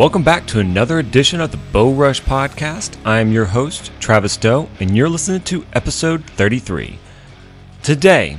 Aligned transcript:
Welcome 0.00 0.22
back 0.22 0.46
to 0.46 0.60
another 0.60 0.98
edition 0.98 1.42
of 1.42 1.50
the 1.50 1.58
Bow 1.58 1.92
Rush 1.92 2.22
Podcast. 2.22 2.96
I'm 3.04 3.32
your 3.32 3.44
host, 3.44 3.92
Travis 4.00 4.38
Doe, 4.38 4.66
and 4.80 4.96
you're 4.96 5.10
listening 5.10 5.42
to 5.42 5.66
episode 5.74 6.24
33. 6.24 6.98
Today, 7.82 8.38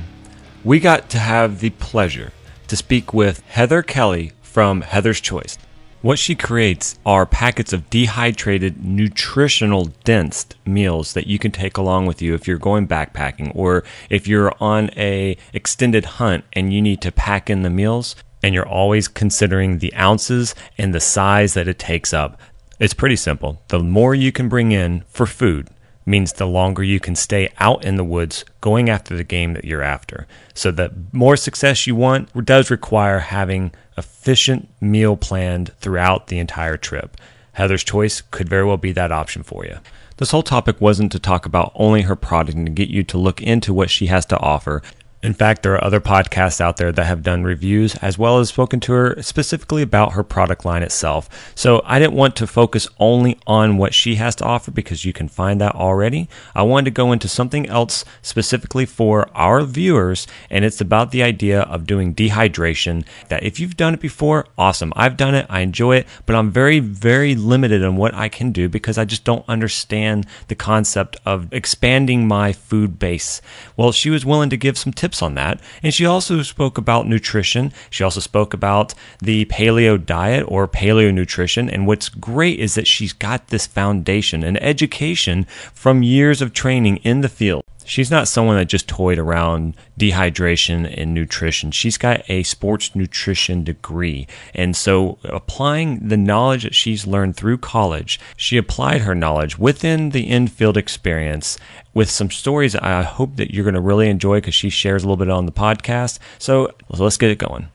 we 0.64 0.80
got 0.80 1.08
to 1.10 1.20
have 1.20 1.60
the 1.60 1.70
pleasure 1.70 2.32
to 2.66 2.76
speak 2.76 3.14
with 3.14 3.46
Heather 3.46 3.80
Kelly 3.80 4.32
from 4.42 4.80
Heather's 4.80 5.20
Choice. 5.20 5.56
What 6.00 6.18
she 6.18 6.34
creates 6.34 6.98
are 7.06 7.26
packets 7.26 7.72
of 7.72 7.88
dehydrated, 7.90 8.84
nutritional 8.84 9.84
dense 10.02 10.46
meals 10.66 11.12
that 11.12 11.28
you 11.28 11.38
can 11.38 11.52
take 11.52 11.76
along 11.76 12.06
with 12.06 12.20
you 12.20 12.34
if 12.34 12.48
you're 12.48 12.58
going 12.58 12.88
backpacking 12.88 13.52
or 13.54 13.84
if 14.10 14.26
you're 14.26 14.52
on 14.58 14.90
a 14.96 15.36
extended 15.52 16.06
hunt 16.06 16.44
and 16.54 16.72
you 16.72 16.82
need 16.82 17.00
to 17.02 17.12
pack 17.12 17.48
in 17.48 17.62
the 17.62 17.70
meals 17.70 18.16
and 18.42 18.54
you're 18.54 18.68
always 18.68 19.08
considering 19.08 19.78
the 19.78 19.94
ounces 19.94 20.54
and 20.78 20.94
the 20.94 21.00
size 21.00 21.54
that 21.54 21.68
it 21.68 21.78
takes 21.78 22.12
up. 22.12 22.40
It's 22.78 22.94
pretty 22.94 23.16
simple. 23.16 23.62
The 23.68 23.78
more 23.78 24.14
you 24.14 24.32
can 24.32 24.48
bring 24.48 24.72
in 24.72 25.04
for 25.08 25.26
food 25.26 25.68
means 26.04 26.32
the 26.32 26.46
longer 26.46 26.82
you 26.82 26.98
can 26.98 27.14
stay 27.14 27.48
out 27.58 27.84
in 27.84 27.96
the 27.96 28.04
woods 28.04 28.44
going 28.60 28.88
after 28.88 29.16
the 29.16 29.24
game 29.24 29.52
that 29.52 29.64
you're 29.64 29.82
after. 29.82 30.26
So 30.54 30.70
the 30.70 30.92
more 31.12 31.36
success 31.36 31.86
you 31.86 31.94
want 31.94 32.44
does 32.44 32.70
require 32.70 33.20
having 33.20 33.72
efficient 33.96 34.68
meal 34.80 35.16
planned 35.16 35.72
throughout 35.78 36.26
the 36.26 36.38
entire 36.38 36.76
trip. 36.76 37.16
Heather's 37.52 37.84
Choice 37.84 38.20
could 38.20 38.48
very 38.48 38.64
well 38.64 38.78
be 38.78 38.92
that 38.92 39.12
option 39.12 39.42
for 39.42 39.64
you. 39.64 39.78
This 40.16 40.30
whole 40.30 40.42
topic 40.42 40.80
wasn't 40.80 41.12
to 41.12 41.18
talk 41.18 41.46
about 41.46 41.72
only 41.74 42.02
her 42.02 42.16
product 42.16 42.56
and 42.56 42.66
to 42.66 42.72
get 42.72 42.88
you 42.88 43.02
to 43.04 43.18
look 43.18 43.40
into 43.42 43.74
what 43.74 43.90
she 43.90 44.06
has 44.06 44.26
to 44.26 44.38
offer. 44.38 44.82
In 45.22 45.34
fact, 45.34 45.62
there 45.62 45.74
are 45.74 45.84
other 45.84 46.00
podcasts 46.00 46.60
out 46.60 46.78
there 46.78 46.90
that 46.90 47.04
have 47.04 47.22
done 47.22 47.44
reviews 47.44 47.94
as 47.96 48.18
well 48.18 48.40
as 48.40 48.48
spoken 48.48 48.80
to 48.80 48.92
her 48.92 49.22
specifically 49.22 49.80
about 49.80 50.14
her 50.14 50.24
product 50.24 50.64
line 50.64 50.82
itself. 50.82 51.52
So 51.54 51.80
I 51.84 52.00
didn't 52.00 52.14
want 52.14 52.34
to 52.36 52.46
focus 52.48 52.88
only 52.98 53.38
on 53.46 53.78
what 53.78 53.94
she 53.94 54.16
has 54.16 54.34
to 54.36 54.44
offer 54.44 54.72
because 54.72 55.04
you 55.04 55.12
can 55.12 55.28
find 55.28 55.60
that 55.60 55.76
already. 55.76 56.28
I 56.56 56.62
wanted 56.62 56.86
to 56.86 56.90
go 56.90 57.12
into 57.12 57.28
something 57.28 57.68
else 57.68 58.04
specifically 58.20 58.84
for 58.84 59.30
our 59.32 59.62
viewers, 59.62 60.26
and 60.50 60.64
it's 60.64 60.80
about 60.80 61.12
the 61.12 61.22
idea 61.22 61.60
of 61.62 61.86
doing 61.86 62.16
dehydration. 62.16 63.06
That 63.28 63.44
if 63.44 63.60
you've 63.60 63.76
done 63.76 63.94
it 63.94 64.00
before, 64.00 64.48
awesome. 64.58 64.92
I've 64.96 65.16
done 65.16 65.36
it, 65.36 65.46
I 65.48 65.60
enjoy 65.60 65.98
it, 65.98 66.08
but 66.26 66.34
I'm 66.34 66.50
very, 66.50 66.80
very 66.80 67.36
limited 67.36 67.84
on 67.84 67.94
what 67.94 68.12
I 68.12 68.28
can 68.28 68.50
do 68.50 68.68
because 68.68 68.98
I 68.98 69.04
just 69.04 69.22
don't 69.22 69.44
understand 69.46 70.26
the 70.48 70.56
concept 70.56 71.16
of 71.24 71.52
expanding 71.52 72.26
my 72.26 72.52
food 72.52 72.98
base. 72.98 73.40
Well, 73.76 73.92
she 73.92 74.10
was 74.10 74.26
willing 74.26 74.50
to 74.50 74.56
give 74.56 74.76
some 74.76 74.92
tips 74.92 75.11
tips 75.12 75.22
on 75.22 75.34
that. 75.34 75.60
And 75.82 75.92
she 75.92 76.06
also 76.06 76.42
spoke 76.42 76.78
about 76.78 77.06
nutrition. 77.06 77.72
She 77.90 78.02
also 78.02 78.20
spoke 78.20 78.54
about 78.54 78.94
the 79.20 79.44
paleo 79.46 80.04
diet 80.04 80.44
or 80.48 80.66
paleo 80.66 81.12
nutrition. 81.12 81.68
And 81.68 81.86
what's 81.86 82.08
great 82.08 82.58
is 82.58 82.74
that 82.74 82.86
she's 82.86 83.12
got 83.12 83.48
this 83.48 83.66
foundation 83.66 84.42
and 84.42 84.62
education 84.62 85.44
from 85.74 86.02
years 86.02 86.40
of 86.40 86.52
training 86.52 86.96
in 86.98 87.20
the 87.20 87.28
field. 87.28 87.64
She's 87.84 88.10
not 88.10 88.28
someone 88.28 88.56
that 88.56 88.66
just 88.66 88.88
toyed 88.88 89.18
around 89.18 89.76
dehydration 89.98 90.92
and 90.96 91.14
nutrition. 91.14 91.70
She's 91.70 91.96
got 91.98 92.28
a 92.28 92.42
sports 92.42 92.94
nutrition 92.94 93.64
degree. 93.64 94.26
And 94.54 94.76
so, 94.76 95.18
applying 95.24 96.08
the 96.08 96.16
knowledge 96.16 96.62
that 96.64 96.74
she's 96.74 97.06
learned 97.06 97.36
through 97.36 97.58
college, 97.58 98.20
she 98.36 98.56
applied 98.56 99.02
her 99.02 99.14
knowledge 99.14 99.58
within 99.58 100.10
the 100.10 100.28
in-field 100.28 100.76
experience 100.76 101.58
with 101.94 102.10
some 102.10 102.30
stories 102.30 102.74
I 102.76 103.02
hope 103.02 103.36
that 103.36 103.52
you're 103.52 103.64
going 103.64 103.74
to 103.74 103.80
really 103.80 104.08
enjoy 104.08 104.38
because 104.38 104.54
she 104.54 104.70
shares 104.70 105.02
a 105.02 105.06
little 105.06 105.16
bit 105.16 105.30
on 105.30 105.46
the 105.46 105.52
podcast. 105.52 106.18
So, 106.38 106.72
let's 106.88 107.16
get 107.16 107.30
it 107.30 107.38
going. 107.38 107.68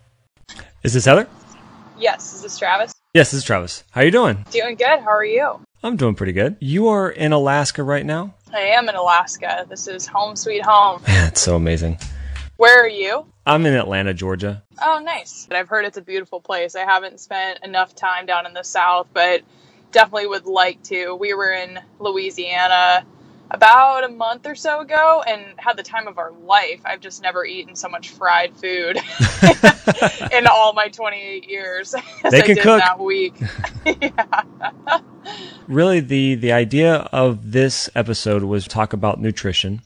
Is 0.83 0.93
this 0.93 1.05
Heather? 1.05 1.27
Yes. 1.99 2.33
Is 2.35 2.43
this 2.43 2.57
Travis? 2.57 2.93
Yes, 3.13 3.31
this 3.31 3.39
is 3.39 3.43
Travis. 3.43 3.83
How 3.91 4.01
are 4.01 4.05
you 4.05 4.11
doing? 4.11 4.45
Doing 4.51 4.75
good. 4.75 4.99
How 4.99 5.09
are 5.09 5.25
you? 5.25 5.59
I'm 5.83 5.95
doing 5.95 6.15
pretty 6.15 6.33
good. 6.33 6.55
You 6.59 6.89
are 6.89 7.09
in 7.09 7.31
Alaska 7.31 7.83
right 7.83 8.05
now? 8.05 8.35
I 8.57 8.71
am 8.71 8.89
in 8.89 8.95
Alaska. 8.95 9.67
This 9.69 9.87
is 9.87 10.07
home 10.07 10.35
sweet 10.35 10.65
home. 10.65 11.03
it's 11.07 11.41
so 11.41 11.55
amazing. 11.55 11.99
Where 12.55 12.83
are 12.83 12.89
you? 12.89 13.27
I'm 13.45 13.67
in 13.67 13.75
Atlanta, 13.75 14.15
Georgia. 14.15 14.63
Oh, 14.81 14.99
nice. 15.03 15.47
I've 15.51 15.69
heard 15.69 15.85
it's 15.85 15.97
a 15.97 16.01
beautiful 16.01 16.41
place. 16.41 16.75
I 16.75 16.79
haven't 16.79 17.19
spent 17.19 17.59
enough 17.63 17.93
time 17.93 18.25
down 18.25 18.47
in 18.47 18.53
the 18.53 18.63
south, 18.63 19.09
but 19.13 19.43
definitely 19.91 20.25
would 20.25 20.47
like 20.47 20.81
to. 20.85 21.13
We 21.13 21.35
were 21.35 21.51
in 21.51 21.79
Louisiana 21.99 23.05
about 23.51 24.03
a 24.03 24.09
month 24.09 24.45
or 24.45 24.55
so 24.55 24.81
ago 24.81 25.23
and 25.27 25.41
had 25.57 25.77
the 25.77 25.83
time 25.83 26.07
of 26.07 26.17
our 26.17 26.31
life. 26.31 26.81
I've 26.85 26.99
just 26.99 27.21
never 27.21 27.45
eaten 27.45 27.75
so 27.75 27.87
much 27.89 28.09
fried 28.09 28.55
food 28.57 28.97
in 30.31 30.47
all 30.47 30.73
my 30.73 30.89
28 30.89 31.49
years 31.49 31.95
as 32.23 32.31
they 32.31 32.41
can 32.41 32.51
I 32.51 32.53
did 32.55 32.63
cook. 32.63 32.79
that 32.79 32.99
week. 32.99 33.35
yeah. 34.01 34.99
Really, 35.67 35.99
the 35.99 36.35
the 36.35 36.51
idea 36.51 36.95
of 37.11 37.51
this 37.51 37.89
episode 37.95 38.43
was 38.43 38.63
to 38.63 38.69
talk 38.69 38.93
about 38.93 39.19
nutrition. 39.19 39.81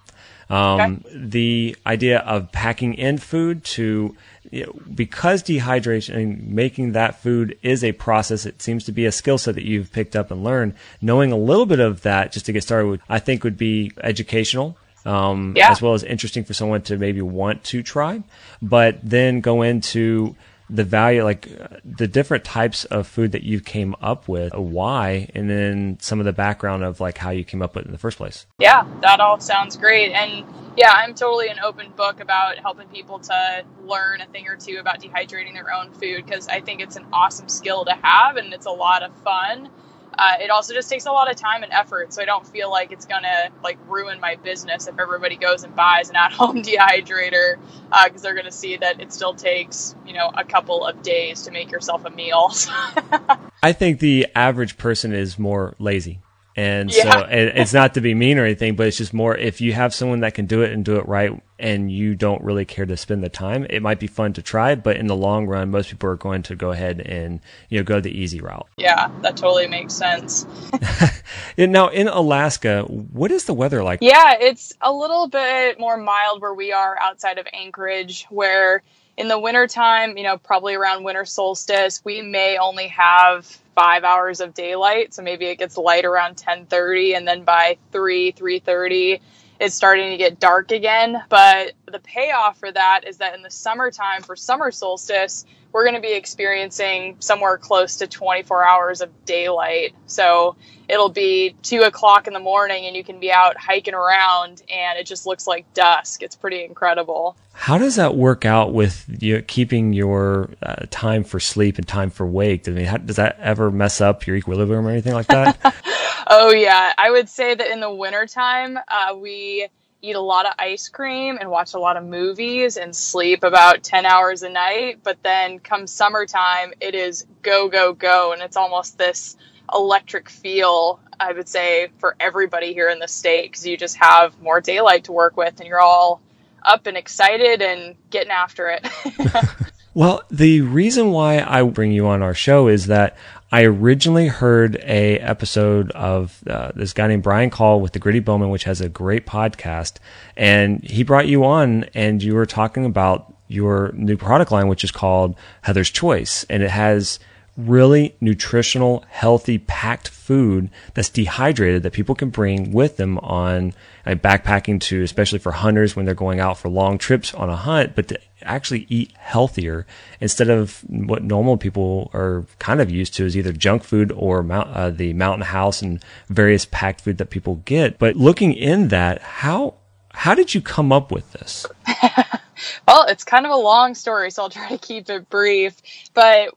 Um, 0.49 1.03
Okay. 1.05 1.17
The 1.27 1.75
idea 1.85 2.19
of 2.19 2.51
packing 2.51 2.93
in 2.93 3.17
food 3.17 3.63
to 3.65 4.15
you 4.51 4.65
know, 4.65 4.73
because 4.93 5.41
dehydration 5.41 6.15
and 6.15 6.49
making 6.49 6.91
that 6.91 7.21
food 7.21 7.57
is 7.63 7.83
a 7.83 7.93
process. 7.93 8.45
It 8.45 8.61
seems 8.61 8.83
to 8.85 8.91
be 8.91 9.05
a 9.05 9.11
skill 9.11 9.37
set 9.37 9.55
that 9.55 9.63
you've 9.65 9.91
picked 9.91 10.15
up 10.15 10.29
and 10.29 10.43
learned. 10.43 10.73
Knowing 11.01 11.31
a 11.31 11.37
little 11.37 11.65
bit 11.65 11.79
of 11.79 12.01
that 12.01 12.31
just 12.33 12.45
to 12.47 12.51
get 12.53 12.61
started, 12.63 12.87
would, 12.87 13.01
I 13.09 13.19
think, 13.19 13.43
would 13.43 13.57
be 13.57 13.91
educational. 14.03 14.77
Um, 15.03 15.53
Yeah. 15.57 15.71
as 15.71 15.81
well 15.81 15.95
as 15.95 16.03
interesting 16.03 16.43
for 16.43 16.53
someone 16.53 16.83
to 16.83 16.95
maybe 16.95 17.23
want 17.23 17.63
to 17.63 17.81
try, 17.81 18.21
but 18.61 18.99
then 19.01 19.41
go 19.41 19.63
into 19.63 20.35
the 20.71 20.85
value, 20.85 21.23
like 21.23 21.49
the 21.83 22.07
different 22.07 22.45
types 22.45 22.85
of 22.85 23.05
food 23.05 23.33
that 23.33 23.43
you 23.43 23.59
came 23.59 23.93
up 24.01 24.29
with, 24.29 24.53
why, 24.53 25.29
and 25.35 25.49
then 25.49 25.97
some 25.99 26.19
of 26.19 26.25
the 26.25 26.31
background 26.31 26.83
of 26.83 27.01
like 27.01 27.17
how 27.17 27.29
you 27.29 27.43
came 27.43 27.61
up 27.61 27.75
with 27.75 27.83
it 27.83 27.87
in 27.87 27.91
the 27.91 27.97
first 27.97 28.17
place. 28.17 28.45
Yeah, 28.57 28.87
that 29.01 29.19
all 29.19 29.39
sounds 29.39 29.75
great. 29.75 30.13
And 30.13 30.45
yeah, 30.77 30.93
I'm 30.93 31.13
totally 31.13 31.49
an 31.49 31.59
open 31.59 31.91
book 31.91 32.21
about 32.21 32.57
helping 32.57 32.87
people 32.87 33.19
to 33.19 33.65
learn 33.83 34.21
a 34.21 34.25
thing 34.27 34.47
or 34.47 34.55
two 34.55 34.77
about 34.79 35.01
dehydrating 35.01 35.53
their 35.53 35.73
own 35.73 35.91
food 35.91 36.25
because 36.25 36.47
I 36.47 36.61
think 36.61 36.79
it's 36.79 36.95
an 36.95 37.05
awesome 37.11 37.49
skill 37.49 37.83
to 37.85 37.93
have 38.01 38.37
and 38.37 38.53
it's 38.53 38.65
a 38.65 38.71
lot 38.71 39.03
of 39.03 39.13
fun. 39.23 39.69
Uh, 40.17 40.33
it 40.41 40.49
also 40.49 40.73
just 40.73 40.89
takes 40.89 41.05
a 41.05 41.11
lot 41.11 41.29
of 41.31 41.37
time 41.37 41.63
and 41.63 41.71
effort, 41.71 42.13
so 42.13 42.21
I 42.21 42.25
don't 42.25 42.45
feel 42.45 42.69
like 42.69 42.91
it's 42.91 43.05
gonna 43.05 43.49
like 43.63 43.77
ruin 43.87 44.19
my 44.19 44.35
business 44.35 44.87
if 44.87 44.99
everybody 44.99 45.35
goes 45.35 45.63
and 45.63 45.75
buys 45.75 46.09
an 46.09 46.15
at-home 46.17 46.61
dehydrator 46.61 47.57
because 48.05 48.21
they're 48.21 48.35
gonna 48.35 48.51
see 48.51 48.77
that 48.77 48.99
it 48.99 49.13
still 49.13 49.33
takes 49.33 49.95
you 50.05 50.13
know 50.13 50.31
a 50.35 50.43
couple 50.43 50.85
of 50.85 51.01
days 51.01 51.43
to 51.43 51.51
make 51.51 51.71
yourself 51.71 52.05
a 52.05 52.09
meal. 52.09 52.51
I 53.63 53.73
think 53.73 53.99
the 53.99 54.27
average 54.35 54.77
person 54.77 55.13
is 55.13 55.37
more 55.39 55.75
lazy. 55.79 56.21
And 56.55 56.93
Yeah. 56.93 57.03
so 57.03 57.19
it, 57.29 57.57
it's 57.57 57.73
not 57.73 57.93
to 57.93 58.01
be 58.01 58.13
mean 58.13 58.37
or 58.37 58.43
anything, 58.43 58.75
but 58.75 58.87
it's 58.87 58.97
just 58.97 59.13
more 59.13 59.35
if 59.37 59.61
you 59.61 59.71
have 59.73 59.93
someone 59.93 60.19
that 60.21 60.33
can 60.33 60.47
do 60.47 60.61
it 60.63 60.73
and 60.73 60.83
do 60.83 60.97
it 60.97 61.07
right 61.07 61.31
and 61.61 61.91
you 61.91 62.15
don't 62.15 62.43
really 62.43 62.65
care 62.65 62.85
to 62.85 62.97
spend 62.97 63.23
the 63.23 63.29
time, 63.29 63.65
it 63.69 63.81
might 63.81 63.99
be 63.99 64.07
fun 64.07 64.33
to 64.33 64.41
try, 64.41 64.75
but 64.75 64.97
in 64.97 65.07
the 65.07 65.15
long 65.15 65.47
run, 65.47 65.71
most 65.71 65.89
people 65.89 66.09
are 66.09 66.15
going 66.15 66.41
to 66.43 66.55
go 66.55 66.71
ahead 66.71 66.99
and, 66.99 67.39
you 67.69 67.79
know, 67.79 67.83
go 67.83 68.01
the 68.01 68.11
easy 68.11 68.41
route. 68.41 68.67
yeah, 68.77 69.09
that 69.21 69.37
totally 69.37 69.67
makes 69.67 69.93
sense. 69.93 70.45
Now 71.57 71.89
in 71.89 72.07
Alaska, 72.07 72.83
what 72.83 73.31
is 73.31 73.45
the 73.45 73.53
weather 73.53 73.83
like? 73.83 73.99
Yeah, 74.01 74.35
it's 74.39 74.73
a 74.81 74.91
little 74.91 75.27
bit 75.27 75.79
more 75.79 75.97
mild 75.97 76.41
where 76.41 76.53
we 76.53 76.71
are 76.71 76.97
outside 76.99 77.37
of 77.37 77.47
Anchorage, 77.53 78.25
where 78.29 78.81
in 79.17 79.27
the 79.27 79.37
wintertime, 79.37 80.17
you 80.17 80.23
know, 80.23 80.37
probably 80.37 80.73
around 80.73 81.03
winter 81.03 81.25
solstice, 81.25 82.01
we 82.03 82.21
may 82.21 82.57
only 82.57 82.87
have 82.87 83.45
five 83.75 84.03
hours 84.03 84.41
of 84.41 84.53
daylight. 84.53 85.13
So 85.13 85.21
maybe 85.21 85.45
it 85.45 85.57
gets 85.57 85.77
light 85.77 86.05
around 86.05 86.31
1030 86.31 87.15
and 87.15 87.27
then 87.27 87.43
by 87.43 87.77
3, 87.91 88.31
330, 88.31 89.21
it's 89.61 89.75
starting 89.75 90.09
to 90.09 90.17
get 90.17 90.39
dark 90.39 90.71
again. 90.71 91.23
But 91.29 91.73
the 91.91 91.99
payoff 91.99 92.57
for 92.59 92.71
that 92.71 93.01
is 93.07 93.17
that 93.17 93.35
in 93.35 93.41
the 93.41 93.51
summertime 93.51 94.23
for 94.23 94.35
summer 94.35 94.71
solstice, 94.71 95.45
we're 95.71 95.83
going 95.83 95.95
to 95.95 96.01
be 96.01 96.13
experiencing 96.13 97.15
somewhere 97.19 97.57
close 97.57 97.97
to 97.97 98.07
24 98.07 98.67
hours 98.67 99.01
of 99.01 99.09
daylight. 99.25 99.93
So 100.05 100.55
it'll 100.89 101.09
be 101.09 101.55
two 101.61 101.81
o'clock 101.81 102.27
in 102.27 102.33
the 102.33 102.39
morning 102.39 102.85
and 102.85 102.95
you 102.95 103.03
can 103.03 103.19
be 103.19 103.31
out 103.31 103.57
hiking 103.57 103.93
around 103.93 104.63
and 104.69 104.99
it 104.99 105.05
just 105.05 105.25
looks 105.25 105.47
like 105.47 105.73
dusk. 105.73 106.23
It's 106.23 106.35
pretty 106.35 106.65
incredible. 106.65 107.37
How 107.53 107.77
does 107.77 107.95
that 107.95 108.15
work 108.15 108.43
out 108.43 108.73
with 108.73 109.05
you 109.21 109.41
keeping 109.41 109.93
your 109.93 110.49
uh, 110.61 110.85
time 110.89 111.23
for 111.23 111.39
sleep 111.39 111.77
and 111.77 111.87
time 111.87 112.09
for 112.09 112.25
wake? 112.25 112.67
I 112.67 112.71
mean, 112.71 112.85
how, 112.85 112.97
does 112.97 113.15
that 113.15 113.37
ever 113.39 113.71
mess 113.71 114.01
up 114.01 114.27
your 114.27 114.35
equilibrium 114.35 114.85
or 114.85 114.91
anything 114.91 115.13
like 115.13 115.27
that? 115.27 115.75
Oh, 116.33 116.51
yeah. 116.51 116.93
I 116.97 117.11
would 117.11 117.27
say 117.27 117.55
that 117.55 117.71
in 117.71 117.81
the 117.81 117.93
wintertime, 117.93 118.79
uh, 118.87 119.15
we 119.17 119.67
eat 120.01 120.15
a 120.15 120.21
lot 120.21 120.45
of 120.45 120.53
ice 120.57 120.89
cream 120.89 121.37
and 121.39 121.49
watch 121.49 121.73
a 121.73 121.79
lot 121.79 121.97
of 121.97 122.05
movies 122.05 122.77
and 122.77 122.95
sleep 122.95 123.43
about 123.43 123.83
10 123.83 124.05
hours 124.05 124.43
a 124.43 124.49
night. 124.49 124.99
But 125.03 125.21
then 125.23 125.59
come 125.59 125.87
summertime, 125.87 126.73
it 126.81 126.95
is 126.95 127.25
go, 127.41 127.69
go, 127.69 127.93
go. 127.93 128.33
And 128.33 128.41
it's 128.41 128.57
almost 128.57 128.97
this 128.97 129.37
electric 129.71 130.29
feel, 130.29 130.99
I 131.19 131.33
would 131.33 131.47
say, 131.47 131.89
for 131.99 132.15
everybody 132.19 132.73
here 132.73 132.89
in 132.89 132.99
the 132.99 133.07
state 133.07 133.51
because 133.51 133.65
you 133.65 133.77
just 133.77 133.97
have 133.97 134.39
more 134.41 134.59
daylight 134.59 135.05
to 135.05 135.11
work 135.11 135.37
with 135.37 135.59
and 135.59 135.67
you're 135.67 135.79
all 135.79 136.21
up 136.63 136.87
and 136.87 136.97
excited 136.97 137.61
and 137.61 137.95
getting 138.09 138.31
after 138.31 138.69
it. 138.69 138.87
Well, 139.93 140.23
the 140.31 140.61
reason 140.61 141.11
why 141.11 141.43
I 141.45 141.63
bring 141.63 141.91
you 141.91 142.07
on 142.07 142.23
our 142.23 142.33
show 142.33 142.69
is 142.69 142.87
that 142.87 143.17
I 143.53 143.63
originally 143.63 144.27
heard 144.27 144.77
a 144.77 145.19
episode 145.19 145.91
of 145.91 146.41
uh, 146.47 146.71
this 146.73 146.93
guy 146.93 147.07
named 147.07 147.23
Brian 147.23 147.49
Call 147.49 147.81
with 147.81 147.91
the 147.91 147.99
Gritty 147.99 148.21
Bowmen, 148.21 148.49
which 148.49 148.63
has 148.63 148.79
a 148.79 148.87
great 148.87 149.25
podcast, 149.25 149.95
and 150.37 150.81
he 150.83 151.03
brought 151.03 151.27
you 151.27 151.43
on, 151.43 151.83
and 151.93 152.23
you 152.23 152.33
were 152.33 152.45
talking 152.45 152.85
about 152.85 153.33
your 153.49 153.91
new 153.93 154.15
product 154.15 154.53
line, 154.53 154.69
which 154.69 154.85
is 154.85 154.91
called 154.91 155.35
Heather's 155.63 155.89
Choice, 155.89 156.45
and 156.49 156.63
it 156.63 156.71
has 156.71 157.19
really 157.57 158.15
nutritional, 158.21 159.03
healthy, 159.09 159.57
packed 159.57 160.07
food 160.07 160.69
that's 160.93 161.09
dehydrated 161.09 161.83
that 161.83 161.91
people 161.91 162.15
can 162.15 162.29
bring 162.29 162.71
with 162.71 162.95
them 162.95 163.17
on 163.17 163.73
backpacking 164.05 164.79
to, 164.79 165.03
especially 165.03 165.39
for 165.39 165.51
hunters 165.51 165.93
when 165.93 166.05
they're 166.05 166.15
going 166.15 166.39
out 166.39 166.57
for 166.57 166.69
long 166.69 166.97
trips 166.97 167.33
on 167.33 167.49
a 167.49 167.55
hunt, 167.57 167.95
but 167.95 168.07
to 168.07 168.19
actually 168.43 168.85
eat 168.89 169.13
healthier 169.17 169.85
instead 170.19 170.49
of 170.49 170.81
what 170.87 171.23
normal 171.23 171.57
people 171.57 172.09
are 172.13 172.45
kind 172.59 172.81
of 172.81 172.89
used 172.89 173.13
to 173.15 173.25
is 173.25 173.35
either 173.37 173.51
junk 173.51 173.83
food 173.83 174.11
or 174.11 174.43
mount, 174.43 174.69
uh, 174.69 174.89
the 174.89 175.13
mountain 175.13 175.45
house 175.45 175.81
and 175.81 176.03
various 176.29 176.65
packed 176.65 177.01
food 177.01 177.17
that 177.17 177.29
people 177.29 177.61
get. 177.65 177.97
But 177.97 178.15
looking 178.15 178.53
in 178.53 178.89
that, 178.89 179.21
how, 179.21 179.75
how 180.11 180.35
did 180.35 180.53
you 180.53 180.61
come 180.61 180.91
up 180.91 181.11
with 181.11 181.31
this? 181.33 181.65
well, 182.87 183.05
it's 183.07 183.23
kind 183.23 183.45
of 183.45 183.51
a 183.51 183.57
long 183.57 183.95
story, 183.95 184.31
so 184.31 184.43
I'll 184.43 184.49
try 184.49 184.69
to 184.69 184.77
keep 184.77 185.09
it 185.09 185.29
brief. 185.29 185.75
But 186.13 186.53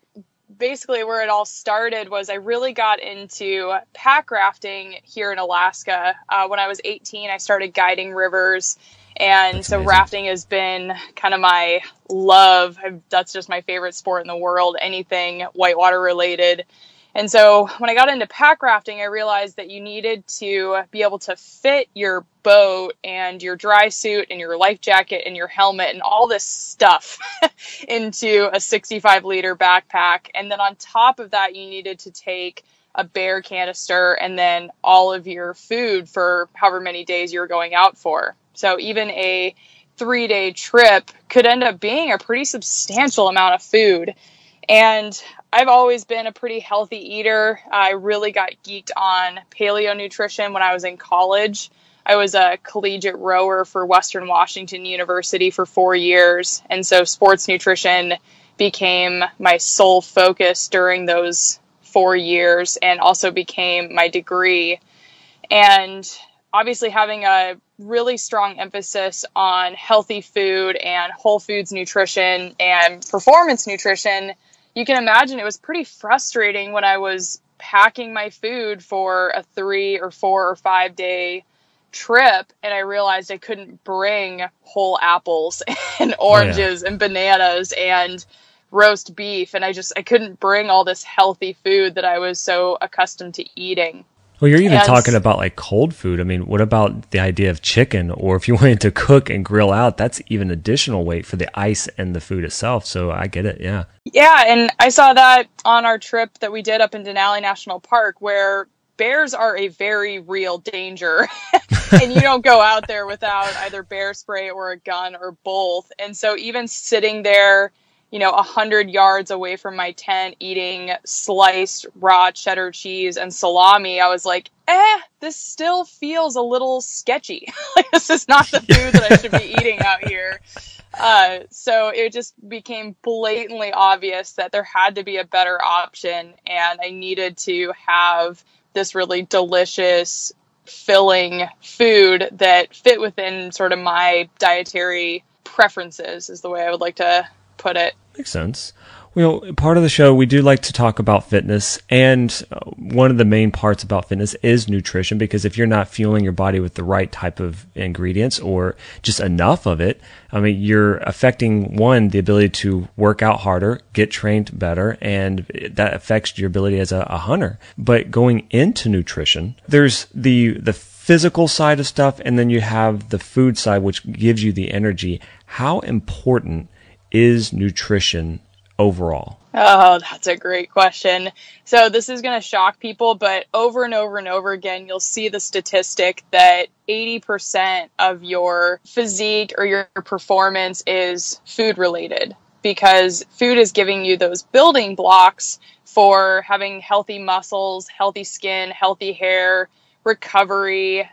basically 0.59 1.05
where 1.05 1.23
it 1.23 1.29
all 1.29 1.45
started 1.45 2.09
was 2.09 2.31
I 2.31 2.35
really 2.35 2.73
got 2.73 3.01
into 3.01 3.75
pack 3.93 4.31
rafting 4.31 4.97
here 5.03 5.33
in 5.33 5.39
Alaska. 5.39 6.15
Uh, 6.29 6.49
when 6.49 6.59
I 6.59 6.69
was 6.69 6.81
18, 6.85 7.31
I 7.31 7.39
started 7.39 7.75
guiding 7.75 8.13
rivers. 8.13 8.79
And 9.17 9.59
that's 9.59 9.69
so 9.69 9.77
amazing. 9.77 9.89
rafting 9.89 10.25
has 10.27 10.45
been 10.45 10.93
kind 11.15 11.35
of 11.35 11.41
my 11.41 11.81
love. 12.09 12.77
I've, 12.83 13.01
that's 13.11 13.33
just 13.33 13.49
my 13.49 13.61
favorite 13.63 13.95
sport 13.95 14.23
in 14.23 14.29
the 14.29 14.37
world, 14.37 14.77
anything 14.81 15.43
whitewater 15.53 16.01
related. 16.01 16.65
And 17.17 17.31
so 17.31 17.69
when 17.79 17.89
I 17.91 17.95
got 17.95 18.09
into 18.09 18.27
pack 18.27 18.61
rafting, 18.63 19.01
I 19.01 19.05
realized 19.05 19.57
that 19.57 19.71
you 19.71 19.81
needed 19.81 20.27
to 20.39 20.83
be 20.91 21.03
able 21.03 21.21
to 21.21 21.37
fit 21.37 21.89
your 21.95 22.27
boat 22.43 22.95
and 23.05 23.41
your 23.41 23.55
dry 23.55 23.89
suit 23.89 24.27
and 24.31 24.41
your 24.41 24.59
life 24.59 24.81
jacket 24.81 25.23
and 25.25 25.37
your 25.37 25.47
helmet 25.47 25.91
and 25.91 26.03
all 26.03 26.27
this 26.27 26.43
stuff 26.43 27.21
into 27.89 28.51
a 28.53 28.59
65 28.59 29.25
liter 29.25 29.55
backpack. 29.55 30.29
And 30.35 30.51
then 30.51 30.61
on 30.61 30.75
top 30.75 31.21
of 31.21 31.31
that, 31.31 31.55
you 31.55 31.71
needed 31.71 32.01
to 32.01 32.11
take 32.11 32.65
a 32.97 33.05
bear 33.05 33.41
canister 33.43 34.15
and 34.15 34.37
then 34.37 34.71
all 34.83 35.13
of 35.13 35.27
your 35.27 35.55
food 35.55 36.09
for 36.09 36.49
however 36.53 36.81
many 36.81 37.05
days 37.05 37.33
you're 37.33 37.47
going 37.47 37.75
out 37.75 37.97
for. 37.97 38.35
So 38.55 38.79
even 38.79 39.11
a 39.11 39.55
three 39.97 40.27
day 40.27 40.53
trip 40.53 41.11
could 41.29 41.47
end 41.47 41.63
up 41.63 41.81
being 41.81 42.13
a 42.13 42.19
pretty 42.19 42.45
substantial 42.45 43.29
amount 43.29 43.55
of 43.55 43.63
food. 43.63 44.15
And 44.69 45.23
I've 45.53 45.69
always 45.69 46.05
been 46.05 46.27
a 46.27 46.33
pretty 46.33 46.61
healthy 46.61 47.17
eater. 47.17 47.61
I 47.71 47.91
really 47.91 48.33
got 48.33 48.53
geeked 48.65 48.91
on 48.97 49.41
paleo 49.51 49.97
nutrition 49.97 50.53
when 50.53 50.63
I 50.63 50.73
was 50.73 50.85
in 50.85 50.97
college. 50.97 51.71
I 52.07 52.17
was 52.17 52.35
a 52.35 52.59
collegiate 52.63 53.17
rower 53.17 53.65
for 53.65 53.87
Western 53.87 54.27
Washington 54.27 54.85
University 54.85 55.51
for 55.51 55.65
four 55.65 55.95
years. 55.95 56.63
And 56.69 56.85
so 56.85 57.05
sports 57.05 57.49
nutrition 57.49 58.15
became 58.57 59.23
my 59.39 59.57
sole 59.59 60.01
focus 60.01 60.69
during 60.69 61.07
those 61.07 61.59
four 61.83 62.15
years 62.17 62.77
and 62.81 63.01
also 63.01 63.31
became 63.31 63.95
my 63.95 64.09
degree. 64.09 64.81
And 65.51 66.09
obviously, 66.55 66.89
having 66.89 67.25
a 67.25 67.57
really 67.79 68.17
strong 68.17 68.59
emphasis 68.59 69.27
on 69.37 69.75
healthy 69.75 70.23
food 70.23 70.77
and 70.77 71.13
whole 71.13 71.39
foods 71.39 71.73
nutrition 71.73 72.55
and 72.59 73.07
performance 73.11 73.67
nutrition 73.67 74.33
you 74.75 74.85
can 74.85 75.01
imagine 75.01 75.39
it 75.39 75.45
was 75.45 75.57
pretty 75.57 75.85
frustrating 75.85 76.73
when 76.73 76.85
I 76.85 76.99
was 76.99 77.41
packing 77.59 78.13
my 78.13 78.31
food 78.31 78.83
for 78.83 79.31
a 79.31 79.43
three 79.55 79.99
or 79.99 80.11
four 80.11 80.49
or 80.49 80.57
five 80.57 80.97
day 80.97 81.45
trip 81.93 82.53
and 82.63 82.75
I 82.75 82.81
realized 82.81 83.31
I 83.31 83.39
couldn't 83.39 83.85
bring 83.85 84.43
whole 84.63 84.99
apples 85.01 85.63
and 86.01 86.15
oranges 86.19 86.83
oh, 86.83 86.87
yeah. 86.87 86.91
and 86.91 86.99
bananas 86.99 87.73
and 87.77 88.25
roast 88.73 89.15
beef 89.15 89.55
and 89.55 89.65
I 89.65 89.73
just 89.73 89.93
I 89.97 90.03
couldn't 90.03 90.41
bring 90.41 90.69
all 90.71 90.85
this 90.85 91.05
healthy 91.05 91.53
food 91.53 91.95
that 91.95 92.05
I 92.05 92.19
was 92.19 92.41
so 92.41 92.77
accustomed 92.81 93.35
to 93.35 93.45
eating. 93.55 94.05
Well, 94.41 94.49
you're 94.49 94.61
even 94.61 94.79
and, 94.79 94.85
talking 94.85 95.15
about 95.15 95.39
like 95.39 95.57
cold 95.57 95.95
food. 95.95 96.21
I 96.21 96.25
mean, 96.25 96.47
what 96.47 96.61
about 96.61 97.11
the 97.11 97.21
idea 97.21 97.51
of 97.51 97.63
chicken? 97.63 98.11
Or 98.11 98.37
if 98.37 98.49
you 98.49 98.55
wanted 98.61 98.81
to 98.83 98.91
cook 98.91 99.31
and 99.31 99.45
grill 99.45 99.73
out, 99.73 99.97
that's 99.97 100.21
even 100.27 100.51
additional 100.51 101.05
weight 101.05 101.27
for 101.27 101.37
the 101.37 101.49
ice 101.59 101.89
and 101.99 102.15
the 102.15 102.21
food 102.21 102.45
itself. 102.45 102.85
So 102.85 103.11
I 103.11 103.27
get 103.27 103.47
it. 103.47 103.61
Yeah. 103.61 103.85
Yeah. 104.05 104.45
And 104.47 104.71
I 104.79 104.89
saw 104.89 105.15
that 105.15 105.49
on 105.65 105.85
our 105.85 105.99
trip 105.99 106.39
that 106.41 106.53
we 106.53 106.63
did 106.63 106.81
up 106.81 106.95
in 106.95 107.05
Denali 107.05 107.41
National 107.41 107.81
Park 107.81 108.21
where 108.21 108.69
bears 108.97 109.35
are 109.35 109.57
a 109.57 109.69
very 109.69 110.19
real 110.19 110.59
danger. 110.59 111.29
and 111.93 112.13
you 112.13 112.21
don't 112.21 112.45
go 112.45 112.61
out 112.61 112.87
there 112.87 113.07
without 113.07 113.55
either 113.57 113.83
bear 113.83 114.15
spray 114.15 114.51
or 114.51 114.73
a 114.73 114.77
gun 114.79 115.17
or 115.17 115.33
both. 115.45 115.91
And 115.99 116.17
so 116.17 116.37
even 116.37 116.69
sitting 116.69 117.23
there, 117.23 117.73
you 118.15 118.21
know, 118.21 118.31
a 118.31 118.43
hundred 118.43 118.91
yards 118.91 119.33
away 119.33 119.57
from 119.57 119.75
my 119.75 119.91
tent 119.91 120.37
eating 120.39 120.93
sliced 121.05 121.85
raw 121.97 122.31
cheddar 122.31 122.71
cheese 122.71 123.17
and 123.17 123.35
salami, 123.35 124.01
I 124.01 124.07
was 124.07 124.25
like, 124.25 124.53
eh, 124.69 124.99
this 125.19 125.35
still 125.35 125.85
feels 125.85 126.37
a 126.37 126.41
little 126.41 126.81
sketchy. 126.81 127.49
like 127.77 127.91
this 127.91 128.11
is 128.11 128.29
not 128.29 128.47
the 128.53 128.61
food 128.61 128.93
that 128.93 129.11
I 129.11 129.17
should 129.17 129.33
be 129.33 129.57
eating 129.59 129.81
out 129.81 130.07
here. 130.07 130.41
Uh, 130.97 131.41
so 131.51 131.89
it 131.89 132.13
just 132.13 132.35
became 132.49 132.95
blatantly 133.03 133.73
obvious 133.73 134.35
that 134.35 134.53
there 134.53 134.63
had 134.63 134.95
to 134.95 135.03
be 135.03 135.17
a 135.17 135.25
better 135.25 135.61
option, 135.61 136.35
and 136.47 136.79
I 136.81 136.91
needed 136.91 137.37
to 137.39 137.73
have 137.85 138.45
this 138.75 138.95
really 138.95 139.23
delicious, 139.23 140.31
filling 140.67 141.49
food 141.65 142.29
that 142.31 142.77
fit 142.77 143.01
within 143.01 143.51
sort 143.51 143.73
of 143.73 143.81
my 143.81 144.29
dietary 144.39 145.25
preferences, 145.43 146.31
is 146.31 146.43
the 146.43 146.49
way 146.49 146.65
I 146.65 146.71
would 146.71 146.81
like 146.81 146.97
to 146.97 147.29
put 147.57 147.77
it. 147.77 147.95
Makes 148.17 148.31
sense. 148.31 148.73
Well, 149.17 149.43
part 149.57 149.77
of 149.77 149.85
the 149.85 149.89
show, 149.89 150.13
we 150.13 150.27
do 150.27 150.43
like 150.43 150.63
to 150.63 150.73
talk 150.73 150.99
about 150.99 151.31
fitness. 151.31 151.79
And 151.89 152.45
uh, 152.51 152.59
one 152.77 153.13
of 153.13 153.17
the 153.17 153.25
main 153.25 153.53
parts 153.53 153.85
about 153.85 154.09
fitness 154.09 154.35
is 154.43 154.69
nutrition, 154.69 155.19
because 155.19 155.45
if 155.45 155.57
you're 155.57 155.69
not 155.69 155.87
fueling 155.87 156.25
your 156.25 156.33
body 156.33 156.59
with 156.59 156.75
the 156.75 156.83
right 156.83 157.11
type 157.13 157.39
of 157.39 157.65
ingredients 157.77 158.41
or 158.41 158.75
just 159.03 159.21
enough 159.21 159.67
of 159.67 159.81
it, 159.81 160.01
I 160.33 160.41
mean, 160.41 160.61
you're 160.61 160.97
affecting 160.97 161.77
one, 161.77 162.09
the 162.09 162.19
ability 162.19 162.49
to 162.51 162.89
work 162.97 163.23
out 163.23 163.41
harder, 163.41 163.81
get 163.93 164.11
trained 164.11 164.59
better, 164.59 164.99
and 165.01 165.47
that 165.71 165.95
affects 165.95 166.37
your 166.37 166.49
ability 166.49 166.81
as 166.81 166.91
a, 166.91 167.07
a 167.09 167.19
hunter. 167.19 167.61
But 167.79 168.11
going 168.11 168.49
into 168.51 168.89
nutrition, 168.89 169.55
there's 169.69 170.07
the, 170.13 170.59
the 170.59 170.73
physical 170.73 171.47
side 171.47 171.79
of 171.79 171.87
stuff, 171.87 172.21
and 172.25 172.37
then 172.37 172.51
you 172.51 172.61
have 172.63 173.11
the 173.11 173.21
food 173.21 173.59
side, 173.59 173.83
which 173.83 174.05
gives 174.11 174.43
you 174.43 174.53
the 174.53 174.73
energy. 174.73 175.21
How 175.47 175.79
important 175.81 176.69
is 177.15 177.53
nutrition 177.53 178.41
overall? 178.79 179.39
Oh, 179.55 180.01
that's 180.01 180.27
a 180.27 180.37
great 180.37 180.73
question. 180.73 181.31
So, 181.65 181.89
this 181.89 182.09
is 182.09 182.23
going 182.23 182.37
to 182.41 182.47
shock 182.47 182.81
people, 182.81 183.15
but 183.15 183.47
over 183.55 183.85
and 183.85 183.95
over 183.95 184.19
and 184.19 184.27
over 184.27 184.51
again, 184.51 184.89
you'll 184.89 184.99
see 184.99 185.29
the 185.29 185.39
statistic 185.39 186.25
that 186.33 186.67
80% 186.89 187.89
of 188.01 188.25
your 188.25 188.81
physique 188.85 189.55
or 189.57 189.65
your 189.65 189.85
performance 190.05 190.83
is 190.89 191.41
food 191.47 191.79
related 191.79 192.35
because 192.63 193.25
food 193.31 193.59
is 193.59 193.71
giving 193.71 194.05
you 194.05 194.17
those 194.17 194.43
building 194.43 194.97
blocks 194.97 195.61
for 195.85 196.43
having 196.43 196.81
healthy 196.81 197.21
muscles, 197.21 197.87
healthy 197.87 198.25
skin, 198.25 198.71
healthy 198.71 199.13
hair, 199.13 199.69
recovery, 200.03 201.09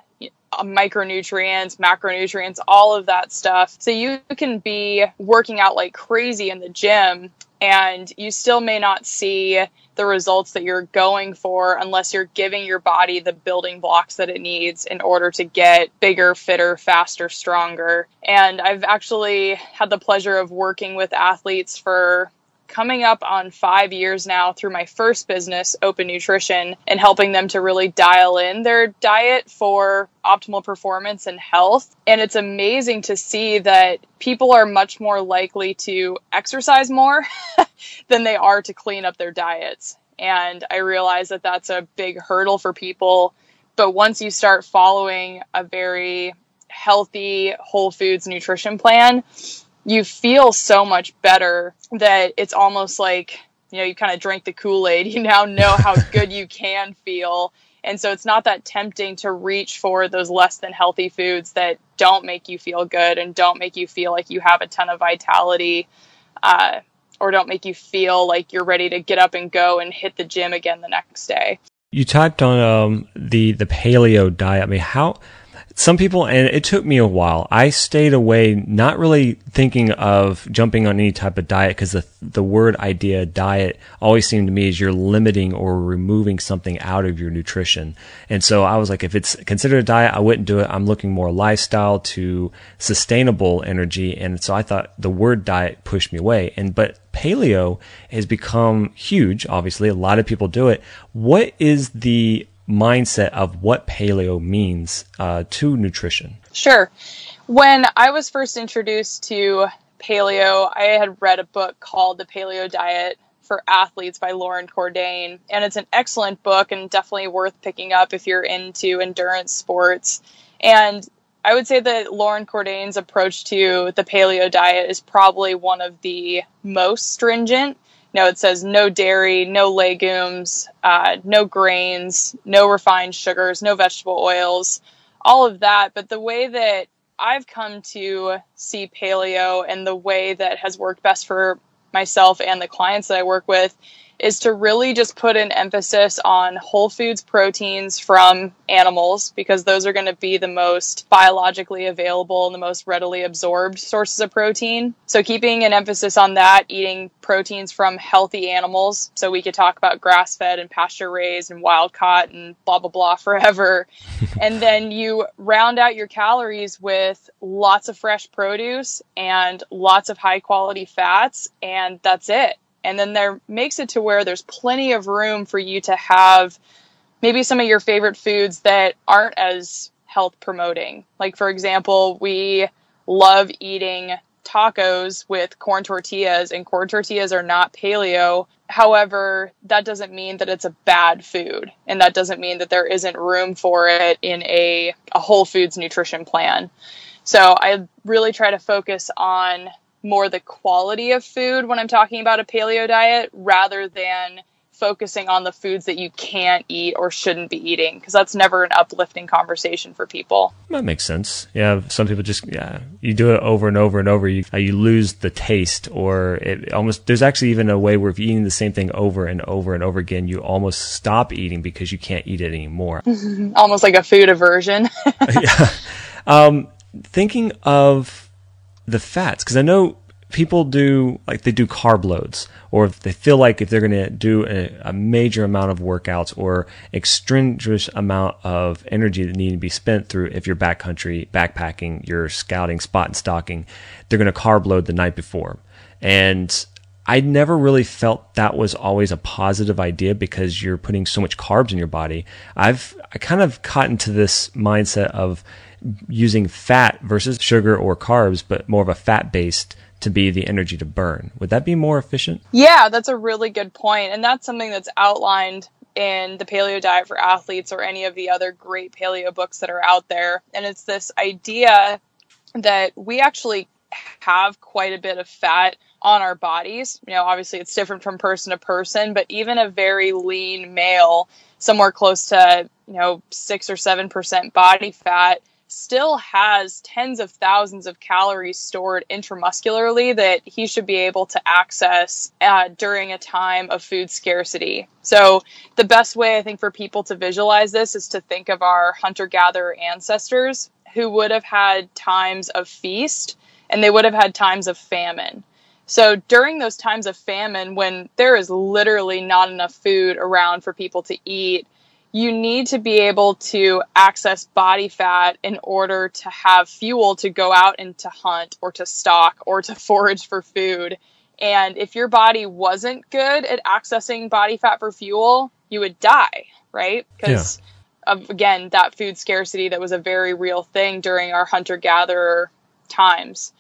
Uh, 0.54 0.64
micronutrients, 0.64 1.78
macronutrients, 1.78 2.60
all 2.68 2.94
of 2.94 3.06
that 3.06 3.32
stuff. 3.32 3.76
So 3.80 3.92
you 3.92 4.20
can 4.36 4.60
be 4.60 5.06
working 5.18 5.60
out 5.60 5.76
like 5.76 5.94
crazy 5.94 6.50
in 6.50 6.60
the 6.60 6.70
gym 6.70 7.32
and 7.62 8.12
you 8.18 8.32
still 8.32 8.60
may 8.60 8.80
not 8.80 9.06
see 9.06 9.64
the 9.96 10.06
results 10.06 10.54
that 10.54 10.64
you're 10.64 10.84
going 10.84 11.36
for 11.36 11.78
unless 11.78 12.14
you're 12.14 12.26
giving 12.26 12.66
your 12.66 12.80
body 12.80 13.20
the 13.20 13.34
building 13.34 13.80
blocks 13.80 14.16
that 14.16 14.30
it 14.30 14.42
needs 14.42 14.86
in 14.86 15.00
order 15.00 15.30
to 15.30 15.44
get 15.44 15.90
bigger, 16.00 16.34
fitter, 16.34 16.76
faster, 16.76 17.30
stronger. 17.30 18.08
And 18.24 18.60
I've 18.60 18.84
actually 18.84 19.56
had 19.56 19.90
the 19.92 20.00
pleasure 20.00 20.38
of 20.38 20.50
working 20.50 20.96
with 20.96 21.14
athletes 21.14 21.78
for 21.78 22.32
coming 22.72 23.04
up 23.04 23.22
on 23.22 23.52
five 23.52 23.94
years 23.94 24.26
now 24.26 24.54
through 24.54 24.72
my 24.72 24.86
first 24.86 25.28
business, 25.28 25.76
Open 25.82 26.08
Nutrition, 26.08 26.76
and 26.88 27.00
helping 27.00 27.34
them 27.34 27.50
to 27.50 27.62
really 27.62 27.90
dial 27.90 28.38
in 28.38 28.64
their 28.64 28.88
diet 28.88 29.50
for 29.50 30.10
optimal 30.26 30.64
performance 30.64 31.28
and 31.28 31.40
health. 31.40 31.96
And 32.08 32.20
it's 32.20 32.36
amazing 32.36 33.04
to 33.04 33.18
see 33.18 33.60
that 33.60 34.00
people 34.20 34.54
are 34.54 34.66
much 34.66 35.00
more 35.00 35.22
likely 35.22 35.76
to 35.76 36.18
exercise 36.32 36.90
more 36.90 37.24
than 38.08 38.24
they 38.24 38.38
are 38.38 38.62
to 38.64 38.74
clean 38.74 39.06
up 39.06 39.18
their 39.18 39.32
diets. 39.32 39.98
And 40.18 40.64
I 40.72 40.78
realize 40.78 41.30
that 41.30 41.44
that's 41.44 41.70
a 41.70 41.88
big 41.96 42.20
hurdle 42.20 42.58
for 42.58 42.74
people. 42.74 43.34
But 43.76 43.92
once 43.92 44.22
you 44.22 44.32
start 44.32 44.64
following 44.64 45.42
a 45.54 45.64
very 45.64 46.34
healthy 46.68 47.54
whole 47.60 47.92
foods 47.92 48.28
nutrition 48.28 48.78
plan, 48.78 49.24
you 49.86 50.04
feel 50.04 50.52
so 50.52 50.86
much 50.86 51.20
better 51.22 51.74
that 51.92 52.34
it's 52.38 52.54
almost 52.54 53.00
like 53.00 53.40
you 53.72 53.80
know, 53.80 53.86
you 53.86 53.96
kind 53.96 54.14
of 54.14 54.20
drink 54.20 54.44
the 54.44 54.54
Kool 54.54 54.88
Aid. 54.88 55.08
You 55.12 55.24
now 55.24 55.46
know 55.46 55.76
how 55.78 55.96
good 56.12 56.32
you 56.32 56.48
can 56.48 56.94
feel. 57.06 57.54
And 57.84 58.00
so 58.00 58.12
it's 58.12 58.26
not 58.26 58.44
that 58.44 58.64
tempting 58.64 59.16
to 59.18 59.32
reach 59.32 59.80
for 59.80 60.08
those 60.08 60.30
less 60.30 60.58
than 60.58 60.72
healthy 60.72 61.10
foods 61.10 61.54
that 61.54 61.80
don't 61.98 62.26
make 62.26 62.48
you 62.48 62.60
feel 62.60 62.86
good 62.86 63.18
and 63.18 63.34
don't 63.34 63.58
make 63.58 63.76
you 63.76 63.88
feel 63.88 64.12
like 64.12 64.30
you 64.30 64.40
have 64.40 64.62
a 64.62 64.68
ton 64.68 64.90
of 64.90 65.00
vitality 65.00 65.88
uh, 66.44 66.82
or 67.20 67.32
don't 67.32 67.48
make 67.48 67.66
you 67.66 67.74
feel 67.74 68.28
like 68.28 68.54
you're 68.54 68.64
ready 68.64 68.90
to 68.90 69.00
get 69.00 69.18
up 69.18 69.34
and 69.34 69.52
go 69.52 69.80
and 69.80 69.94
hit 69.94 70.16
the 70.16 70.24
gym 70.24 70.54
again 70.54 70.82
the 70.82 70.88
next 70.88 71.26
day. 71.26 71.60
You 71.92 72.06
typed 72.06 72.42
on 72.42 72.60
um, 72.60 73.08
the 73.16 73.52
the 73.52 73.66
paleo 73.66 74.36
diet. 74.36 74.64
I 74.64 74.66
mean, 74.66 74.80
how 74.80 75.20
some 75.76 75.98
people, 75.98 76.26
and 76.26 76.48
it 76.48 76.64
took 76.64 76.86
me 76.86 76.98
a 76.98 77.08
while. 77.08 77.48
I 77.50 77.70
stayed 77.70 78.14
away, 78.14 78.56
not 78.68 79.00
really 79.00 79.34
thinking 79.50 79.92
of 79.92 80.48
jumping 80.52 80.88
on 80.88 81.00
any 81.00 81.12
type 81.12 81.38
of 81.38 81.48
diet 81.48 81.72
because 81.72 81.92
the 81.92 82.06
the 82.22 82.44
word 82.44 82.76
idea 82.76 83.26
diet 83.26 83.80
always 84.00 84.28
seemed 84.28 84.48
to 84.48 84.54
me 84.54 84.70
as 84.70 84.80
you're 84.80 84.94
limiting 84.94 85.54
or 85.54 85.82
removing 85.82 86.38
something 86.38 86.80
out 86.80 87.04
of 87.04 87.20
your 87.20 87.32
nutrition. 87.32 87.96
And 88.30 88.44
so 88.44 88.64
I 88.64 88.78
was 88.78 88.90
like, 88.90 89.04
if 89.04 89.16
it's 89.16 89.36
considered 89.46 89.80
a 89.80 89.84
diet, 89.84 90.14
I 90.14 90.20
wouldn't 90.20 90.48
do 90.48 90.60
it. 90.60 90.68
I'm 90.70 90.86
looking 90.86 91.12
more 91.12 91.32
lifestyle 91.32 92.00
to 92.00 92.52
sustainable 92.78 93.64
energy. 93.66 94.16
And 94.16 94.42
so 94.42 94.54
I 94.54 94.62
thought 94.62 94.94
the 95.00 95.10
word 95.10 95.44
diet 95.44 95.84
pushed 95.84 96.14
me 96.14 96.20
away. 96.20 96.54
And 96.56 96.76
but 96.76 97.00
paleo 97.12 97.80
has 98.12 98.26
become 98.26 98.92
huge. 98.94 99.48
Obviously, 99.48 99.90
a 99.90 99.96
lot 99.96 100.20
of 100.20 100.26
people 100.26 100.48
do 100.48 100.70
it. 100.70 100.82
What 101.14 101.54
is 101.58 101.90
the 101.90 102.48
mindset 102.68 103.30
of 103.30 103.62
what 103.62 103.88
paleo 103.88 104.42
means 104.42 105.06
uh, 105.20 105.44
to 105.50 105.76
nutrition? 105.78 106.38
Sure. 106.52 106.90
When 107.48 107.86
I 107.96 108.12
was 108.12 108.30
first 108.30 108.58
introduced 108.58 109.24
to 109.30 109.68
paleo, 110.00 110.72
I 110.74 110.98
had 111.00 111.22
read 111.22 111.40
a 111.40 111.44
book 111.44 111.80
called 111.80 112.18
The 112.18 112.26
Paleo 112.26 112.70
Diet 112.70 113.18
for 113.42 113.64
Athletes 113.68 114.20
by 114.20 114.32
Loren 114.32 114.68
Cordain. 114.68 115.40
And 115.50 115.64
it's 115.66 115.76
an 115.76 115.88
excellent 115.92 116.42
book 116.44 116.72
and 116.72 116.90
definitely 116.90 117.28
worth 117.28 117.62
picking 117.62 117.92
up 117.92 118.14
if 118.14 118.28
you're 118.28 118.44
into 118.44 119.02
endurance 119.02 119.54
sports. 119.54 120.22
And 120.60 121.08
I 121.44 121.56
would 121.56 121.68
say 121.68 121.80
that 121.80 122.14
Loren 122.14 122.46
Cordain's 122.46 122.98
approach 122.98 123.46
to 123.46 123.92
the 123.96 124.04
paleo 124.04 124.50
diet 124.50 124.90
is 124.90 125.00
probably 125.00 125.56
one 125.56 125.82
of 125.82 126.00
the 126.02 126.44
most 126.64 127.12
stringent 127.12 127.78
know, 128.14 128.28
it 128.28 128.38
says 128.38 128.64
no 128.64 128.90
dairy, 128.90 129.46
no 129.46 129.74
legumes, 129.74 130.68
uh, 130.84 131.18
no 131.24 131.46
grains, 131.46 132.36
no 132.46 132.70
refined 132.70 133.16
sugars, 133.16 133.62
no 133.62 133.76
vegetable 133.76 134.20
oils, 134.20 134.82
all 135.22 135.46
of 135.46 135.62
that. 135.62 135.94
But 135.94 136.10
the 136.10 136.20
way 136.20 136.48
that 136.48 136.88
I've 137.18 137.48
come 137.48 137.82
to 137.94 138.38
see 138.56 138.90
paleo 138.90 139.64
and 139.68 139.86
the 139.86 139.96
way 139.96 140.34
that 140.34 140.58
has 140.60 140.78
worked 140.78 141.04
best 141.04 141.28
for 141.28 141.60
myself 141.94 142.42
and 142.42 142.62
the 142.62 142.68
clients 142.68 143.10
that 143.10 143.20
I 143.20 143.24
work 143.24 143.48
with 143.48 143.76
is 144.22 144.40
to 144.40 144.54
really 144.54 144.94
just 144.94 145.16
put 145.16 145.36
an 145.36 145.52
emphasis 145.52 146.20
on 146.24 146.56
whole 146.56 146.90
foods 146.90 147.24
proteins 147.24 147.98
from 147.98 148.54
animals 148.70 149.34
because 149.36 149.64
those 149.64 149.86
are 149.88 149.94
going 149.94 150.06
to 150.06 150.16
be 150.16 150.38
the 150.38 150.48
most 150.48 151.10
biologically 151.10 151.88
available 151.88 152.46
and 152.46 152.54
the 152.54 152.60
most 152.60 152.86
readily 152.86 153.24
absorbed 153.24 153.80
sources 153.80 154.20
of 154.20 154.30
protein. 154.32 154.94
So 155.08 155.24
keeping 155.24 155.64
an 155.64 155.74
emphasis 155.74 156.18
on 156.18 156.36
that, 156.36 156.66
eating 156.68 157.10
proteins 157.22 157.72
from 157.72 157.98
healthy 157.98 158.52
animals. 158.52 159.12
So 159.16 159.32
we 159.32 159.42
could 159.42 159.56
talk 159.56 159.78
about 159.78 160.00
grass 160.00 160.38
fed 160.38 160.60
and 160.60 160.70
pasture 160.70 161.10
raised 161.10 161.50
and 161.50 161.62
wild 161.62 161.92
caught 161.92 162.30
and 162.30 162.56
blah, 162.64 162.80
blah, 162.80 162.92
blah 162.92 163.16
forever. 163.16 163.88
and 164.42 164.62
then 164.62 164.92
you 164.92 165.26
round 165.38 165.80
out 165.80 165.96
your 165.96 166.08
calories 166.08 166.80
with 166.80 167.30
lots 167.42 167.90
of 167.90 167.98
fresh 167.98 168.32
produce 168.32 169.02
and 169.18 169.64
lots 169.72 170.10
of 170.10 170.20
high 170.20 170.40
quality 170.40 170.86
fats. 170.86 171.50
And 171.64 172.00
that's 172.04 172.30
it 172.30 172.56
and 172.84 172.98
then 172.98 173.14
there 173.14 173.40
makes 173.48 173.80
it 173.80 173.90
to 173.90 174.02
where 174.02 174.26
there's 174.26 174.42
plenty 174.42 174.94
of 174.94 175.08
room 175.08 175.46
for 175.46 175.60
you 175.60 175.82
to 175.82 175.96
have 175.96 176.58
maybe 177.22 177.44
some 177.44 177.60
of 177.60 177.68
your 177.68 177.80
favorite 177.80 178.18
foods 178.18 178.60
that 178.62 178.96
aren't 179.08 179.38
as 179.38 179.92
health 180.06 180.40
promoting. 180.40 181.06
Like 181.20 181.38
for 181.38 181.50
example, 181.50 182.18
we 182.20 182.68
love 183.08 183.50
eating 183.60 184.12
tacos 184.44 185.26
with 185.28 185.58
corn 185.60 185.84
tortillas 185.84 186.52
and 186.52 186.66
corn 186.66 186.88
tortillas 186.88 187.32
are 187.32 187.44
not 187.44 187.74
paleo. 187.74 188.48
However, 188.68 189.52
that 189.64 189.86
doesn't 189.86 190.14
mean 190.14 190.38
that 190.38 190.50
it's 190.50 190.66
a 190.66 190.76
bad 190.86 191.24
food 191.24 191.72
and 191.88 192.02
that 192.02 192.14
doesn't 192.14 192.40
mean 192.40 192.60
that 192.60 192.70
there 192.70 192.86
isn't 192.86 193.18
room 193.18 193.56
for 193.56 193.88
it 193.88 194.18
in 194.22 194.44
a, 194.44 194.94
a 195.12 195.20
whole 195.20 195.46
foods 195.46 195.78
nutrition 195.78 196.26
plan. 196.26 196.70
So 197.24 197.40
I 197.40 197.88
really 198.04 198.32
try 198.32 198.52
to 198.52 198.60
focus 198.60 199.12
on 199.16 199.70
more 200.04 200.30
the 200.30 200.40
quality 200.40 201.12
of 201.12 201.24
food 201.24 201.66
when 201.66 201.80
I'm 201.80 201.88
talking 201.88 202.22
about 202.22 202.40
a 202.40 202.44
paleo 202.44 202.88
diet 202.88 203.30
rather 203.34 203.88
than 203.88 204.42
focusing 204.82 205.30
on 205.30 205.44
the 205.44 205.52
foods 205.52 205.86
that 205.86 206.00
you 206.00 206.10
can't 206.10 206.66
eat 206.68 206.96
or 206.98 207.12
shouldn't 207.12 207.52
be 207.52 207.72
eating 207.72 208.00
because 208.00 208.12
that's 208.12 208.34
never 208.34 208.64
an 208.64 208.72
uplifting 208.76 209.28
conversation 209.28 209.94
for 209.94 210.08
people. 210.08 210.56
That 210.72 210.84
makes 210.84 211.06
sense. 211.06 211.46
Yeah, 211.54 211.82
some 211.88 212.08
people 212.08 212.24
just 212.24 212.48
yeah, 212.48 212.80
you 213.00 213.14
do 213.14 213.32
it 213.36 213.42
over 213.42 213.68
and 213.68 213.78
over 213.78 214.00
and 214.00 214.10
over, 214.10 214.28
you 214.28 214.44
uh, 214.52 214.58
you 214.58 214.76
lose 214.76 215.14
the 215.14 215.30
taste 215.30 215.88
or 215.92 216.38
it 216.38 216.74
almost 216.74 217.06
there's 217.06 217.22
actually 217.22 217.52
even 217.52 217.70
a 217.70 217.78
way 217.78 217.96
where 217.96 218.10
if 218.10 218.18
you're 218.18 218.30
eating 218.30 218.44
the 218.44 218.50
same 218.50 218.74
thing 218.74 218.90
over 218.96 219.28
and 219.28 219.44
over 219.44 219.76
and 219.76 219.84
over 219.84 220.00
again, 220.00 220.28
you 220.28 220.40
almost 220.40 220.94
stop 220.94 221.32
eating 221.32 221.62
because 221.62 221.92
you 221.92 222.00
can't 222.00 222.26
eat 222.26 222.42
it 222.42 222.48
anymore. 222.48 223.04
almost 223.56 223.84
like 223.84 223.94
a 223.94 224.02
food 224.02 224.30
aversion. 224.30 224.90
yeah. 225.30 225.70
Um, 226.26 226.70
thinking 227.04 227.52
of 227.62 228.31
the 228.92 229.00
fats 229.00 229.44
because 229.44 229.58
I 229.58 229.62
know 229.62 229.98
people 230.32 230.64
do 230.64 231.20
like 231.28 231.42
they 231.42 231.52
do 231.52 231.68
carb 231.68 232.06
loads 232.06 232.48
or 232.72 232.86
if 232.86 233.02
they 233.02 233.12
feel 233.12 233.38
like 233.38 233.62
if 233.62 233.70
they're 233.70 233.82
going 233.82 233.92
to 233.92 234.10
do 234.10 234.46
a, 234.48 234.74
a, 234.82 234.94
major 234.94 235.44
amount 235.44 235.72
of 235.72 235.80
workouts 235.80 236.38
or 236.38 236.68
extraneous 236.94 237.90
amount 237.96 238.38
of 238.44 238.86
energy 238.90 239.26
that 239.26 239.36
need 239.36 239.52
to 239.52 239.58
be 239.58 239.70
spent 239.70 240.08
through 240.08 240.28
if 240.28 240.48
you're 240.48 240.56
backcountry 240.56 241.28
backpacking 241.32 242.08
you're 242.08 242.30
scouting 242.30 242.80
spot 242.80 243.08
and 243.08 243.16
stalking 243.16 243.66
they're 244.08 244.20
going 244.20 244.32
to 244.32 244.40
carb 244.40 244.66
load 244.66 244.86
the 244.86 244.94
night 244.94 245.16
before 245.16 245.60
and 246.02 246.66
I 247.06 247.20
never 247.20 247.58
really 247.58 247.84
felt 247.84 248.36
that 248.36 248.56
was 248.56 248.76
always 248.76 249.12
a 249.12 249.18
positive 249.18 249.80
idea 249.80 250.14
because 250.14 250.62
you're 250.62 250.78
putting 250.78 251.06
so 251.06 251.20
much 251.20 251.36
carbs 251.36 251.72
in 251.72 251.78
your 251.78 251.88
body. 251.88 252.26
I've 252.56 252.96
I 253.12 253.18
kind 253.18 253.42
of 253.42 253.62
caught 253.64 253.90
into 253.90 254.12
this 254.12 254.50
mindset 254.52 255.08
of 255.08 255.44
using 256.08 256.48
fat 256.48 257.00
versus 257.02 257.38
sugar 257.42 257.76
or 257.76 257.96
carbs, 257.96 258.44
but 258.48 258.70
more 258.70 258.82
of 258.82 258.90
a 258.90 258.96
fat 258.96 259.32
based 259.32 259.76
to 260.02 260.10
be 260.10 260.32
the 260.32 260.48
energy 260.48 260.78
to 260.78 260.86
burn. 260.86 261.32
Would 261.40 261.52
that 261.52 261.66
be 261.66 261.76
more 261.76 261.98
efficient? 261.98 262.42
Yeah, 262.52 262.90
that's 262.90 263.08
a 263.08 263.16
really 263.16 263.50
good 263.50 263.74
point. 263.74 264.12
And 264.12 264.24
that's 264.24 264.46
something 264.46 264.70
that's 264.70 264.90
outlined 264.98 265.70
in 265.96 266.38
the 266.38 266.46
paleo 266.46 266.82
diet 266.82 267.08
for 267.08 267.20
athletes 267.20 267.72
or 267.72 267.82
any 267.82 268.06
of 268.06 268.16
the 268.16 268.30
other 268.30 268.52
great 268.52 268.94
paleo 268.94 269.34
books 269.34 269.60
that 269.60 269.70
are 269.70 269.84
out 269.84 270.08
there. 270.08 270.42
And 270.54 270.66
it's 270.66 270.84
this 270.84 271.12
idea 271.18 272.00
that 272.56 272.94
we 272.96 273.20
actually 273.20 273.68
have 274.22 274.60
quite 274.62 274.94
a 274.94 275.02
bit 275.02 275.18
of 275.18 275.28
fat 275.28 275.76
on 276.02 276.22
our 276.22 276.36
bodies. 276.36 277.00
You 277.06 277.14
know, 277.14 277.24
obviously 277.24 277.60
it's 277.60 277.76
different 277.76 278.04
from 278.04 278.18
person 278.18 278.52
to 278.52 278.58
person, 278.58 279.14
but 279.14 279.26
even 279.30 279.58
a 279.58 279.70
very 279.70 280.14
lean 280.14 280.74
male, 280.74 281.30
somewhere 281.60 281.92
close 281.92 282.28
to, 282.28 282.70
you 282.88 282.94
know, 282.94 283.22
six 283.30 283.70
or 283.70 283.78
seven 283.78 284.10
percent 284.10 284.54
body 284.54 284.92
fat 284.92 285.42
still 285.72 286.18
has 286.18 286.82
tens 286.82 287.20
of 287.20 287.32
thousands 287.32 287.88
of 287.88 288.00
calories 288.00 288.60
stored 288.60 289.06
intramuscularly 289.10 290.16
that 290.16 290.42
he 290.44 290.68
should 290.68 290.86
be 290.86 290.98
able 290.98 291.26
to 291.26 291.42
access 291.46 292.32
uh, 292.42 292.68
during 292.78 293.12
a 293.14 293.18
time 293.18 293.70
of 293.70 293.82
food 293.82 294.10
scarcity. 294.10 294.88
So, 295.02 295.42
the 295.78 295.86
best 295.86 296.16
way 296.16 296.38
I 296.38 296.42
think 296.42 296.60
for 296.60 296.72
people 296.72 297.04
to 297.04 297.16
visualize 297.16 297.72
this 297.72 297.96
is 297.96 298.10
to 298.10 298.22
think 298.22 298.50
of 298.50 298.62
our 298.62 298.92
hunter 298.92 299.28
gatherer 299.28 299.76
ancestors 299.76 300.70
who 300.94 301.10
would 301.10 301.32
have 301.32 301.46
had 301.46 301.94
times 301.96 302.50
of 302.50 302.68
feast 302.68 303.38
and 303.70 303.82
they 303.82 303.90
would 303.90 304.06
have 304.06 304.14
had 304.14 304.36
times 304.36 304.68
of 304.68 304.78
famine. 304.78 305.44
So 305.86 306.16
during 306.16 306.60
those 306.60 306.78
times 306.78 307.08
of 307.08 307.18
famine, 307.18 307.76
when 307.76 308.10
there 308.18 308.36
is 308.36 308.50
literally 308.50 309.22
not 309.22 309.50
enough 309.50 309.74
food 309.74 310.18
around 310.18 310.64
for 310.64 310.74
people 310.74 311.02
to 311.04 311.18
eat, 311.26 311.68
you 312.12 312.32
need 312.32 312.68
to 312.68 312.80
be 312.80 313.00
able 313.00 313.36
to 313.36 313.84
access 313.96 314.46
body 314.46 314.90
fat 314.90 315.38
in 315.44 315.60
order 315.64 316.10
to 316.10 316.30
have 316.30 316.68
fuel 316.68 317.16
to 317.16 317.30
go 317.30 317.54
out 317.54 317.76
and 317.80 317.98
to 318.00 318.10
hunt 318.10 318.58
or 318.62 318.72
to 318.74 318.86
stalk 318.86 319.38
or 319.46 319.62
to 319.62 319.76
forage 319.88 320.28
for 320.28 320.42
food. 320.42 320.98
And 321.40 321.78
if 321.78 321.96
your 321.96 322.08
body 322.08 322.46
wasn't 322.46 323.10
good 323.10 323.46
at 323.46 323.64
accessing 323.64 324.30
body 324.30 324.58
fat 324.58 324.80
for 324.80 324.92
fuel, 324.92 325.52
you 325.70 325.80
would 325.80 326.00
die, 326.00 326.48
right? 326.72 327.08
Because 327.16 327.60
yeah. 327.60 328.14
of 328.14 328.20
um, 328.20 328.26
again 328.30 328.70
that 328.70 328.96
food 328.96 329.18
scarcity 329.18 329.70
that 329.70 329.80
was 329.80 329.92
a 329.92 329.98
very 329.98 330.34
real 330.34 330.64
thing 330.64 331.02
during 331.02 331.32
our 331.32 331.46
hunter 331.46 331.78
gatherer 331.78 332.52
times. 332.90 333.54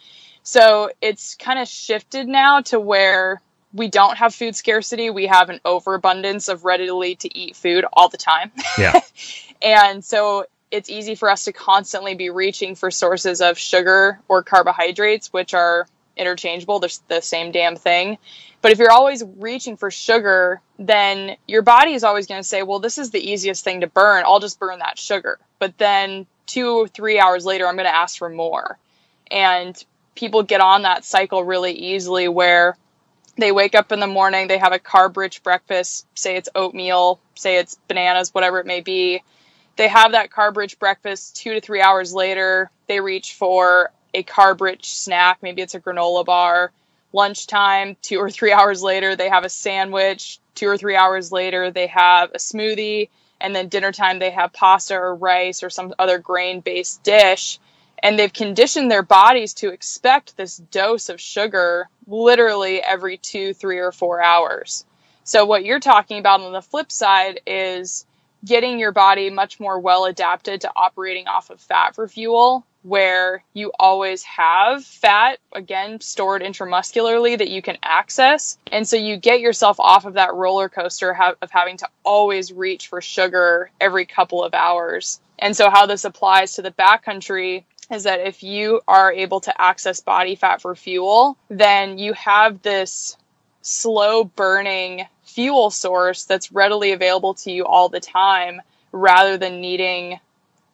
So 0.43 0.91
it's 1.01 1.35
kind 1.35 1.59
of 1.59 1.67
shifted 1.67 2.27
now 2.27 2.61
to 2.61 2.79
where 2.79 3.41
we 3.73 3.87
don't 3.87 4.17
have 4.17 4.33
food 4.33 4.55
scarcity. 4.55 5.09
We 5.09 5.27
have 5.27 5.49
an 5.49 5.59
overabundance 5.65 6.47
of 6.47 6.65
readily 6.65 7.15
to 7.15 7.37
eat 7.37 7.55
food 7.55 7.85
all 7.93 8.09
the 8.09 8.17
time. 8.17 8.51
Yeah. 8.77 8.99
and 9.61 10.03
so 10.03 10.45
it's 10.71 10.89
easy 10.89 11.15
for 11.15 11.29
us 11.29 11.45
to 11.45 11.53
constantly 11.53 12.15
be 12.15 12.29
reaching 12.29 12.75
for 12.75 12.91
sources 12.91 13.41
of 13.41 13.57
sugar 13.57 14.19
or 14.27 14.43
carbohydrates, 14.43 15.31
which 15.33 15.53
are 15.53 15.87
interchangeable. 16.15 16.79
They're 16.79 16.89
the 17.07 17.21
same 17.21 17.51
damn 17.51 17.75
thing. 17.75 18.17
But 18.61 18.71
if 18.71 18.79
you're 18.79 18.91
always 18.91 19.23
reaching 19.37 19.75
for 19.75 19.89
sugar, 19.89 20.61
then 20.77 21.35
your 21.47 21.61
body 21.61 21.93
is 21.93 22.03
always 22.03 22.27
going 22.27 22.41
to 22.41 22.47
say, 22.47 22.63
well, 22.63 22.79
this 22.79 22.97
is 22.97 23.11
the 23.11 23.19
easiest 23.19 23.63
thing 23.63 23.81
to 23.81 23.87
burn. 23.87 24.23
I'll 24.25 24.39
just 24.39 24.59
burn 24.59 24.79
that 24.79 24.99
sugar. 24.99 25.39
But 25.59 25.77
then 25.77 26.27
two 26.45 26.83
or 26.83 26.87
three 26.87 27.19
hours 27.19 27.45
later, 27.45 27.67
I'm 27.67 27.75
going 27.75 27.87
to 27.87 27.95
ask 27.95 28.17
for 28.17 28.29
more. 28.29 28.77
And 29.31 29.83
people 30.15 30.43
get 30.43 30.61
on 30.61 30.83
that 30.83 31.05
cycle 31.05 31.43
really 31.43 31.71
easily 31.71 32.27
where 32.27 32.77
they 33.37 33.51
wake 33.51 33.75
up 33.75 33.91
in 33.91 33.99
the 33.99 34.07
morning, 34.07 34.47
they 34.47 34.57
have 34.57 34.73
a 34.73 34.79
carb 34.79 35.17
rich 35.17 35.43
breakfast, 35.43 36.05
say 36.15 36.35
it's 36.35 36.49
oatmeal, 36.55 37.19
say 37.35 37.57
it's 37.57 37.77
bananas, 37.87 38.33
whatever 38.33 38.59
it 38.59 38.65
may 38.65 38.81
be. 38.81 39.23
They 39.77 39.87
have 39.87 40.11
that 40.11 40.29
carb 40.29 40.57
rich 40.57 40.79
breakfast 40.79 41.37
two 41.37 41.53
to 41.53 41.61
three 41.61 41.81
hours 41.81 42.13
later. 42.13 42.69
They 42.87 42.99
reach 42.99 43.33
for 43.33 43.91
a 44.13 44.23
carb 44.23 44.61
rich 44.61 44.93
snack. 44.93 45.39
Maybe 45.41 45.61
it's 45.61 45.75
a 45.75 45.79
granola 45.79 46.25
bar. 46.25 46.71
Lunchtime, 47.13 47.95
two 48.01 48.17
or 48.17 48.29
three 48.29 48.51
hours 48.53 48.83
later, 48.83 49.15
they 49.15 49.29
have 49.29 49.45
a 49.45 49.49
sandwich. 49.49 50.39
Two 50.53 50.67
or 50.67 50.77
three 50.77 50.95
hours 50.95 51.31
later, 51.31 51.71
they 51.71 51.87
have 51.87 52.31
a 52.31 52.37
smoothie. 52.37 53.09
And 53.39 53.55
then 53.55 53.69
dinner 53.69 53.91
time, 53.91 54.19
they 54.19 54.29
have 54.29 54.53
pasta 54.53 54.95
or 54.95 55.15
rice 55.15 55.63
or 55.63 55.69
some 55.69 55.95
other 55.97 56.19
grain 56.19 56.59
based 56.59 57.01
dish. 57.03 57.59
And 58.03 58.17
they've 58.17 58.33
conditioned 58.33 58.89
their 58.89 59.03
bodies 59.03 59.53
to 59.55 59.69
expect 59.69 60.35
this 60.35 60.57
dose 60.57 61.09
of 61.09 61.21
sugar 61.21 61.87
literally 62.07 62.81
every 62.81 63.17
two, 63.17 63.53
three, 63.53 63.77
or 63.77 63.91
four 63.91 64.21
hours. 64.21 64.85
So, 65.23 65.45
what 65.45 65.63
you're 65.63 65.79
talking 65.79 66.17
about 66.17 66.41
on 66.41 66.51
the 66.51 66.61
flip 66.61 66.91
side 66.91 67.41
is 67.45 68.05
getting 68.43 68.79
your 68.79 68.91
body 68.91 69.29
much 69.29 69.59
more 69.59 69.79
well 69.79 70.05
adapted 70.05 70.61
to 70.61 70.71
operating 70.75 71.27
off 71.27 71.49
of 71.49 71.61
fat 71.61 71.95
for 71.95 72.07
fuel 72.07 72.65
where 72.83 73.43
you 73.53 73.71
always 73.79 74.23
have 74.23 74.83
fat 74.83 75.37
again 75.53 76.01
stored 76.01 76.41
intramuscularly 76.41 77.37
that 77.37 77.49
you 77.49 77.61
can 77.61 77.77
access 77.83 78.57
and 78.71 78.87
so 78.87 78.95
you 78.95 79.17
get 79.17 79.39
yourself 79.39 79.79
off 79.79 80.05
of 80.05 80.15
that 80.15 80.33
roller 80.33 80.67
coaster 80.67 81.15
of 81.41 81.51
having 81.51 81.77
to 81.77 81.87
always 82.03 82.51
reach 82.51 82.87
for 82.87 82.99
sugar 82.99 83.69
every 83.79 84.05
couple 84.05 84.43
of 84.43 84.55
hours 84.55 85.19
and 85.37 85.55
so 85.55 85.69
how 85.69 85.85
this 85.85 86.05
applies 86.05 86.53
to 86.53 86.63
the 86.63 86.71
backcountry 86.71 87.63
is 87.91 88.03
that 88.03 88.21
if 88.21 88.43
you 88.43 88.81
are 88.87 89.11
able 89.11 89.41
to 89.41 89.61
access 89.61 90.01
body 90.01 90.35
fat 90.35 90.61
for 90.61 90.75
fuel 90.75 91.37
then 91.49 91.97
you 91.97 92.13
have 92.13 92.61
this 92.61 93.17
slow 93.61 94.23
burning 94.23 95.05
fuel 95.23 95.69
source 95.69 96.25
that's 96.25 96.51
readily 96.51 96.91
available 96.91 97.33
to 97.33 97.51
you 97.51 97.65
all 97.65 97.89
the 97.89 97.99
time 97.99 98.61
rather 98.91 99.37
than 99.37 99.61
needing 99.61 100.19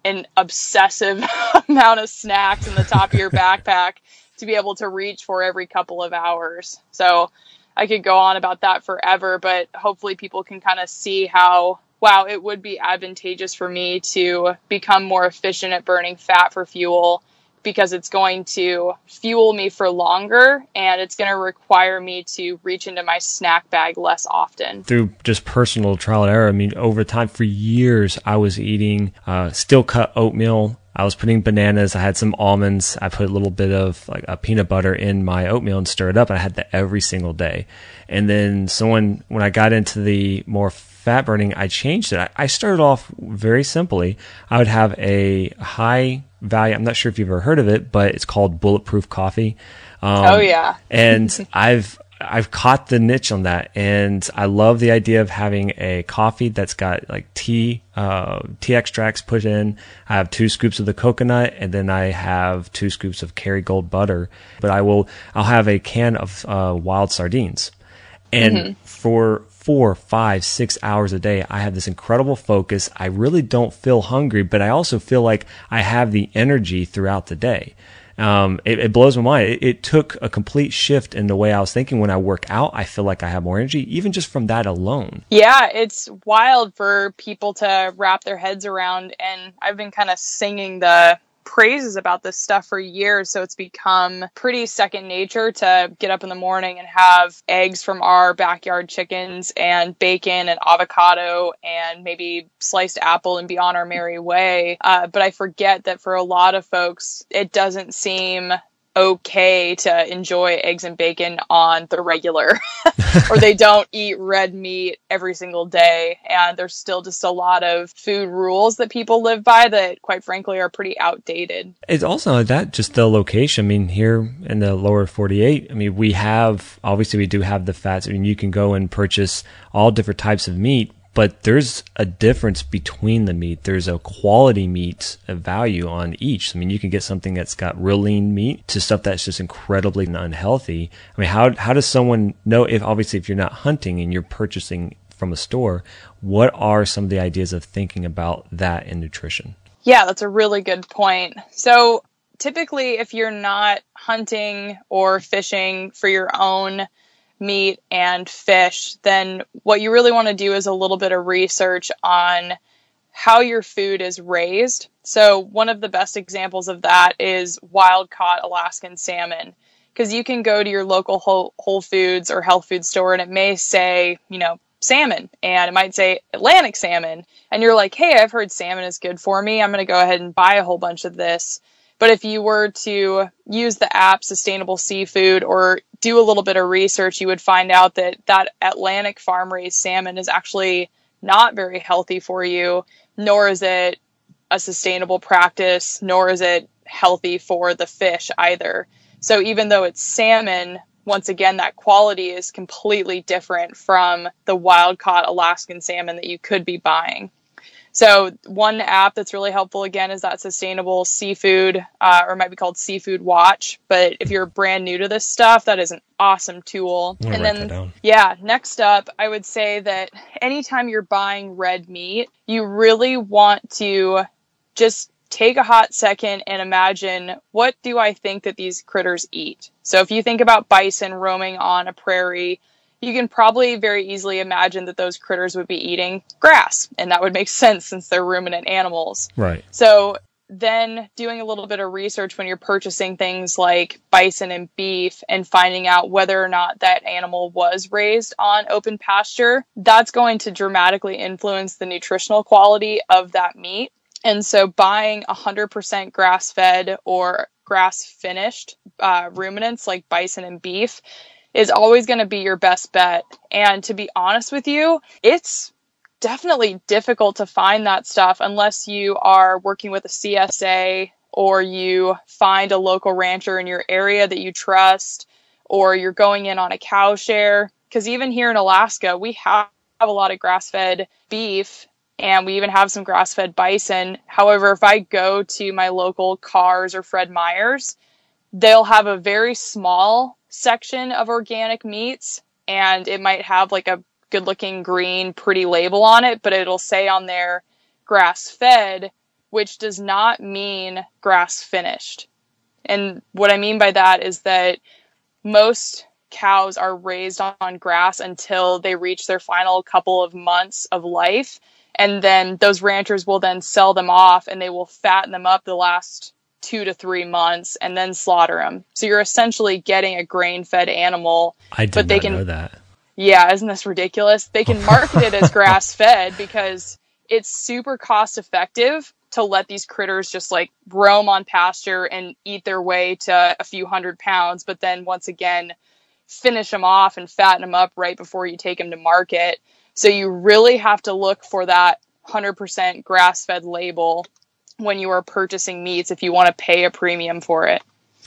an 0.04 0.26
obsessive 0.36 1.24
amount 1.70 2.00
of 2.00 2.10
snacks 2.10 2.68
in 2.68 2.76
the 2.76 2.84
top 2.84 3.14
of 3.14 3.20
your 3.20 3.30
backpack 3.32 3.94
to 4.38 4.46
be 4.46 4.56
able 4.56 4.76
to 4.76 4.88
reach 4.88 5.26
for 5.26 5.44
every 5.44 5.68
couple 5.68 6.02
of 6.02 6.14
hours. 6.14 6.80
So 6.92 7.32
I 7.76 7.88
could 7.88 8.04
go 8.04 8.18
on 8.18 8.38
about 8.38 8.62
that 8.62 8.84
forever, 8.86 9.38
but 9.38 9.70
hopefully 9.76 10.16
people 10.16 10.44
can 10.44 10.62
kind 10.62 10.80
of 10.80 10.90
see 10.90 11.26
how 11.26 11.80
wow, 12.00 12.26
it 12.30 12.42
would 12.42 12.62
be 12.62 12.80
advantageous 12.80 13.54
for 13.54 13.68
me 13.68 14.00
to 14.00 14.54
become 14.70 15.04
more 15.04 15.26
efficient 15.26 15.74
at 15.74 15.86
burning 15.86 16.16
fat 16.16 16.54
for 16.54 16.66
fuel 16.66 17.24
because 17.64 17.92
it's 17.92 18.08
going 18.08 18.46
to 18.46 18.94
fuel 19.08 19.52
me 19.52 19.68
for 19.68 19.90
longer 19.90 20.64
and 20.74 21.02
it's 21.02 21.16
going 21.16 21.30
to 21.30 21.36
require 21.36 22.00
me 22.00 22.24
to 22.24 22.58
reach 22.64 22.88
into 22.88 23.04
my 23.04 23.18
snack 23.18 23.70
bag 23.70 23.98
less 23.98 24.26
often. 24.26 24.84
Through 24.84 25.10
just 25.24 25.44
personal 25.44 25.98
trial 25.98 26.24
and 26.24 26.32
error, 26.32 26.48
I 26.48 26.54
mean, 26.54 26.74
over 26.78 27.04
time, 27.04 27.28
for 27.28 27.44
years, 27.44 28.18
I 28.26 28.38
was 28.38 28.58
eating 28.58 29.14
uh, 29.26 29.52
steel 29.52 29.84
cut 29.84 30.14
oatmeal. 30.16 30.80
I 30.96 31.04
was 31.04 31.14
putting 31.14 31.42
bananas. 31.42 31.94
I 31.94 32.00
had 32.00 32.16
some 32.16 32.34
almonds. 32.40 32.98
I 33.02 33.10
put 33.10 33.30
a 33.30 33.34
little 33.34 33.52
bit 33.52 33.72
of 33.72 34.08
like 34.08 34.24
a 34.30 34.38
peanut 34.38 34.70
butter 34.70 34.94
in 34.96 35.26
my 35.26 35.48
oatmeal 35.48 35.78
and 35.78 35.88
stir 35.88 36.10
it 36.10 36.18
up. 36.18 36.32
I 36.32 36.38
had 36.38 36.56
that 36.56 36.70
every 36.72 37.02
single 37.02 37.34
day. 37.34 37.68
And 38.08 38.30
then 38.30 38.68
someone, 38.70 39.24
when 39.28 39.44
I 39.44 39.50
got 39.50 39.74
into 39.74 40.02
the 40.02 40.44
more 40.48 40.72
fat 41.08 41.26
burning, 41.26 41.54
I 41.54 41.70
changed 41.70 42.12
it. 42.12 42.30
I 42.36 42.48
started 42.48 42.84
off 42.84 43.10
very 43.18 43.64
simply. 43.64 44.18
I 44.50 44.58
would 44.58 44.68
have 44.68 44.94
a 45.00 45.48
high 45.52 46.26
value. 46.42 46.76
I'm 46.76 46.84
not 46.84 46.98
sure 46.98 47.10
if 47.10 47.18
you've 47.18 47.30
ever 47.30 47.40
heard 47.40 47.60
of 47.60 47.70
it, 47.70 47.94
but 47.94 48.14
it's 48.14 48.26
called 48.26 48.60
Bulletproof 48.60 49.08
Coffee. 49.08 49.56
Um, 50.02 50.26
oh 50.26 50.40
yeah, 50.42 50.76
and 50.92 51.48
I've 51.54 51.98
I've 52.20 52.52
caught 52.52 52.88
the 52.88 53.00
niche 53.00 53.32
on 53.32 53.44
that, 53.44 53.72
and 53.74 54.30
I 54.36 54.48
love 54.48 54.82
the 54.82 54.92
idea 54.92 55.22
of 55.22 55.30
having 55.30 55.72
a 55.78 56.04
coffee 56.04 56.50
that's 56.50 56.74
got 56.74 57.08
like 57.08 57.34
tea 57.34 57.84
uh, 57.96 58.42
tea 58.60 58.76
extracts 58.76 59.22
put 59.22 59.46
in. 59.46 59.78
I 60.10 60.16
have 60.16 60.30
two 60.30 60.50
scoops 60.50 60.82
of 60.82 60.86
the 60.86 60.94
coconut, 60.94 61.54
and 61.58 61.74
then 61.74 61.90
I 61.90 62.08
have 62.08 62.70
two 62.74 62.90
scoops 62.90 63.24
of 63.24 63.34
Kerrygold 63.34 63.90
butter. 63.90 64.30
But 64.60 64.72
I 64.72 64.82
will 64.82 65.08
I'll 65.34 65.46
have 65.46 65.70
a 65.70 65.80
can 65.80 66.18
of 66.18 66.46
uh, 66.50 66.76
wild 66.78 67.14
sardines, 67.14 67.72
and 68.34 68.58
mm-hmm. 68.58 68.74
for 68.84 69.44
four, 69.68 69.96
five, 69.96 70.46
six 70.46 70.78
hours 70.82 71.12
a 71.12 71.20
day, 71.20 71.46
I 71.50 71.60
have 71.60 71.76
this 71.76 71.90
incredible 71.90 72.38
focus. 72.38 72.90
I 72.96 73.08
really 73.08 73.42
don't 73.42 73.74
feel 73.74 74.02
hungry, 74.02 74.42
but 74.42 74.62
I 74.62 74.70
also 74.70 74.98
feel 74.98 75.22
like 75.22 75.46
I 75.70 75.82
have 75.82 76.14
the 76.14 76.30
energy 76.34 76.86
throughout 76.86 77.26
the 77.26 77.36
day. 77.36 77.76
Um, 78.18 78.62
it, 78.64 78.80
it, 78.80 78.94
blows 78.94 79.18
my 79.18 79.24
mind. 79.24 79.50
It, 79.50 79.64
it, 79.64 79.84
took 79.84 80.16
a 80.22 80.30
complete 80.30 80.72
shift 80.72 81.14
in 81.14 81.28
the 81.28 81.36
way 81.36 81.52
I 81.52 81.60
was 81.60 81.74
thinking. 81.74 82.00
When 82.00 82.10
I 82.10 82.16
work 82.16 82.50
out, 82.50 82.72
I 82.74 82.86
feel 82.86 83.04
like 83.04 83.24
I 83.24 83.28
have 83.28 83.44
more 83.44 83.60
energy, 83.60 83.94
even 83.94 84.14
just 84.14 84.30
from 84.30 84.48
that 84.48 84.66
alone. 84.66 85.26
Yeah, 85.30 85.70
it's 85.74 86.08
wild 86.26 86.74
for 86.74 87.14
people 87.18 87.54
to 87.56 87.94
wrap 87.98 88.24
their 88.24 88.38
heads 88.38 88.66
around. 88.66 89.18
And 89.20 89.52
I've 89.62 89.76
been 89.76 89.92
kind 89.92 90.10
of 90.10 90.18
singing 90.18 90.80
the 90.80 91.20
praises 91.48 91.96
about 91.96 92.24
this 92.24 92.38
stuff 92.38 92.68
for 92.68 92.78
years. 92.78 93.30
So 93.32 93.42
it's 93.42 93.56
become 93.56 94.26
pretty 94.36 94.66
second 94.66 95.08
nature 95.08 95.54
to 95.54 95.96
get 95.98 96.12
up 96.12 96.22
in 96.24 96.30
the 96.30 96.36
morning 96.36 96.78
and 96.78 96.88
have 96.88 97.42
eggs 97.48 97.82
from 97.82 98.02
our 98.02 98.34
backyard 98.34 98.90
chickens 98.90 99.54
and 99.56 99.98
bacon 99.98 100.50
and 100.50 100.60
avocado 100.66 101.54
and 101.64 102.04
maybe 102.04 102.50
sliced 102.60 102.98
apple 103.02 103.38
and 103.38 103.48
be 103.48 103.58
on 103.58 103.78
our 103.78 103.86
merry 103.86 104.20
way. 104.20 104.78
Uh, 104.82 105.08
but 105.08 105.22
I 105.22 105.32
forget 105.32 105.86
that 105.86 106.02
for 106.02 106.16
a 106.16 106.24
lot 106.24 106.54
of 106.54 106.66
folks, 106.66 107.24
it 107.30 107.54
doesn't 107.54 107.94
seem 107.94 108.52
okay 108.98 109.76
to 109.76 110.12
enjoy 110.12 110.56
eggs 110.56 110.84
and 110.84 110.98
bacon 110.98 111.40
on 111.50 111.88
the 111.90 112.02
regular. 112.02 112.60
Or 113.32 113.38
they 113.38 113.56
don't 113.56 113.88
eat 113.92 114.20
red 114.20 114.54
meat 114.54 115.00
every 115.10 115.34
single 115.34 115.66
day 115.66 116.20
and 116.30 116.56
there's 116.56 116.76
still 116.76 117.02
just 117.02 117.24
a 117.24 117.32
lot 117.32 117.64
of 117.64 117.90
food 117.92 118.30
rules 118.30 118.76
that 118.76 118.92
people 118.92 119.24
live 119.24 119.44
by 119.44 119.70
that 119.70 120.02
quite 120.02 120.24
frankly 120.24 120.60
are 120.60 120.70
pretty 120.70 121.00
outdated. 121.00 121.74
It's 121.88 122.04
also 122.04 122.44
that 122.44 122.74
just 122.74 122.94
the 122.94 123.10
location. 123.10 123.66
I 123.66 123.68
mean 123.68 123.88
here 123.88 124.30
in 124.46 124.60
the 124.60 124.76
lower 124.76 125.08
48 125.08 125.68
i 125.72 125.74
mean 125.74 125.96
we 125.96 126.12
have 126.12 126.80
obviously 126.84 127.18
we 127.18 127.28
do 127.28 127.42
have 127.42 127.66
the 127.66 127.74
fats. 127.74 128.08
I 128.08 128.12
mean 128.12 128.26
you 128.26 128.36
can 128.36 128.52
go 128.52 128.74
and 128.74 128.92
purchase 128.92 129.44
all 129.74 129.90
different 129.90 130.20
types 130.20 130.48
of 130.48 130.58
meat 130.58 130.92
but 131.18 131.42
there's 131.42 131.84
a 131.96 132.06
difference 132.06 132.62
between 132.62 133.26
the 133.26 133.34
meat. 133.34 133.64
There's 133.64 133.88
a 133.88 133.98
quality 133.98 134.68
meat 134.68 135.18
a 135.28 135.34
value 135.34 135.88
on 135.88 136.16
each. 136.20 136.56
I 136.56 136.60
mean, 136.60 136.70
you 136.70 136.78
can 136.78 136.92
get 136.92 137.02
something 137.02 137.34
that's 137.34 137.56
got 137.56 137.84
real 137.84 137.98
lean 137.98 138.36
meat 138.36 138.68
to 138.68 138.80
stuff 138.80 139.02
that's 139.02 139.26
just 139.26 139.40
incredibly 139.40 140.06
unhealthy. 140.06 140.92
I 141.18 141.20
mean, 141.20 141.32
how 141.32 141.56
how 141.56 141.74
does 141.74 141.88
someone 141.88 142.36
know 142.46 142.66
if 142.66 142.84
obviously 142.84 143.18
if 143.18 143.28
you're 143.28 143.36
not 143.36 143.52
hunting 143.52 144.00
and 144.00 144.14
you're 144.14 144.22
purchasing 144.22 144.96
from 145.10 145.34
a 145.34 145.36
store, 145.36 145.84
what 146.22 146.52
are 146.54 146.86
some 146.86 147.06
of 147.06 147.10
the 147.10 147.20
ideas 147.20 147.52
of 147.52 147.64
thinking 147.64 148.06
about 148.06 148.46
that 148.52 148.86
in 148.86 149.00
nutrition? 149.00 149.56
Yeah, 149.82 150.06
that's 150.06 150.22
a 150.22 150.30
really 150.30 150.62
good 150.62 150.88
point. 150.88 151.36
So 151.50 152.04
typically 152.38 153.00
if 153.00 153.16
you're 153.16 153.32
not 153.32 153.82
hunting 153.96 154.78
or 154.88 155.20
fishing 155.20 155.90
for 155.90 156.08
your 156.08 156.30
own 156.40 156.88
meat 157.40 157.80
and 157.92 158.28
fish, 158.30 158.96
then 159.04 159.44
what 159.64 159.82
you 159.82 159.92
really 159.92 160.12
want 160.12 160.28
to 160.28 160.34
do 160.34 160.54
is 160.54 160.68
a 160.68 160.74
little 160.74 160.98
bit 160.98 161.12
of 161.12 161.28
research 161.28 161.92
on 162.04 162.54
how 163.12 163.40
your 163.40 163.64
food 163.64 164.02
is 164.02 164.20
raised. 164.20 164.90
So, 165.04 165.40
one 165.40 165.70
of 165.70 165.82
the 165.82 165.90
best 165.90 166.18
examples 166.18 166.68
of 166.68 166.84
that 166.84 167.14
is 167.20 167.60
wild 167.62 168.10
caught 168.10 168.44
Alaskan 168.44 168.98
salmon. 168.98 169.56
Because 169.94 170.14
you 170.14 170.24
can 170.24 170.44
go 170.44 170.64
to 170.64 170.70
your 170.70 170.86
local 170.86 171.18
Whole 171.18 171.82
Foods 171.82 172.30
or 172.30 172.44
health 172.44 172.66
food 172.66 172.86
store 172.86 173.14
and 173.14 173.22
it 173.22 173.30
may 173.30 173.56
say, 173.56 174.20
you 174.30 174.38
know, 174.38 174.60
salmon 174.80 175.30
and 175.42 175.68
it 175.68 175.74
might 175.74 175.96
say 175.96 176.20
Atlantic 176.34 176.76
salmon. 176.76 177.26
And 177.50 177.64
you're 177.64 177.76
like, 177.76 177.96
hey, 177.96 178.14
I've 178.14 178.32
heard 178.32 178.52
salmon 178.52 178.84
is 178.84 179.00
good 179.00 179.20
for 179.20 179.42
me. 179.42 179.62
I'm 179.62 179.72
going 179.72 179.86
to 179.86 179.92
go 179.92 180.00
ahead 180.00 180.22
and 180.22 180.36
buy 180.36 180.56
a 180.56 180.64
whole 180.64 180.78
bunch 180.78 181.06
of 181.06 181.16
this. 181.16 181.62
But 182.00 182.12
if 182.12 182.24
you 182.24 182.42
were 182.42 182.70
to 182.70 183.30
use 183.50 183.78
the 183.78 183.96
app 183.96 184.24
Sustainable 184.24 184.78
Seafood 184.78 185.44
or 185.44 185.80
do 186.02 186.20
a 186.20 186.22
little 186.22 186.44
bit 186.44 186.58
of 186.58 186.70
research, 186.70 187.22
you 187.22 187.28
would 187.28 187.42
find 187.42 187.72
out 187.72 187.96
that 187.96 188.18
that 188.26 188.54
Atlantic 188.62 189.20
farm 189.20 189.52
raised 189.52 189.78
salmon 189.78 190.18
is 190.18 190.28
actually 190.28 190.90
not 191.22 191.56
very 191.56 191.80
healthy 191.80 192.20
for 192.20 192.44
you, 192.44 192.86
nor 193.18 193.50
is 193.50 193.62
it 193.62 194.00
a 194.52 194.60
sustainable 194.60 195.20
practice, 195.20 196.02
nor 196.02 196.30
is 196.30 196.42
it 196.42 196.70
healthy 196.86 197.38
for 197.38 197.74
the 197.74 197.88
fish 197.88 198.32
either. 198.38 198.88
So 199.20 199.42
even 199.42 199.70
though 199.70 199.84
it's 199.84 200.02
salmon, 200.02 200.80
once 201.06 201.30
again, 201.30 201.58
that 201.58 201.76
quality 201.76 202.30
is 202.30 202.52
completely 202.52 203.22
different 203.22 203.76
from 203.76 204.30
the 204.46 204.56
wild 204.56 205.00
caught 205.00 205.28
Alaskan 205.28 205.82
salmon 205.82 206.18
that 206.18 206.26
you 206.26 206.38
could 206.38 206.66
be 206.66 206.78
buying. 206.78 207.32
So 207.98 208.30
one 208.46 208.80
app 208.80 209.16
that's 209.16 209.34
really 209.34 209.50
helpful 209.50 209.82
again 209.82 210.12
is 210.12 210.22
that 210.22 210.40
sustainable 210.40 211.04
seafood, 211.04 211.84
uh, 212.00 212.26
or 212.28 212.36
might 212.36 212.52
be 212.52 212.56
called 212.56 212.78
Seafood 212.78 213.24
Watch. 213.24 213.80
But 213.88 214.18
if 214.20 214.30
you're 214.30 214.46
brand 214.46 214.86
new 214.86 215.00
to 215.00 215.08
this 215.08 215.26
stuff, 215.26 215.66
that 215.66 215.80
is 215.80 215.90
an 215.90 216.02
awesome 216.20 216.62
tool. 216.62 217.18
And 217.26 217.44
then 217.44 217.92
yeah, 218.04 218.36
next 218.40 218.80
up, 218.80 219.10
I 219.18 219.28
would 219.28 219.48
say 219.48 219.80
that 219.80 220.12
anytime 220.40 220.90
you're 220.90 221.02
buying 221.02 221.58
red 221.58 221.90
meat, 221.90 222.30
you 222.46 222.66
really 222.66 223.18
want 223.18 223.68
to 223.78 224.26
just 224.76 225.12
take 225.32 225.58
a 225.58 225.64
hot 225.64 225.92
second 225.92 226.44
and 226.46 226.62
imagine 226.62 227.38
what 227.50 227.74
do 227.82 227.98
I 227.98 228.14
think 228.14 228.44
that 228.44 228.58
these 228.58 228.84
critters 228.84 229.28
eat? 229.32 229.72
So 229.82 230.02
if 230.02 230.12
you 230.12 230.22
think 230.22 230.42
about 230.42 230.70
bison 230.70 231.16
roaming 231.16 231.58
on 231.58 231.88
a 231.88 231.94
prairie, 231.94 232.62
you 233.02 233.14
can 233.14 233.28
probably 233.28 233.76
very 233.76 234.08
easily 234.08 234.40
imagine 234.40 234.86
that 234.86 234.98
those 234.98 235.18
critters 235.18 235.56
would 235.56 235.68
be 235.68 235.92
eating 235.92 236.24
grass, 236.40 236.90
and 236.98 237.12
that 237.12 237.22
would 237.22 237.34
make 237.34 237.50
sense 237.50 237.86
since 237.86 238.08
they're 238.08 238.26
ruminant 238.26 238.68
animals. 238.68 239.30
Right. 239.36 239.64
So 239.72 240.18
then 240.50 241.10
doing 241.16 241.42
a 241.42 241.46
little 241.46 241.68
bit 241.68 241.80
of 241.80 241.92
research 241.92 242.38
when 242.38 242.48
you're 242.48 242.58
purchasing 242.58 243.18
things 243.18 243.58
like 243.58 244.00
bison 244.12 244.52
and 244.52 244.74
beef 244.76 245.24
and 245.28 245.48
finding 245.48 245.88
out 245.88 246.10
whether 246.10 246.42
or 246.42 246.48
not 246.48 246.80
that 246.80 247.04
animal 247.04 247.50
was 247.52 247.92
raised 247.92 248.34
on 248.40 248.66
open 248.70 248.98
pasture, 248.98 249.66
that's 249.76 250.12
going 250.12 250.38
to 250.40 250.52
dramatically 250.52 251.16
influence 251.16 251.76
the 251.76 251.86
nutritional 251.86 252.44
quality 252.44 253.00
of 253.10 253.34
that 253.34 253.56
meat. 253.56 253.92
And 254.24 254.46
so 254.46 254.68
buying 254.68 255.24
100% 255.30 256.12
grass 256.12 256.52
fed 256.52 256.98
or 257.06 257.48
grass 257.66 258.06
finished 258.06 258.78
uh, 259.00 259.30
ruminants 259.34 259.86
like 259.86 260.08
bison 260.10 260.46
and 260.46 260.62
beef 260.62 261.02
is 261.58 261.72
always 261.72 262.06
going 262.06 262.20
to 262.20 262.28
be 262.28 262.42
your 262.42 262.56
best 262.56 262.94
bet. 262.94 263.24
And 263.52 263.84
to 263.86 263.96
be 263.96 264.10
honest 264.16 264.52
with 264.52 264.68
you, 264.68 265.02
it's 265.24 265.74
definitely 266.20 266.80
difficult 266.86 267.38
to 267.38 267.48
find 267.48 267.88
that 267.88 268.06
stuff 268.06 268.38
unless 268.42 268.88
you 268.88 269.16
are 269.16 269.58
working 269.58 269.90
with 269.90 270.06
a 270.06 270.08
CSA 270.08 271.12
or 271.34 271.62
you 271.64 272.16
find 272.28 272.72
a 272.72 272.78
local 272.78 273.12
rancher 273.12 273.60
in 273.60 273.66
your 273.66 273.84
area 273.90 274.28
that 274.28 274.40
you 274.40 274.54
trust 274.54 275.28
or 275.66 275.96
you're 275.96 276.12
going 276.12 276.46
in 276.46 276.60
on 276.60 276.72
a 276.72 276.78
cow 276.78 277.16
share 277.16 277.72
because 277.90 278.08
even 278.08 278.32
here 278.32 278.52
in 278.52 278.56
Alaska 278.56 279.18
we 279.18 279.34
have 279.34 279.68
a 280.00 280.06
lot 280.06 280.30
of 280.30 280.38
grass-fed 280.38 281.08
beef 281.28 281.88
and 282.20 282.46
we 282.46 282.58
even 282.58 282.70
have 282.70 282.92
some 282.92 283.04
grass-fed 283.04 283.56
bison. 283.56 284.20
However, 284.28 284.72
if 284.72 284.84
I 284.84 285.00
go 285.00 285.42
to 285.42 285.74
my 285.74 285.90
local 285.90 286.38
Carrs 286.38 286.94
or 286.94 287.02
Fred 287.02 287.32
Meyer's, 287.32 287.98
they'll 288.54 288.84
have 288.84 289.08
a 289.08 289.18
very 289.18 289.56
small 289.56 290.38
section 290.50 291.12
of 291.12 291.30
organic 291.30 291.84
meats 291.84 292.42
and 292.68 293.08
it 293.08 293.22
might 293.22 293.42
have 293.42 293.72
like 293.72 293.88
a 293.88 294.04
good 294.30 294.46
looking 294.46 294.84
green 294.84 295.34
pretty 295.34 295.66
label 295.66 296.04
on 296.04 296.24
it 296.24 296.42
but 296.42 296.54
it'll 296.54 296.78
say 296.78 297.08
on 297.08 297.26
there 297.26 297.64
grass 298.06 298.50
fed 298.50 299.12
which 299.50 299.78
does 299.78 300.00
not 300.00 300.40
mean 300.40 301.06
grass 301.22 301.62
finished 301.62 302.28
and 302.86 303.22
what 303.34 303.52
i 303.52 303.58
mean 303.58 303.78
by 303.78 303.92
that 303.92 304.24
is 304.24 304.42
that 304.42 304.80
most 305.44 306.06
cows 306.30 306.78
are 306.78 306.96
raised 306.96 307.42
on 307.62 307.78
grass 307.78 308.20
until 308.20 308.80
they 308.80 308.96
reach 308.96 309.28
their 309.28 309.40
final 309.40 309.82
couple 309.84 310.24
of 310.24 310.34
months 310.34 310.86
of 310.92 311.04
life 311.04 311.60
and 311.96 312.22
then 312.22 312.58
those 312.58 312.82
ranchers 312.82 313.26
will 313.26 313.40
then 313.40 313.62
sell 313.62 313.94
them 313.94 314.10
off 314.10 314.48
and 314.48 314.62
they 314.62 314.70
will 314.70 314.86
fatten 314.86 315.32
them 315.32 315.46
up 315.46 315.64
the 315.64 315.76
last 315.76 316.34
two 316.62 316.84
to 316.86 316.94
three 316.94 317.26
months 317.26 317.76
and 317.78 317.96
then 317.96 318.14
slaughter 318.14 318.58
them. 318.58 318.84
So 318.94 319.06
you're 319.06 319.22
essentially 319.22 319.80
getting 319.80 320.18
a 320.18 320.24
grain 320.24 320.64
fed 320.64 320.90
animal. 320.90 321.56
I 321.72 321.86
did 321.86 321.94
But 321.96 322.08
they 322.08 322.16
not 322.16 322.22
can- 322.22 322.34
know 322.34 322.44
that. 322.46 322.80
Yeah, 323.16 323.52
isn't 323.52 323.68
this 323.68 323.86
ridiculous? 323.88 324.46
They 324.50 324.64
can 324.64 324.84
market 324.86 325.24
it 325.24 325.34
as 325.34 325.50
grass 325.52 325.94
fed 325.94 326.38
because 326.38 327.00
it's 327.30 327.50
super 327.50 327.98
cost 327.98 328.38
effective 328.38 329.12
to 329.32 329.44
let 329.44 329.68
these 329.68 329.86
critters 329.86 330.30
just 330.30 330.52
like 330.52 330.70
roam 330.88 331.28
on 331.28 331.44
pasture 331.44 332.06
and 332.06 332.36
eat 332.46 332.64
their 332.64 332.82
way 332.82 333.16
to 333.16 333.56
a 333.60 333.64
few 333.64 333.86
hundred 333.88 334.20
pounds, 334.20 334.64
but 334.64 334.80
then 334.80 335.04
once 335.04 335.28
again, 335.28 335.74
finish 336.28 336.70
them 336.70 336.84
off 336.84 337.18
and 337.18 337.30
fatten 337.30 337.62
them 337.62 337.74
up 337.76 337.92
right 337.96 338.18
before 338.18 338.46
you 338.46 338.56
take 338.56 338.78
them 338.78 338.92
to 338.92 338.98
market. 338.98 339.60
So 339.96 340.08
you 340.10 340.30
really 340.30 340.78
have 340.78 341.02
to 341.04 341.14
look 341.14 341.44
for 341.44 341.66
that 341.66 342.00
100% 342.28 343.04
grass 343.04 343.46
fed 343.46 343.66
label 343.66 344.26
when 344.78 345.00
you 345.00 345.10
are 345.10 345.22
purchasing 345.22 345.84
meats 345.84 346.12
if 346.12 346.24
you 346.24 346.32
want 346.32 346.48
to 346.48 346.54
pay 346.54 346.86
a 346.86 346.92
premium 346.92 347.42
for 347.42 347.68
it. 347.68 347.82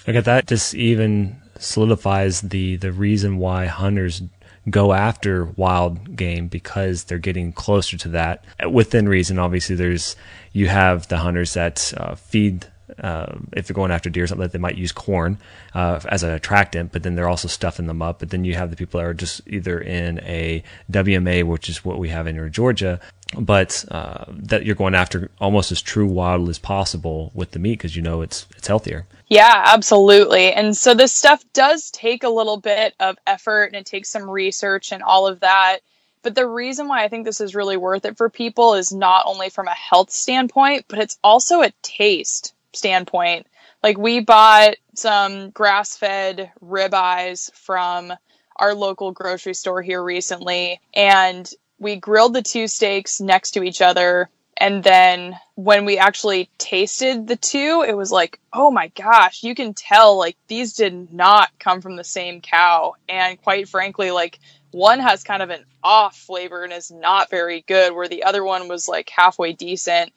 Okay, 0.09 0.21
that 0.21 0.47
just 0.47 0.75
even 0.75 1.37
solidifies 1.59 2.41
the 2.41 2.77
the 2.77 2.93
reason 2.93 3.37
why 3.37 3.67
hunters 3.67 4.23
go 4.69 4.93
after 4.93 5.45
wild 5.57 6.17
game 6.17 6.49
because 6.49 7.05
they're 7.05 7.19
getting 7.19 7.53
closer 7.53 7.97
to 7.97 8.09
that 8.09 8.45
within 8.71 9.09
reason. 9.09 9.39
Obviously, 9.39 9.77
there's 9.77 10.17
you 10.53 10.69
have 10.69 11.09
the 11.09 11.19
hunters 11.19 11.55
that 11.55 11.93
uh, 11.97 12.15
feed. 12.15 12.67
Uh, 13.01 13.39
if 13.53 13.67
they're 13.67 13.75
going 13.75 13.91
after 13.91 14.11
deer 14.11 14.25
or 14.25 14.27
something, 14.27 14.43
that 14.43 14.53
they 14.53 14.59
might 14.59 14.77
use 14.77 14.93
corn 14.93 15.39
uh, 15.75 16.01
as 16.09 16.23
an 16.23 16.31
attractant, 16.31 16.93
but 16.93 17.03
then 17.03 17.15
they're 17.15 17.29
also 17.29 17.49
stuffing 17.49 17.87
them 17.87 18.03
up. 18.03 18.19
But 18.19 18.31
then 18.31 18.45
you 18.45 18.55
have 18.55 18.71
the 18.71 18.77
people 18.77 19.01
that 19.01 19.07
are 19.07 19.15
just 19.15 19.41
either 19.47 19.81
in 19.81 20.21
a 20.21 20.63
WMA, 20.91 21.45
which 21.45 21.69
is 21.69 21.85
what 21.85 21.99
we 21.99 22.11
have 22.11 22.27
in 22.27 22.53
Georgia, 22.53 23.01
but 23.39 23.85
uh, 23.91 24.25
that 24.29 24.65
you're 24.65 24.75
going 24.75 24.95
after 24.95 25.31
almost 25.41 25.71
as 25.73 25.81
true 25.81 26.07
wild 26.07 26.49
as 26.49 26.59
possible 26.59 27.31
with 27.35 27.53
the 27.53 27.59
meat 27.59 27.79
because 27.79 27.95
you 27.95 28.03
know 28.03 28.23
it's 28.23 28.47
it's 28.57 28.67
healthier. 28.67 29.07
Yeah, 29.29 29.63
absolutely. 29.67 30.53
And 30.53 30.77
so 30.77 30.93
this 30.93 31.15
stuff 31.15 31.45
does 31.53 31.91
take 31.93 32.25
a 32.25 32.29
little 32.29 32.57
bit 32.57 32.95
of 32.99 33.17
effort 33.27 33.67
and 33.67 33.77
it 33.77 33.87
takes 33.87 34.09
some 34.09 34.29
research 34.29 34.91
and 34.91 35.03
all 35.03 35.29
of 35.29 35.41
that. 35.41 35.79
But 36.23 36.35
the 36.35 36.47
reason 36.47 36.89
why 36.89 37.05
I 37.05 37.09
think 37.09 37.25
this 37.25 37.41
is 37.41 37.55
really 37.55 37.77
worth 37.77 38.05
it 38.05 38.17
for 38.17 38.29
people 38.29 38.75
is 38.75 38.93
not 38.93 39.25
only 39.27 39.49
from 39.49 39.69
a 39.69 39.75
health 39.75 40.11
standpoint, 40.11 40.87
but 40.89 40.99
it's 40.99 41.19
also 41.23 41.63
a 41.63 41.73
taste 41.83 42.55
standpoint. 42.73 43.47
Like 43.83 43.99
we 43.99 44.21
bought 44.21 44.75
some 44.95 45.51
grass 45.51 45.97
fed 45.97 46.53
ribeyes 46.63 47.53
from 47.55 48.13
our 48.57 48.75
local 48.75 49.13
grocery 49.13 49.55
store 49.55 49.83
here 49.83 50.03
recently 50.03 50.81
and 50.95 51.51
we 51.79 51.97
grilled 51.97 52.35
the 52.35 52.43
two 52.43 52.69
steaks 52.69 53.21
next 53.21 53.53
to 53.53 53.63
each 53.63 53.81
other 53.81 54.29
and 54.59 54.85
then 54.85 55.35
when 55.55 55.87
we 55.87 55.97
actually 55.97 56.51
tasted 56.59 57.27
the 57.27 57.37
two 57.37 57.83
it 57.89 57.97
was 57.97 58.13
like 58.13 58.39
oh 58.53 58.71
my 58.71 58.89
gosh 58.89 59.43
you 59.43 59.55
can 59.55 59.73
tell 59.73 60.19
like 60.19 60.37
these 60.47 60.75
did 60.75 61.13
not 61.13 61.49
come 61.59 61.81
from 61.81 61.97
the 61.97 62.05
same 62.05 62.43
cow 62.43 62.95
and 63.09 63.41
quite 63.43 63.67
frankly 63.67 64.11
like 64.11 64.39
one 64.73 65.01
has 65.01 65.25
kind 65.25 65.43
of 65.43 65.49
an 65.49 65.65
off 65.83 66.17
flavor 66.17 66.63
and 66.63 66.73
is 66.73 66.91
not 66.91 67.31
very 67.31 67.65
good 67.67 67.95
where 67.95 68.09
the 68.09 68.25
other 68.25 68.45
one 68.45 68.69
was 68.69 68.87
like 68.87 69.09
halfway 69.09 69.55
decent 69.55 70.13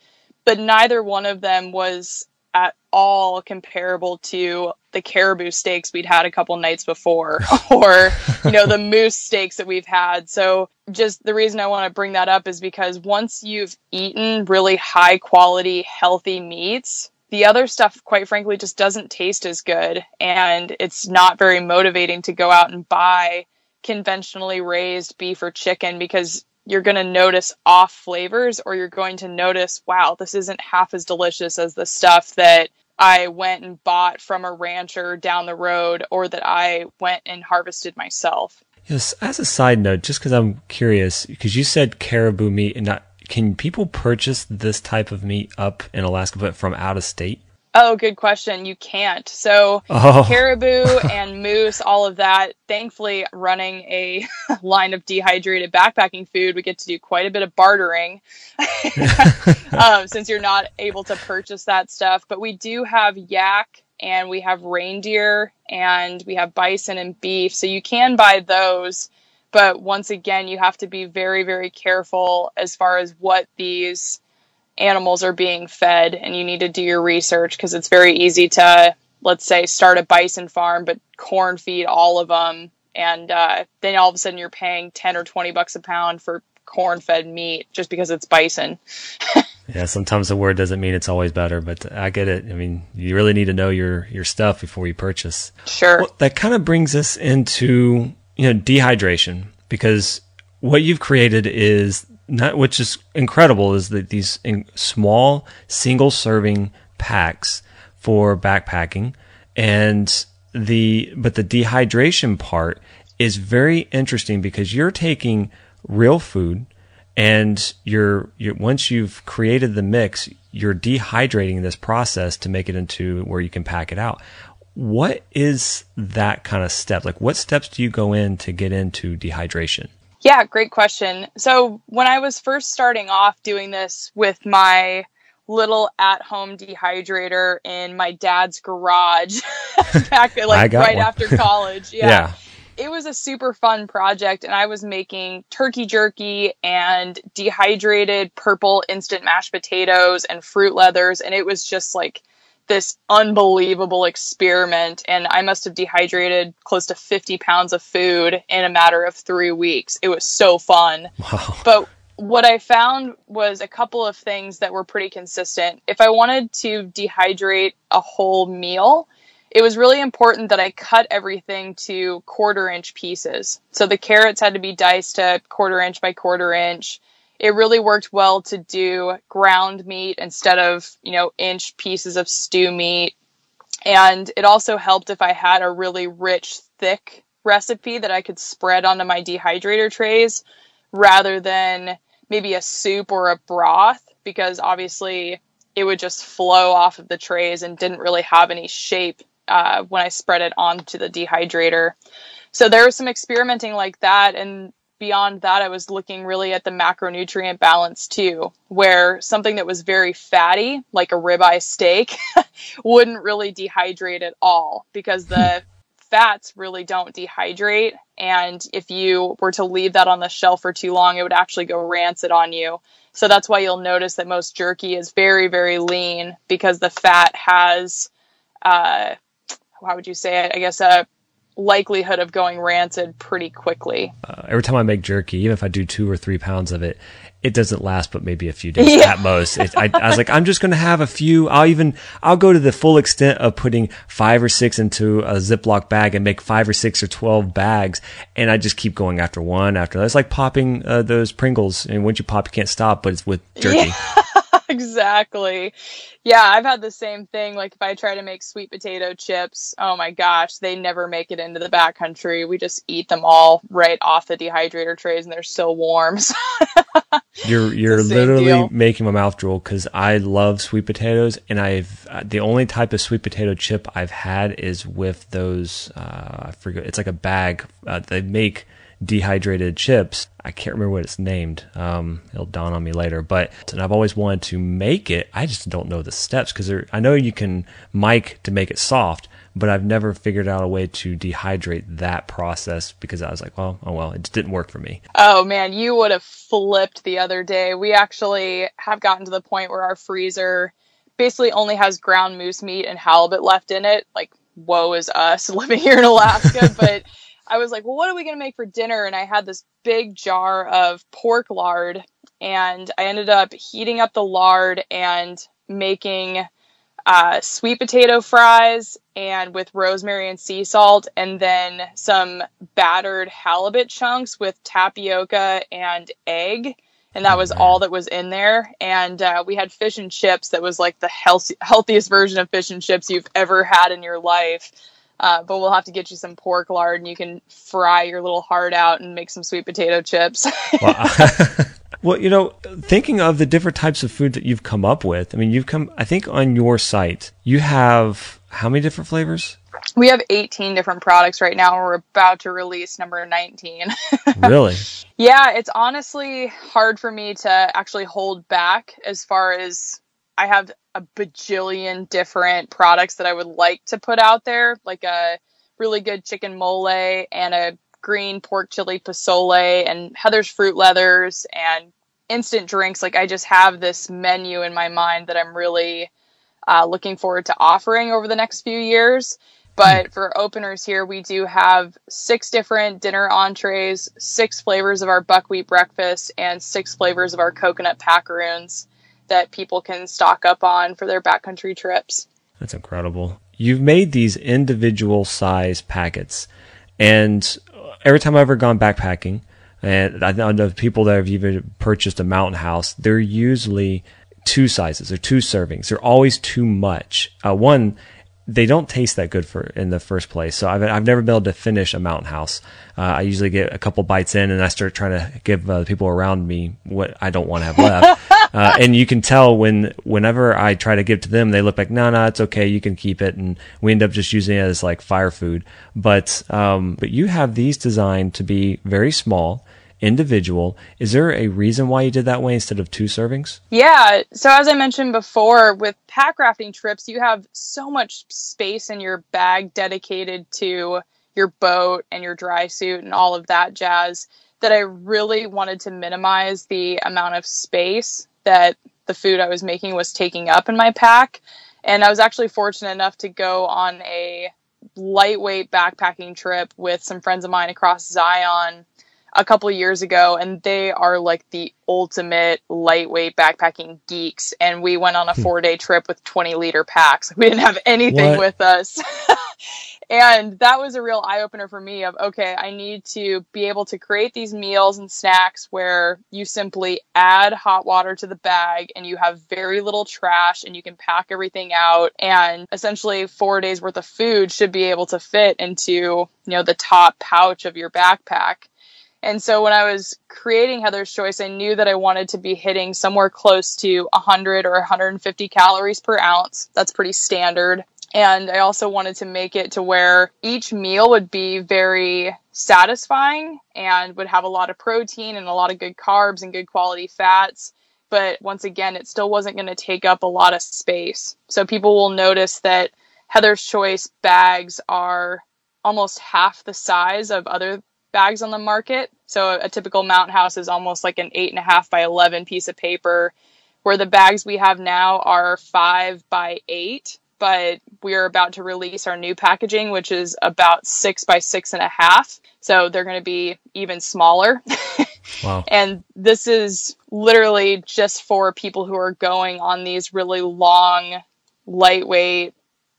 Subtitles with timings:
[0.45, 6.27] but neither one of them was at all comparable to the caribou steaks we'd had
[6.27, 7.39] a couple nights before
[7.71, 8.11] or
[8.45, 10.29] you know the moose steaks that we've had.
[10.29, 14.45] So just the reason i want to bring that up is because once you've eaten
[14.45, 20.05] really high quality healthy meats the other stuff quite frankly just doesn't taste as good.
[20.19, 23.47] And it's not very motivating to go out and buy
[23.81, 29.17] conventionally raised beef or chicken because you're going to notice off flavors or you're going
[29.17, 33.83] to notice, wow, this isn't half as delicious as the stuff that I went and
[33.83, 38.63] bought from a rancher down the road or that I went and harvested myself.
[38.87, 39.13] Yes.
[39.21, 43.03] As a side note, just because I'm curious, because you said caribou meat, and not
[43.29, 47.41] can people purchase this type of meat up in Alaska, but from out of state?
[47.75, 48.65] Oh, good question.
[48.65, 49.27] You can't.
[49.27, 50.23] So, Oh.
[50.27, 52.53] caribou and moose, all of that.
[52.67, 54.27] Thankfully, running a
[54.61, 58.21] line of dehydrated backpacking food, we get to do quite a bit of bartering
[59.71, 62.25] um, since you're not able to purchase that stuff.
[62.27, 67.55] But we do have yak and we have reindeer and we have bison and beef.
[67.55, 69.09] So you can buy those.
[69.51, 74.19] But once again, you have to be very, very careful as far as what these
[74.77, 78.49] animals are being fed and you need to do your research because it's very easy
[78.49, 83.65] to let's say start a bison farm but corn feed all of them and uh,
[83.81, 86.99] then all of a sudden you're paying 10 or 20 bucks a pound for corn
[86.99, 88.79] fed meat just because it's bison.
[89.67, 92.45] yeah, sometimes the word doesn't mean it's always better, but I get it.
[92.45, 95.51] I mean, you really need to know your your stuff before you purchase.
[95.65, 95.99] Sure.
[95.99, 100.21] Well, that kind of brings us into you know dehydration because
[100.59, 104.39] what you've created is not which is incredible is that these
[104.75, 107.61] small single serving packs
[107.97, 109.13] for backpacking
[109.55, 112.79] and the but the dehydration part
[113.19, 115.51] is very interesting because you're taking
[115.87, 116.65] real food
[117.15, 122.75] and you're, you're once you've created the mix you're dehydrating this process to make it
[122.75, 124.21] into where you can pack it out.
[124.75, 127.05] What is that kind of step?
[127.05, 129.89] Like what steps do you go in to get into dehydration
[130.23, 135.03] yeah great question so when i was first starting off doing this with my
[135.47, 139.41] little at-home dehydrator in my dad's garage
[140.09, 141.05] back like right one.
[141.05, 142.07] after college yeah.
[142.07, 142.33] yeah
[142.77, 148.83] it was a super fun project and I was making turkey jerky and dehydrated purple
[148.89, 152.23] instant mashed potatoes and fruit leathers and it was just like
[152.67, 158.63] this unbelievable experiment and I must have dehydrated close to 50 pounds of food in
[158.63, 159.97] a matter of 3 weeks.
[160.01, 161.09] It was so fun.
[161.19, 161.57] Wow.
[161.65, 165.81] But what I found was a couple of things that were pretty consistent.
[165.87, 169.07] If I wanted to dehydrate a whole meal,
[169.49, 173.61] it was really important that I cut everything to quarter inch pieces.
[173.71, 177.01] So the carrots had to be diced to quarter inch by quarter inch.
[177.39, 182.29] It really worked well to do ground meat instead of, you know, inch pieces of
[182.29, 183.15] stew meat.
[183.85, 188.39] And it also helped if I had a really rich, thick recipe that I could
[188.39, 190.43] spread onto my dehydrator trays
[190.91, 191.97] rather than
[192.29, 195.41] maybe a soup or a broth because obviously
[195.75, 199.83] it would just flow off of the trays and didn't really have any shape uh,
[199.83, 201.91] when I spread it onto the dehydrator.
[202.51, 204.35] So there was some experimenting like that.
[204.35, 204.71] And
[205.03, 209.81] beyond that, I was looking really at the macronutrient balance too, where something that was
[209.81, 212.15] very fatty, like a ribeye steak,
[212.85, 215.61] wouldn't really dehydrate at all because the
[216.09, 217.95] fats really don't dehydrate.
[218.17, 221.33] And if you were to leave that on the shelf for too long, it would
[221.33, 222.79] actually go rancid on you.
[223.11, 227.35] So that's why you'll notice that most jerky is very, very lean because the fat
[227.35, 228.09] has
[228.61, 229.15] uh,
[229.85, 230.53] how would you say it?
[230.55, 231.05] I guess a
[231.55, 234.13] likelihood of going rancid pretty quickly.
[234.23, 236.83] Uh, every time I make jerky, even if I do two or three pounds of
[236.83, 236.97] it,
[237.43, 239.13] it doesn't last but maybe a few days yeah.
[239.13, 239.57] at most.
[239.57, 241.49] It, I, I, was like, I'm just going to have a few.
[241.49, 245.35] I'll even, I'll go to the full extent of putting five or six into a
[245.35, 247.99] Ziploc bag and make five or six or 12 bags.
[248.35, 250.05] And I just keep going after one after that.
[250.05, 251.85] It's like popping uh, those Pringles.
[251.85, 253.89] And once you pop, you can't stop, but it's with jerky.
[253.89, 254.23] Yeah.
[254.73, 255.73] exactly.
[256.23, 257.55] Yeah, I've had the same thing.
[257.55, 261.31] Like if I try to make sweet potato chips, oh my gosh, they never make
[261.31, 262.47] it into the backcountry.
[262.47, 266.17] We just eat them all right off the dehydrator trays, and they're so warm.
[267.45, 268.69] you're you're literally deal.
[268.71, 272.93] making my mouth drool because I love sweet potatoes, and I've uh, the only type
[272.93, 275.91] of sweet potato chip I've had is with those.
[275.95, 276.85] Uh, I forget.
[276.85, 277.65] It's like a bag.
[277.85, 278.65] Uh, they make
[279.03, 280.27] dehydrated chips.
[280.45, 281.65] I can't remember what it's named.
[281.73, 283.21] Um, it'll dawn on me later.
[283.21, 285.29] But and I've always wanted to make it.
[285.33, 288.77] I just don't know the steps because I know you can mic to make it
[288.77, 293.41] soft, but I've never figured out a way to dehydrate that process because I was
[293.41, 295.01] like, well, oh well, it didn't work for me.
[295.15, 297.73] Oh man, you would have flipped the other day.
[297.73, 300.73] We actually have gotten to the point where our freezer
[301.17, 304.07] basically only has ground moose meat and halibut left in it.
[304.15, 307.03] Like, woe is us living here in Alaska, but
[307.53, 309.05] I was like, well, what are we going to make for dinner?
[309.05, 312.03] And I had this big jar of pork lard,
[312.41, 315.37] and I ended up heating up the lard and
[315.69, 316.43] making
[317.05, 322.41] uh, sweet potato fries and with rosemary and sea salt, and then some
[322.73, 326.73] battered halibut chunks with tapioca and egg.
[327.13, 328.73] And that was all that was in there.
[328.81, 332.49] And uh, we had fish and chips that was like the healthy, healthiest version of
[332.49, 334.71] fish and chips you've ever had in your life.
[335.23, 338.21] Uh, but we'll have to get you some pork lard and you can fry your
[338.21, 340.45] little heart out and make some sweet potato chips.
[342.03, 342.49] well, you know,
[342.81, 345.65] thinking of the different types of food that you've come up with, I mean, you've
[345.65, 349.55] come, I think on your site, you have how many different flavors?
[349.95, 351.77] We have 18 different products right now.
[351.77, 353.87] We're about to release number 19.
[354.39, 354.75] really?
[355.17, 360.01] Yeah, it's honestly hard for me to actually hold back as far as
[360.37, 365.03] I have a bajillion different products that I would like to put out there, like
[365.03, 365.37] a
[365.77, 371.91] really good chicken mole and a green pork chili pozole and Heather's fruit leathers and
[372.29, 373.01] instant drinks.
[373.01, 376.09] Like I just have this menu in my mind that I'm really
[376.67, 379.37] uh, looking forward to offering over the next few years.
[379.75, 385.21] But for openers here, we do have six different dinner entrees, six flavors of our
[385.21, 388.87] buckwheat breakfast, and six flavors of our coconut packaroons
[389.27, 392.27] that people can stock up on for their backcountry trips.
[392.59, 393.39] That's incredible.
[393.55, 396.47] You've made these individual size packets,
[396.99, 397.57] and
[398.03, 399.41] every time I've ever gone backpacking,
[399.81, 404.03] and I know people that have even purchased a mountain house, they're usually
[404.45, 405.89] two sizes or two servings.
[405.89, 407.33] They're always too much.
[407.45, 407.97] Uh, one,
[408.47, 410.55] they don't taste that good for in the first place.
[410.55, 412.61] So I've I've never been able to finish a mountain house.
[412.97, 415.85] Uh, I usually get a couple bites in, and I start trying to give uh,
[415.85, 418.31] people around me what I don't want to have left.
[418.53, 421.77] uh, and you can tell when whenever I try to give to them, they look
[421.77, 424.57] like, no, no, it's okay, you can keep it, and we end up just using
[424.57, 425.63] it as like fire food.
[425.95, 429.65] But um, but you have these designed to be very small
[430.03, 430.77] individual.
[430.99, 433.61] Is there a reason why you did that way instead of two servings?
[433.69, 434.23] Yeah.
[434.33, 438.99] So as I mentioned before, with pack rafting trips, you have so much space in
[438.99, 441.01] your bag dedicated to
[441.35, 444.27] your boat and your dry suit and all of that jazz
[444.59, 449.63] that I really wanted to minimize the amount of space that the food I was
[449.63, 451.41] making was taking up in my pack.
[451.83, 454.49] And I was actually fortunate enough to go on a
[454.97, 458.85] lightweight backpacking trip with some friends of mine across Zion
[459.35, 464.53] a couple years ago, and they are like the ultimate lightweight backpacking geeks.
[464.59, 465.41] And we went on a hmm.
[465.41, 467.31] four day trip with 20 liter packs.
[467.43, 468.39] We didn't have anything what?
[468.39, 469.01] with us.
[470.09, 473.65] and that was a real eye opener for me of okay, I need to be
[473.65, 478.35] able to create these meals and snacks where you simply add hot water to the
[478.35, 483.27] bag and you have very little trash and you can pack everything out and essentially
[483.27, 487.17] 4 days worth of food should be able to fit into, you know, the top
[487.19, 488.67] pouch of your backpack.
[489.23, 492.55] And so when I was creating Heather's Choice, I knew that I wanted to be
[492.55, 496.69] hitting somewhere close to 100 or 150 calories per ounce.
[496.73, 497.85] That's pretty standard.
[498.13, 503.59] And I also wanted to make it to where each meal would be very satisfying
[503.73, 506.67] and would have a lot of protein and a lot of good carbs and good
[506.67, 507.71] quality fats.
[508.09, 511.37] But once again, it still wasn't going to take up a lot of space.
[511.47, 512.91] So people will notice that
[513.27, 515.39] Heather's Choice bags are
[515.81, 517.81] almost half the size of other
[518.13, 519.11] bags on the market.
[519.25, 522.45] So a typical mountain house is almost like an eight and a half by 11
[522.45, 523.33] piece of paper,
[523.81, 527.19] where the bags we have now are five by eight.
[527.39, 531.73] But we are about to release our new packaging, which is about six by six
[531.73, 532.39] and a half.
[532.61, 534.61] So they're going to be even smaller.
[535.43, 535.65] wow.
[535.67, 541.21] And this is literally just for people who are going on these really long,
[541.65, 542.53] lightweight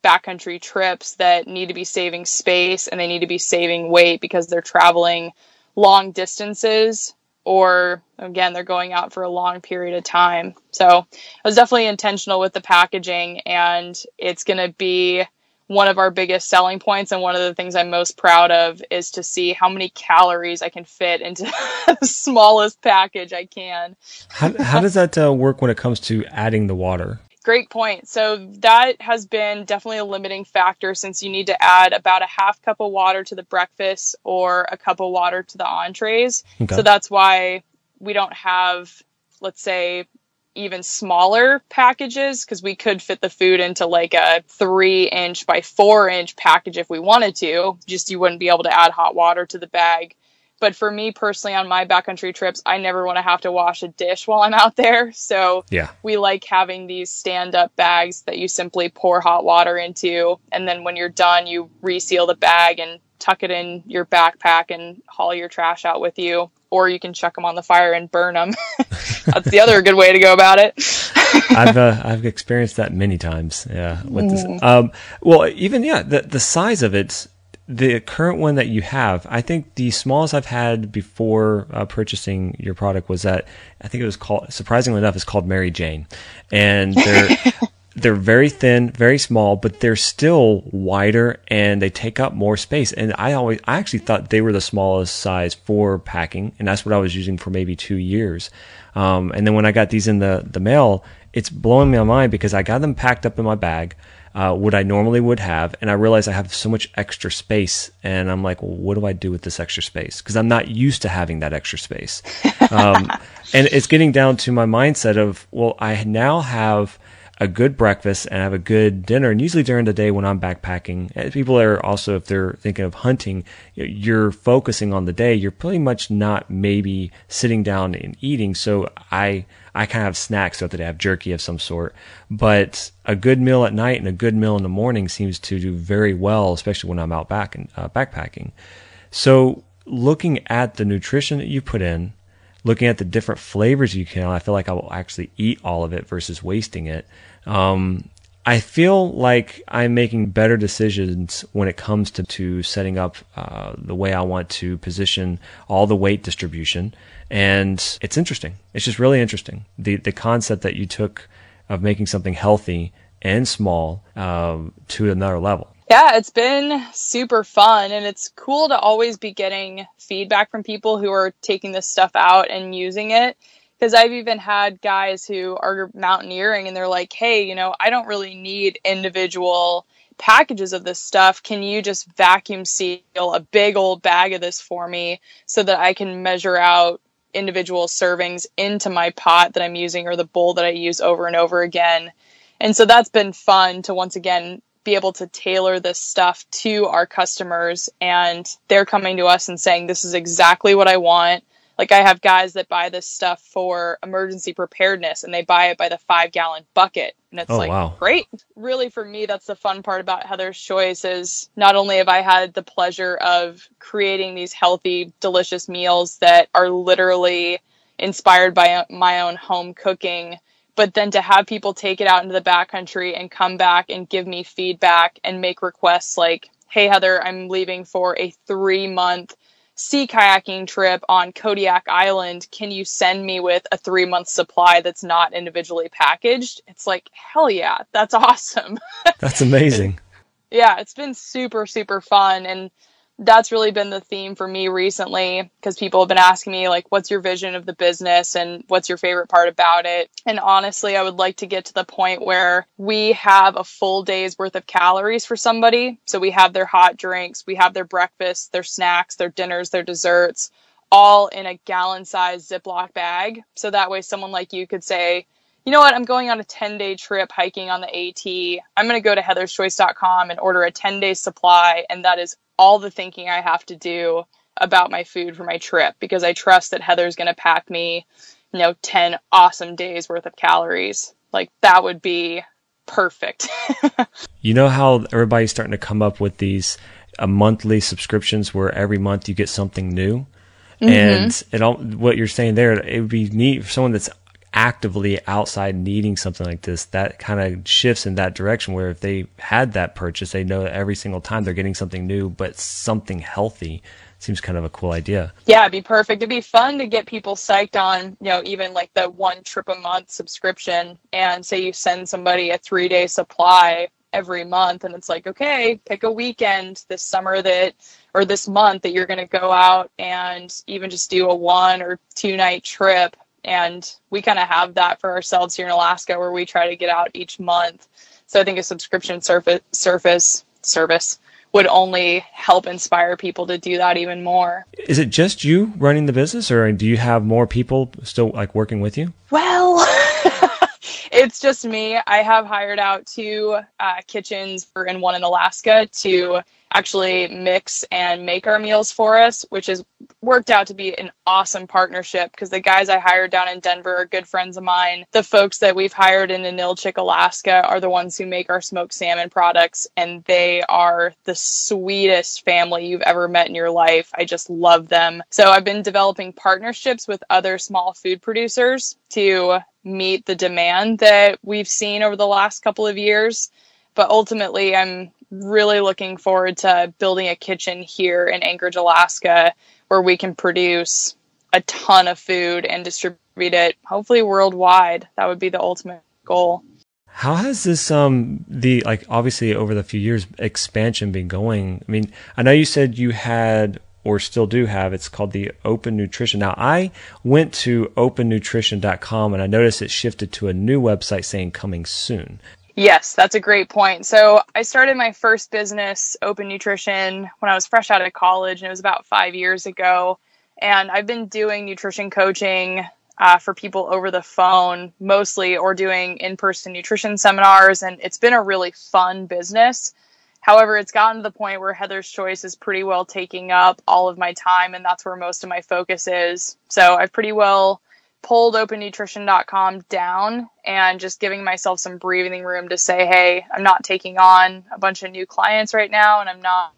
[0.05, 4.21] backcountry trips that need to be saving space and they need to be saving weight
[4.21, 5.33] because they're traveling
[5.75, 7.15] long distances
[7.45, 10.55] or again they're going out for a long period of time.
[10.71, 15.25] So i was definitely intentional with the packaging and it's going to be
[15.67, 18.83] one of our biggest selling points and one of the things i'm most proud of
[18.91, 21.45] is to see how many calories i can fit into
[21.87, 23.97] the smallest package i can.
[24.29, 28.09] How, how does that uh, work when it comes to adding the water Great point.
[28.09, 32.27] So that has been definitely a limiting factor since you need to add about a
[32.27, 36.43] half cup of water to the breakfast or a cup of water to the entrees.
[36.61, 36.75] Okay.
[36.75, 37.63] So that's why
[37.99, 38.91] we don't have,
[39.43, 40.07] let's say,
[40.55, 45.61] even smaller packages because we could fit the food into like a three inch by
[45.61, 47.79] four inch package if we wanted to.
[47.87, 50.15] Just you wouldn't be able to add hot water to the bag.
[50.65, 53.83] But for me personally, on my backcountry trips, I never want to have to wash
[53.83, 55.13] a dish while I'm out there.
[55.13, 55.91] So yeah.
[56.03, 60.39] we like having these stand up bags that you simply pour hot water into.
[60.51, 64.71] And then when you're done, you reseal the bag and tuck it in your backpack
[64.71, 66.51] and haul your trash out with you.
[66.71, 68.53] Or you can chuck them on the fire and burn them.
[69.27, 70.73] That's the other good way to go about it.
[71.51, 73.67] I've uh, I've experienced that many times.
[73.71, 74.45] Yeah, with this.
[74.45, 74.63] Mm.
[74.63, 77.27] Um, well, even yeah, the the size of it
[77.67, 82.57] the current one that you have, I think the smallest I've had before uh, purchasing
[82.59, 83.47] your product was that
[83.81, 86.07] I think it was called surprisingly enough it's called Mary Jane,
[86.53, 87.29] and they're
[87.97, 92.93] they're very thin, very small, but they're still wider and they take up more space.
[92.93, 96.85] And I always I actually thought they were the smallest size for packing, and that's
[96.85, 98.51] what I was using for maybe two years.
[98.95, 102.31] Um, and then when I got these in the the mail, it's blowing my mind
[102.31, 103.97] because I got them packed up in my bag
[104.35, 107.91] uh, what I normally would have, and I realize I have so much extra space,
[108.03, 110.21] and I'm like, well, what do I do with this extra space?
[110.21, 112.23] Because I'm not used to having that extra space,
[112.71, 113.11] um,
[113.53, 116.99] and it's getting down to my mindset of, well, I now have
[117.39, 119.31] a good breakfast and have a good dinner.
[119.31, 122.85] And usually during the day when I'm backpacking, and people are also, if they're thinking
[122.85, 125.35] of hunting, you're focusing on the day.
[125.35, 128.55] You're pretty much not maybe sitting down and eating.
[128.55, 130.85] So I, I kind of have snacks throughout the day.
[130.85, 131.95] I have jerky of some sort,
[132.31, 135.59] but a good meal at night and a good meal in the morning seems to
[135.59, 138.53] do very well, especially when I'm out back and uh, backpacking.
[139.11, 142.13] So looking at the nutrition that you put in,
[142.63, 145.85] looking at the different flavors you can, I feel like I will actually eat all
[145.85, 147.07] of it versus wasting it.
[147.45, 148.09] Um,
[148.47, 153.73] I feel like I'm making better decisions when it comes to, to setting up uh,
[153.79, 156.95] the way I want to position all the weight distribution.
[157.31, 158.57] And it's interesting.
[158.73, 159.65] It's just really interesting.
[159.79, 161.29] The, the concept that you took
[161.69, 165.75] of making something healthy and small um, to another level.
[165.91, 170.99] Yeah, it's been super fun and it's cool to always be getting feedback from people
[170.99, 173.37] who are taking this stuff out and using it.
[173.79, 177.91] Because I've even had guys who are mountaineering and they're like, hey, you know, I
[177.91, 179.85] don't really need individual
[180.17, 181.43] packages of this stuff.
[181.43, 185.81] Can you just vacuum seal a big old bag of this for me so that
[185.81, 187.01] I can measure out
[187.35, 191.27] individual servings into my pot that I'm using or the bowl that I use over
[191.27, 192.13] and over again?
[192.61, 196.87] And so that's been fun to once again be able to tailor this stuff to
[196.87, 201.43] our customers and they're coming to us and saying this is exactly what I want.
[201.79, 205.79] Like I have guys that buy this stuff for emergency preparedness and they buy it
[205.79, 207.95] by the 5 gallon bucket and it's oh, like wow.
[207.99, 208.27] great.
[208.57, 212.21] Really for me that's the fun part about Heather's choice is not only have I
[212.21, 217.59] had the pleasure of creating these healthy delicious meals that are literally
[217.99, 220.39] inspired by uh, my own home cooking
[220.77, 224.09] but then to have people take it out into the backcountry and come back and
[224.09, 229.37] give me feedback and make requests like, hey, Heather, I'm leaving for a three month
[229.75, 232.47] sea kayaking trip on Kodiak Island.
[232.51, 236.63] Can you send me with a three month supply that's not individually packaged?
[236.67, 238.79] It's like, hell yeah, that's awesome.
[239.19, 239.99] That's amazing.
[240.51, 242.47] yeah, it's been super, super fun.
[242.47, 242.71] And
[243.19, 246.85] that's really been the theme for me recently because people have been asking me like
[246.91, 250.11] what's your vision of the business and what's your favorite part about it?
[250.27, 254.03] And honestly i would like to get to the point where we have a full
[254.03, 256.01] day's worth of calories for somebody.
[256.07, 259.85] So we have their hot drinks we have their breakfast their snacks their dinners their
[259.85, 260.51] desserts
[260.91, 263.43] all in a gallon sized ziploc bag.
[263.57, 265.27] So that way someone like you could say
[265.65, 265.95] you know what?
[265.95, 268.63] I'm going on a 10 day trip hiking on the AT.
[268.77, 271.85] I'm going to go to heatherschoice.com and order a 10 day supply.
[271.89, 274.25] And that is all the thinking I have to do
[274.57, 278.07] about my food for my trip because I trust that Heather's going to pack me,
[278.53, 281.15] you know, 10 awesome days worth of calories.
[281.33, 282.43] Like that would be
[282.87, 283.49] perfect.
[284.41, 286.77] you know how everybody's starting to come up with these
[287.19, 290.27] uh, monthly subscriptions where every month you get something new?
[290.81, 290.89] Mm-hmm.
[290.89, 294.11] And it all, what you're saying there, it would be neat for someone that's
[294.55, 299.01] actively outside needing something like this, that kind of shifts in that direction where if
[299.01, 302.57] they had that purchase, they know that every single time they're getting something new, but
[302.57, 303.83] something healthy
[304.21, 305.33] seems kind of a cool idea.
[305.47, 306.23] Yeah, it'd be perfect.
[306.23, 309.69] It'd be fun to get people psyched on, you know, even like the one trip
[309.69, 314.95] a month subscription and say you send somebody a three day supply every month and
[314.95, 317.75] it's like, okay, pick a weekend this summer that
[318.15, 321.83] or this month that you're going to go out and even just do a one
[321.83, 326.19] or two night trip and we kind of have that for ourselves here in Alaska
[326.19, 327.87] where we try to get out each month.
[328.27, 331.19] So I think a subscription surface surface service
[331.53, 334.67] would only help inspire people to do that even more.
[334.89, 338.55] Is it just you running the business or do you have more people still like
[338.55, 339.13] working with you?
[339.31, 339.77] Well,
[341.13, 341.97] it's just me.
[342.09, 346.41] I have hired out two uh, kitchens for and one in Alaska to
[346.75, 349.85] actually mix and make our meals for us, which has
[350.21, 353.97] worked out to be an awesome partnership because the guys I hired down in Denver
[353.97, 355.07] are good friends of mine.
[355.13, 358.93] The folks that we've hired in Ninilchik, Alaska are the ones who make our smoked
[358.93, 364.11] salmon products, and they are the sweetest family you've ever met in your life.
[364.15, 365.23] I just love them.
[365.31, 371.39] So I've been developing partnerships with other small food producers to meet the demand that
[371.43, 373.51] we've seen over the last couple of years.
[373.95, 375.13] But ultimately, I'm
[375.43, 379.53] really looking forward to building a kitchen here in Anchorage, Alaska,
[379.89, 381.17] where we can produce
[381.53, 383.19] a ton of food and distribute
[383.55, 385.09] it hopefully worldwide.
[385.17, 386.63] That would be the ultimate goal.
[387.07, 391.85] How has this um the like obviously over the few years expansion been going?
[391.89, 395.53] I mean, I know you said you had or still do have it's called the
[395.65, 396.41] Open Nutrition.
[396.41, 396.91] Now, I
[397.23, 402.41] went to opennutrition.com and I noticed it shifted to a new website saying coming soon.
[402.77, 404.05] Yes, that's a great point.
[404.05, 408.61] So I started my first business, Open Nutrition, when I was fresh out of college,
[408.63, 410.19] and it was about five years ago.
[410.61, 412.85] And I've been doing nutrition coaching
[413.19, 417.85] uh, for people over the phone mostly or doing in person nutrition seminars.
[417.85, 419.95] And it's been a really fun business.
[420.41, 424.09] However, it's gotten to the point where Heather's Choice is pretty well taking up all
[424.09, 426.57] of my time, and that's where most of my focus is.
[426.69, 427.81] So I've pretty well
[428.25, 433.85] pulled opennutrition.com down and just giving myself some breathing room to say, hey, I'm not
[433.85, 436.73] taking on a bunch of new clients right now and I'm not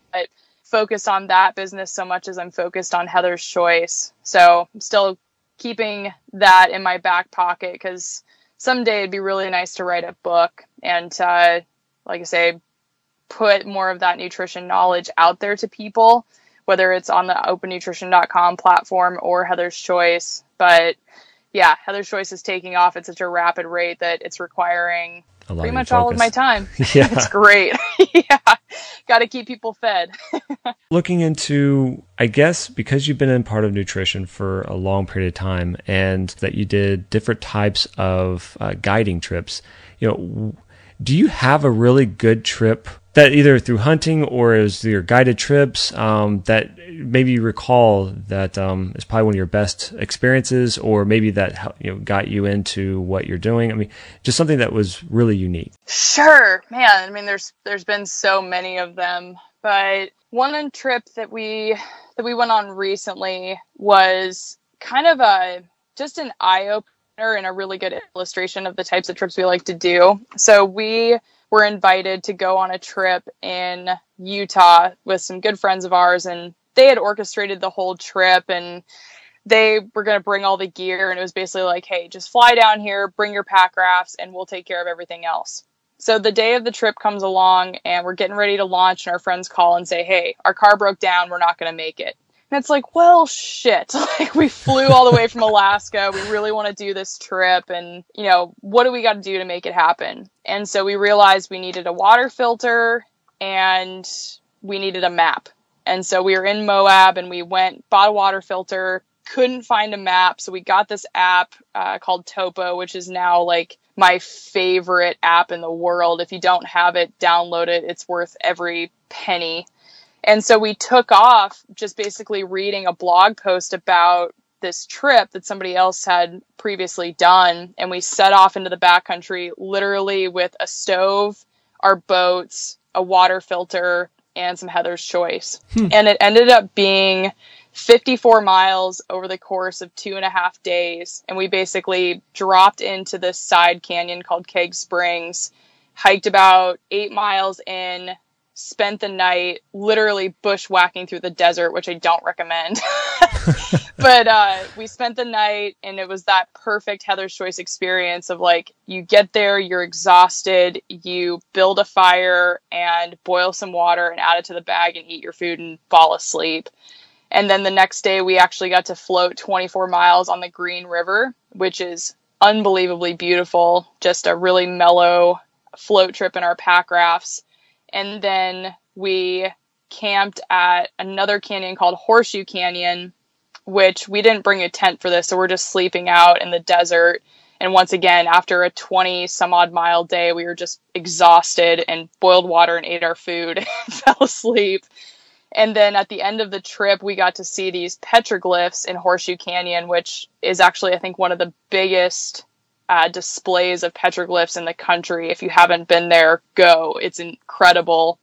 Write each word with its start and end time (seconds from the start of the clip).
focused 0.65 1.09
on 1.09 1.29
that 1.29 1.55
business 1.55 1.93
so 1.93 2.05
much 2.05 2.27
as 2.27 2.39
I'm 2.39 2.51
focused 2.51 2.95
on 2.95 3.07
Heather's 3.07 3.45
Choice. 3.45 4.13
So 4.25 4.69
I'm 4.75 4.81
still 4.81 5.19
keeping 5.59 6.13
that 6.33 6.71
in 6.71 6.83
my 6.83 6.99
back 6.99 7.31
pocket 7.31 7.73
because 7.73 8.25
someday 8.59 8.99
it'd 8.99 9.13
be 9.13 9.21
really 9.21 9.49
nice 9.49 9.75
to 9.75 9.85
write 9.85 10.05
a 10.05 10.17
book 10.25 10.65
and, 10.83 11.17
uh, 11.21 11.61
like 12.05 12.21
I 12.21 12.25
say, 12.25 12.61
put 13.29 13.67
more 13.67 13.91
of 13.91 14.01
that 14.01 14.19
nutrition 14.19 14.67
knowledge 14.67 15.11
out 15.17 15.39
there 15.39 15.57
to 15.57 15.69
people, 15.69 16.27
whether 16.65 16.93
it's 16.93 17.11
on 17.11 17.29
the 17.29 17.35
opennutrition.com 17.35 18.57
platform 18.57 19.19
or 19.23 19.45
Heather's 19.45 19.77
Choice. 19.77 20.43
But 20.59 20.97
yeah, 21.57 21.75
Heather's 21.85 22.07
Choice 22.07 22.33
is 22.33 22.43
taking 22.43 22.77
off 22.77 22.99
at 22.99 23.07
such 23.07 23.23
a 23.23 23.27
rapid 23.27 23.65
rate 23.65 24.01
that 24.01 24.21
it's 24.21 24.41
requiring 24.41 25.25
pretty 25.47 25.71
much 25.71 25.91
all 25.91 26.11
of 26.11 26.19
my 26.19 26.29
time. 26.29 26.69
Yeah. 26.95 27.09
it's 27.11 27.29
great. 27.29 27.75
yeah. 28.15 28.39
Got 29.09 29.21
to 29.21 29.27
keep 29.27 29.47
people 29.47 29.73
fed. 29.73 30.11
Looking 30.91 31.21
into, 31.21 32.03
I 32.19 32.27
guess, 32.27 32.69
because 32.69 33.09
you've 33.09 33.17
been 33.17 33.31
in 33.31 33.43
part 33.43 33.65
of 33.65 33.73
nutrition 33.73 34.27
for 34.27 34.63
a 34.63 34.75
long 34.75 35.07
period 35.07 35.29
of 35.29 35.35
time 35.35 35.79
and 35.87 36.29
that 36.41 36.55
you 36.55 36.67
did 36.67 37.09
different 37.09 37.41
types 37.41 37.89
of 37.97 38.59
uh, 38.61 38.75
guiding 38.75 39.21
trips, 39.21 39.63
you 39.99 40.09
know, 40.09 40.55
do 41.03 41.17
you 41.17 41.29
have 41.29 41.65
a 41.65 41.71
really 41.71 42.05
good 42.05 42.45
trip 42.45 42.89
that 43.17 43.33
either 43.33 43.59
through 43.59 43.79
hunting 43.79 44.23
or 44.25 44.53
as 44.53 44.85
your 44.85 45.01
guided 45.01 45.39
trips 45.39 45.91
um, 45.95 46.43
that 46.43 46.77
maybe 46.91 47.33
you 47.33 47.41
recall 47.41 48.13
that 48.29 48.59
um, 48.59 48.93
is 48.95 49.05
probably 49.05 49.25
one 49.25 49.33
of 49.33 49.37
your 49.37 49.47
best 49.47 49.95
experiences 49.95 50.77
or 50.77 51.07
maybe 51.07 51.31
that 51.31 51.75
you 51.81 51.91
know 51.91 51.99
got 51.99 52.29
you 52.29 52.45
into 52.45 53.01
what 53.01 53.27
you're 53.27 53.39
doing. 53.39 53.73
I 53.73 53.75
mean 53.75 53.89
just 54.23 54.37
something 54.37 54.59
that 54.59 54.71
was 54.71 55.03
really 55.05 55.35
unique. 55.35 55.73
Sure 55.87 56.63
man. 56.71 56.91
I 56.93 57.11
mean 57.11 57.25
there's 57.25 57.55
there's 57.65 57.85
been 57.85 58.05
so 58.05 58.43
many 58.43 58.79
of 58.79 58.97
them 58.97 59.37
but 59.63 60.11
one 60.29 60.71
trip 60.71 61.05
that 61.17 61.33
we 61.33 61.75
that 62.19 62.25
we 62.25 62.35
went 62.35 62.51
on 62.51 62.69
recently 62.69 63.59
was 63.79 64.59
kind 64.79 65.07
of 65.07 65.21
a 65.21 65.63
just 65.97 66.19
an 66.19 66.33
eye 66.39 66.69
opener 66.69 67.35
and 67.35 67.47
a 67.47 67.53
really 67.53 67.79
good 67.79 67.99
illustration 68.15 68.67
of 68.67 68.77
the 68.77 68.85
types 68.85 69.09
of 69.09 69.17
trips 69.17 69.39
we 69.39 69.47
like 69.47 69.65
to 69.65 69.75
do. 69.75 70.21
So 70.37 70.67
we 70.67 71.19
were 71.51 71.65
invited 71.65 72.25
to 72.25 72.33
go 72.33 72.59
on 72.59 72.71
a 72.71 72.79
trip 72.79 73.29
in 73.43 73.89
Utah 74.19 74.91
with 75.05 75.21
some 75.21 75.41
good 75.41 75.59
friends 75.59 75.85
of 75.85 75.93
ours, 75.93 76.27
and 76.27 76.55
they 76.77 76.87
had 76.87 76.99
orchestrated 76.99 77.61
the 77.61 77.71
whole 77.71 77.97
trip 77.97 78.45
and 78.49 78.85
they 79.47 79.81
were 79.95 80.03
going 80.03 80.19
to 80.19 80.25
bring 80.25 80.45
all 80.45 80.57
the 80.57 80.67
gear 80.67 81.11
and 81.11 81.19
it 81.19 81.23
was 81.23 81.33
basically 81.33 81.63
like 81.63 81.87
hey 81.87 82.09
just 82.09 82.31
fly 82.31 82.55
down 82.55 82.81
here 82.81 83.09
bring 83.09 83.33
your 83.33 83.45
pack 83.45 83.77
rafts 83.77 84.15
and 84.17 84.33
we'll 84.33 84.47
take 84.47 84.67
care 84.67 84.81
of 84.81 84.87
everything 84.87 85.25
else. 85.25 85.65
So 85.99 86.19
the 86.19 86.33
day 86.33 86.57
of 86.57 86.65
the 86.65 86.71
trip 86.71 86.97
comes 87.01 87.23
along 87.23 87.77
and 87.85 88.05
we're 88.05 88.15
getting 88.15 88.37
ready 88.37 88.59
to 88.59 88.65
launch 88.65 89.07
and 89.07 89.15
our 89.15 89.19
friends 89.19 89.49
call 89.49 89.77
and 89.77 89.89
say 89.89 90.05
hey 90.05 90.37
our 90.45 90.55
car 90.55 90.77
broke 90.77 90.99
down 90.99 91.31
we're 91.31 91.39
not 91.39 91.59
going 91.59 91.73
to 91.73 91.77
make 91.77 92.01
it 92.01 92.17
and 92.51 92.59
it's 92.61 92.71
like, 92.71 92.95
well, 92.95 93.27
shit. 93.27 93.93
Like, 94.19 94.35
we 94.35 94.49
flew 94.49 94.87
all 94.89 95.11
the 95.11 95.17
way 95.17 95.27
from 95.27 95.43
Alaska. 95.43 96.11
We 96.13 96.31
really 96.31 96.51
want 96.51 96.69
to 96.69 96.75
do 96.75 96.95
this 96.95 97.19
trip. 97.19 97.69
And, 97.69 98.03
you 98.15 98.25
know, 98.25 98.55
what 98.61 98.85
do 98.85 98.93
we 98.93 99.03
got 99.03 99.15
to 99.15 99.21
do 99.21 99.39
to 99.39 99.45
make 99.45 99.67
it 99.67 99.75
happen? 99.75 100.31
And 100.45 100.67
so 100.67 100.87
we 100.87 100.97
realized 100.97 101.51
we 101.51 101.59
needed 101.59 101.87
a 101.87 101.93
water 101.93 102.31
filter 102.31 103.05
and 103.41 104.09
we 104.63 104.79
needed 104.79 105.05
a 105.05 105.11
map. 105.11 105.51
And 105.85 106.05
so 106.05 106.23
we 106.23 106.37
were 106.37 106.47
in 106.47 106.65
Moab 106.65 107.19
and 107.19 107.29
we 107.29 107.43
went, 107.43 107.85
bought 107.91 108.09
a 108.09 108.13
water 108.13 108.41
filter, 108.41 109.03
couldn't 109.27 109.63
find 109.63 109.93
a 109.93 109.99
map. 109.99 110.41
So 110.41 110.51
we 110.51 110.61
got 110.61 110.89
this 110.89 111.05
app 111.15 111.55
uh, 111.75 111.99
called 111.99 112.25
Topo, 112.27 112.77
which 112.77 112.95
is 112.95 113.09
now 113.09 113.43
like 113.43 113.77
my 113.97 114.19
favorite 114.19 115.19
app 115.23 115.53
in 115.53 115.61
the 115.61 115.71
world. 115.71 116.21
If 116.21 116.33
you 116.33 116.41
don't 116.41 116.67
have 116.67 116.97
it, 116.97 117.19
download 117.19 117.69
it. 117.69 117.85
It's 117.85 118.09
worth 118.09 118.37
every 118.41 118.93
penny. 119.09 119.67
And 120.27 120.45
so 120.45 120.59
we 120.59 120.75
took 120.75 121.13
off 121.13 121.65
just 121.73 121.97
basically 121.97 122.43
reading 122.43 122.87
a 122.87 122.93
blog 122.93 123.37
post 123.37 123.73
about 123.73 124.35
this 124.61 124.85
trip 124.85 125.31
that 125.31 125.47
somebody 125.47 125.77
else 125.77 126.05
had 126.05 126.43
previously 126.57 127.13
done. 127.13 127.75
And 127.79 127.91
we 127.91 128.01
set 128.01 128.33
off 128.33 128.57
into 128.57 128.69
the 128.69 128.77
backcountry 128.77 129.53
literally 129.57 130.27
with 130.27 130.55
a 130.59 130.67
stove, 130.67 131.43
our 131.79 131.97
boats, 131.97 132.79
a 132.95 133.03
water 133.03 133.41
filter, 133.41 134.11
and 134.35 134.59
some 134.59 134.69
Heather's 134.69 135.05
Choice. 135.05 135.61
Hmm. 135.73 135.89
And 135.93 136.09
it 136.09 136.17
ended 136.21 136.49
up 136.49 136.75
being 136.75 137.31
54 137.73 138.41
miles 138.41 139.03
over 139.09 139.29
the 139.29 139.39
course 139.39 139.81
of 139.81 139.95
two 139.95 140.17
and 140.17 140.25
a 140.25 140.31
half 140.31 140.61
days. 140.63 141.23
And 141.29 141.39
we 141.39 141.47
basically 141.47 142.23
dropped 142.35 142.81
into 142.81 143.19
this 143.19 143.39
side 143.39 143.83
canyon 143.83 144.23
called 144.23 144.49
Keg 144.49 144.75
Springs, 144.75 145.53
hiked 145.95 146.27
about 146.27 146.81
eight 146.91 147.13
miles 147.13 147.61
in, 147.67 148.11
spent 148.57 149.03
the 149.03 149.09
night 149.09 149.61
literally 149.75 150.35
bushwhacking 150.41 151.07
through 151.07 151.21
the 151.21 151.31
desert, 151.31 151.73
which 151.73 151.91
I 151.91 151.95
don't 151.95 152.25
recommend. 152.25 152.81
but 153.99 154.27
uh, 154.27 154.65
we 154.79 154.87
spent 154.87 155.17
the 155.17 155.27
night, 155.27 155.77
and 155.83 156.01
it 156.01 156.09
was 156.09 156.25
that 156.25 156.47
perfect 156.55 157.03
Heather's 157.03 157.35
Choice 157.35 157.59
experience 157.59 158.31
of 158.31 158.41
like, 158.41 158.73
you 158.87 159.03
get 159.03 159.35
there, 159.35 159.61
you're 159.61 159.83
exhausted, 159.83 160.81
you 160.89 161.39
build 161.53 161.79
a 161.79 161.85
fire 161.85 162.61
and 162.73 163.19
boil 163.25 163.53
some 163.53 163.73
water 163.73 164.09
and 164.09 164.19
add 164.19 164.39
it 164.39 164.47
to 164.47 164.55
the 164.55 164.63
bag 164.63 164.97
and 164.97 165.07
eat 165.07 165.23
your 165.23 165.35
food 165.35 165.59
and 165.59 165.79
fall 165.91 166.15
asleep. 166.15 166.71
And 167.31 167.51
then 167.51 167.63
the 167.63 167.71
next 167.71 168.03
day, 168.03 168.23
we 168.23 168.39
actually 168.39 168.71
got 168.71 168.87
to 168.87 168.95
float 168.95 169.37
24 169.37 169.87
miles 169.87 170.31
on 170.31 170.41
the 170.41 170.49
Green 170.49 170.87
River, 170.87 171.35
which 171.53 171.83
is 171.83 172.15
unbelievably 172.41 173.15
beautiful. 173.15 173.87
Just 174.01 174.27
a 174.27 174.35
really 174.35 174.67
mellow 174.67 175.41
float 175.77 176.15
trip 176.15 176.37
in 176.37 176.43
our 176.43 176.57
pack 176.57 176.91
rafts 176.91 177.43
and 177.97 178.21
then 178.21 178.77
we 178.95 179.51
camped 179.89 180.43
at 180.51 180.91
another 180.99 181.41
canyon 181.41 181.77
called 181.77 181.95
Horseshoe 181.95 182.45
Canyon, 182.45 183.15
which 183.65 184.07
we 184.07 184.21
didn't 184.21 184.45
bring 184.45 184.63
a 184.63 184.69
tent 184.69 185.01
for 185.01 185.09
this, 185.09 185.27
so 185.27 185.37
we're 185.39 185.49
just 185.49 185.71
sleeping 185.71 186.07
out 186.07 186.43
in 186.43 186.51
the 186.51 186.61
desert. 186.61 187.23
And 187.59 187.73
once 187.73 187.95
again, 187.95 188.27
after 188.27 188.63
a 188.63 188.71
20 188.71 189.29
some 189.29 189.55
odd 189.55 189.73
mile 189.73 190.05
day, 190.05 190.35
we 190.35 190.45
were 190.45 190.55
just 190.55 190.83
exhausted 190.95 191.83
and 191.89 192.11
boiled 192.21 192.47
water 192.47 192.77
and 192.77 192.85
ate 192.85 193.03
our 193.03 193.15
food 193.15 193.59
and 193.87 193.95
fell 193.95 194.19
asleep. 194.21 194.85
And 195.51 195.75
then 195.75 195.97
at 195.97 196.11
the 196.11 196.21
end 196.21 196.43
of 196.43 196.51
the 196.51 196.61
trip, 196.61 197.03
we 197.03 197.17
got 197.17 197.37
to 197.37 197.45
see 197.45 197.71
these 197.71 197.97
petroglyphs 198.01 198.85
in 198.85 198.97
Horseshoe 198.97 199.39
Canyon, 199.39 199.89
which 199.89 200.29
is 200.43 200.61
actually, 200.61 200.93
I 200.93 200.99
think, 200.99 201.19
one 201.19 201.33
of 201.33 201.39
the 201.39 201.55
biggest 201.71 202.45
uh, 202.89 203.09
displays 203.09 203.83
of 203.83 203.95
petroglyphs 203.95 204.57
in 204.57 204.65
the 204.65 204.75
country. 204.75 205.31
If 205.31 205.43
you 205.43 205.51
haven't 205.51 205.89
been 205.89 206.09
there, 206.09 206.43
go. 206.55 206.99
It's 207.01 207.21
incredible. 207.21 208.19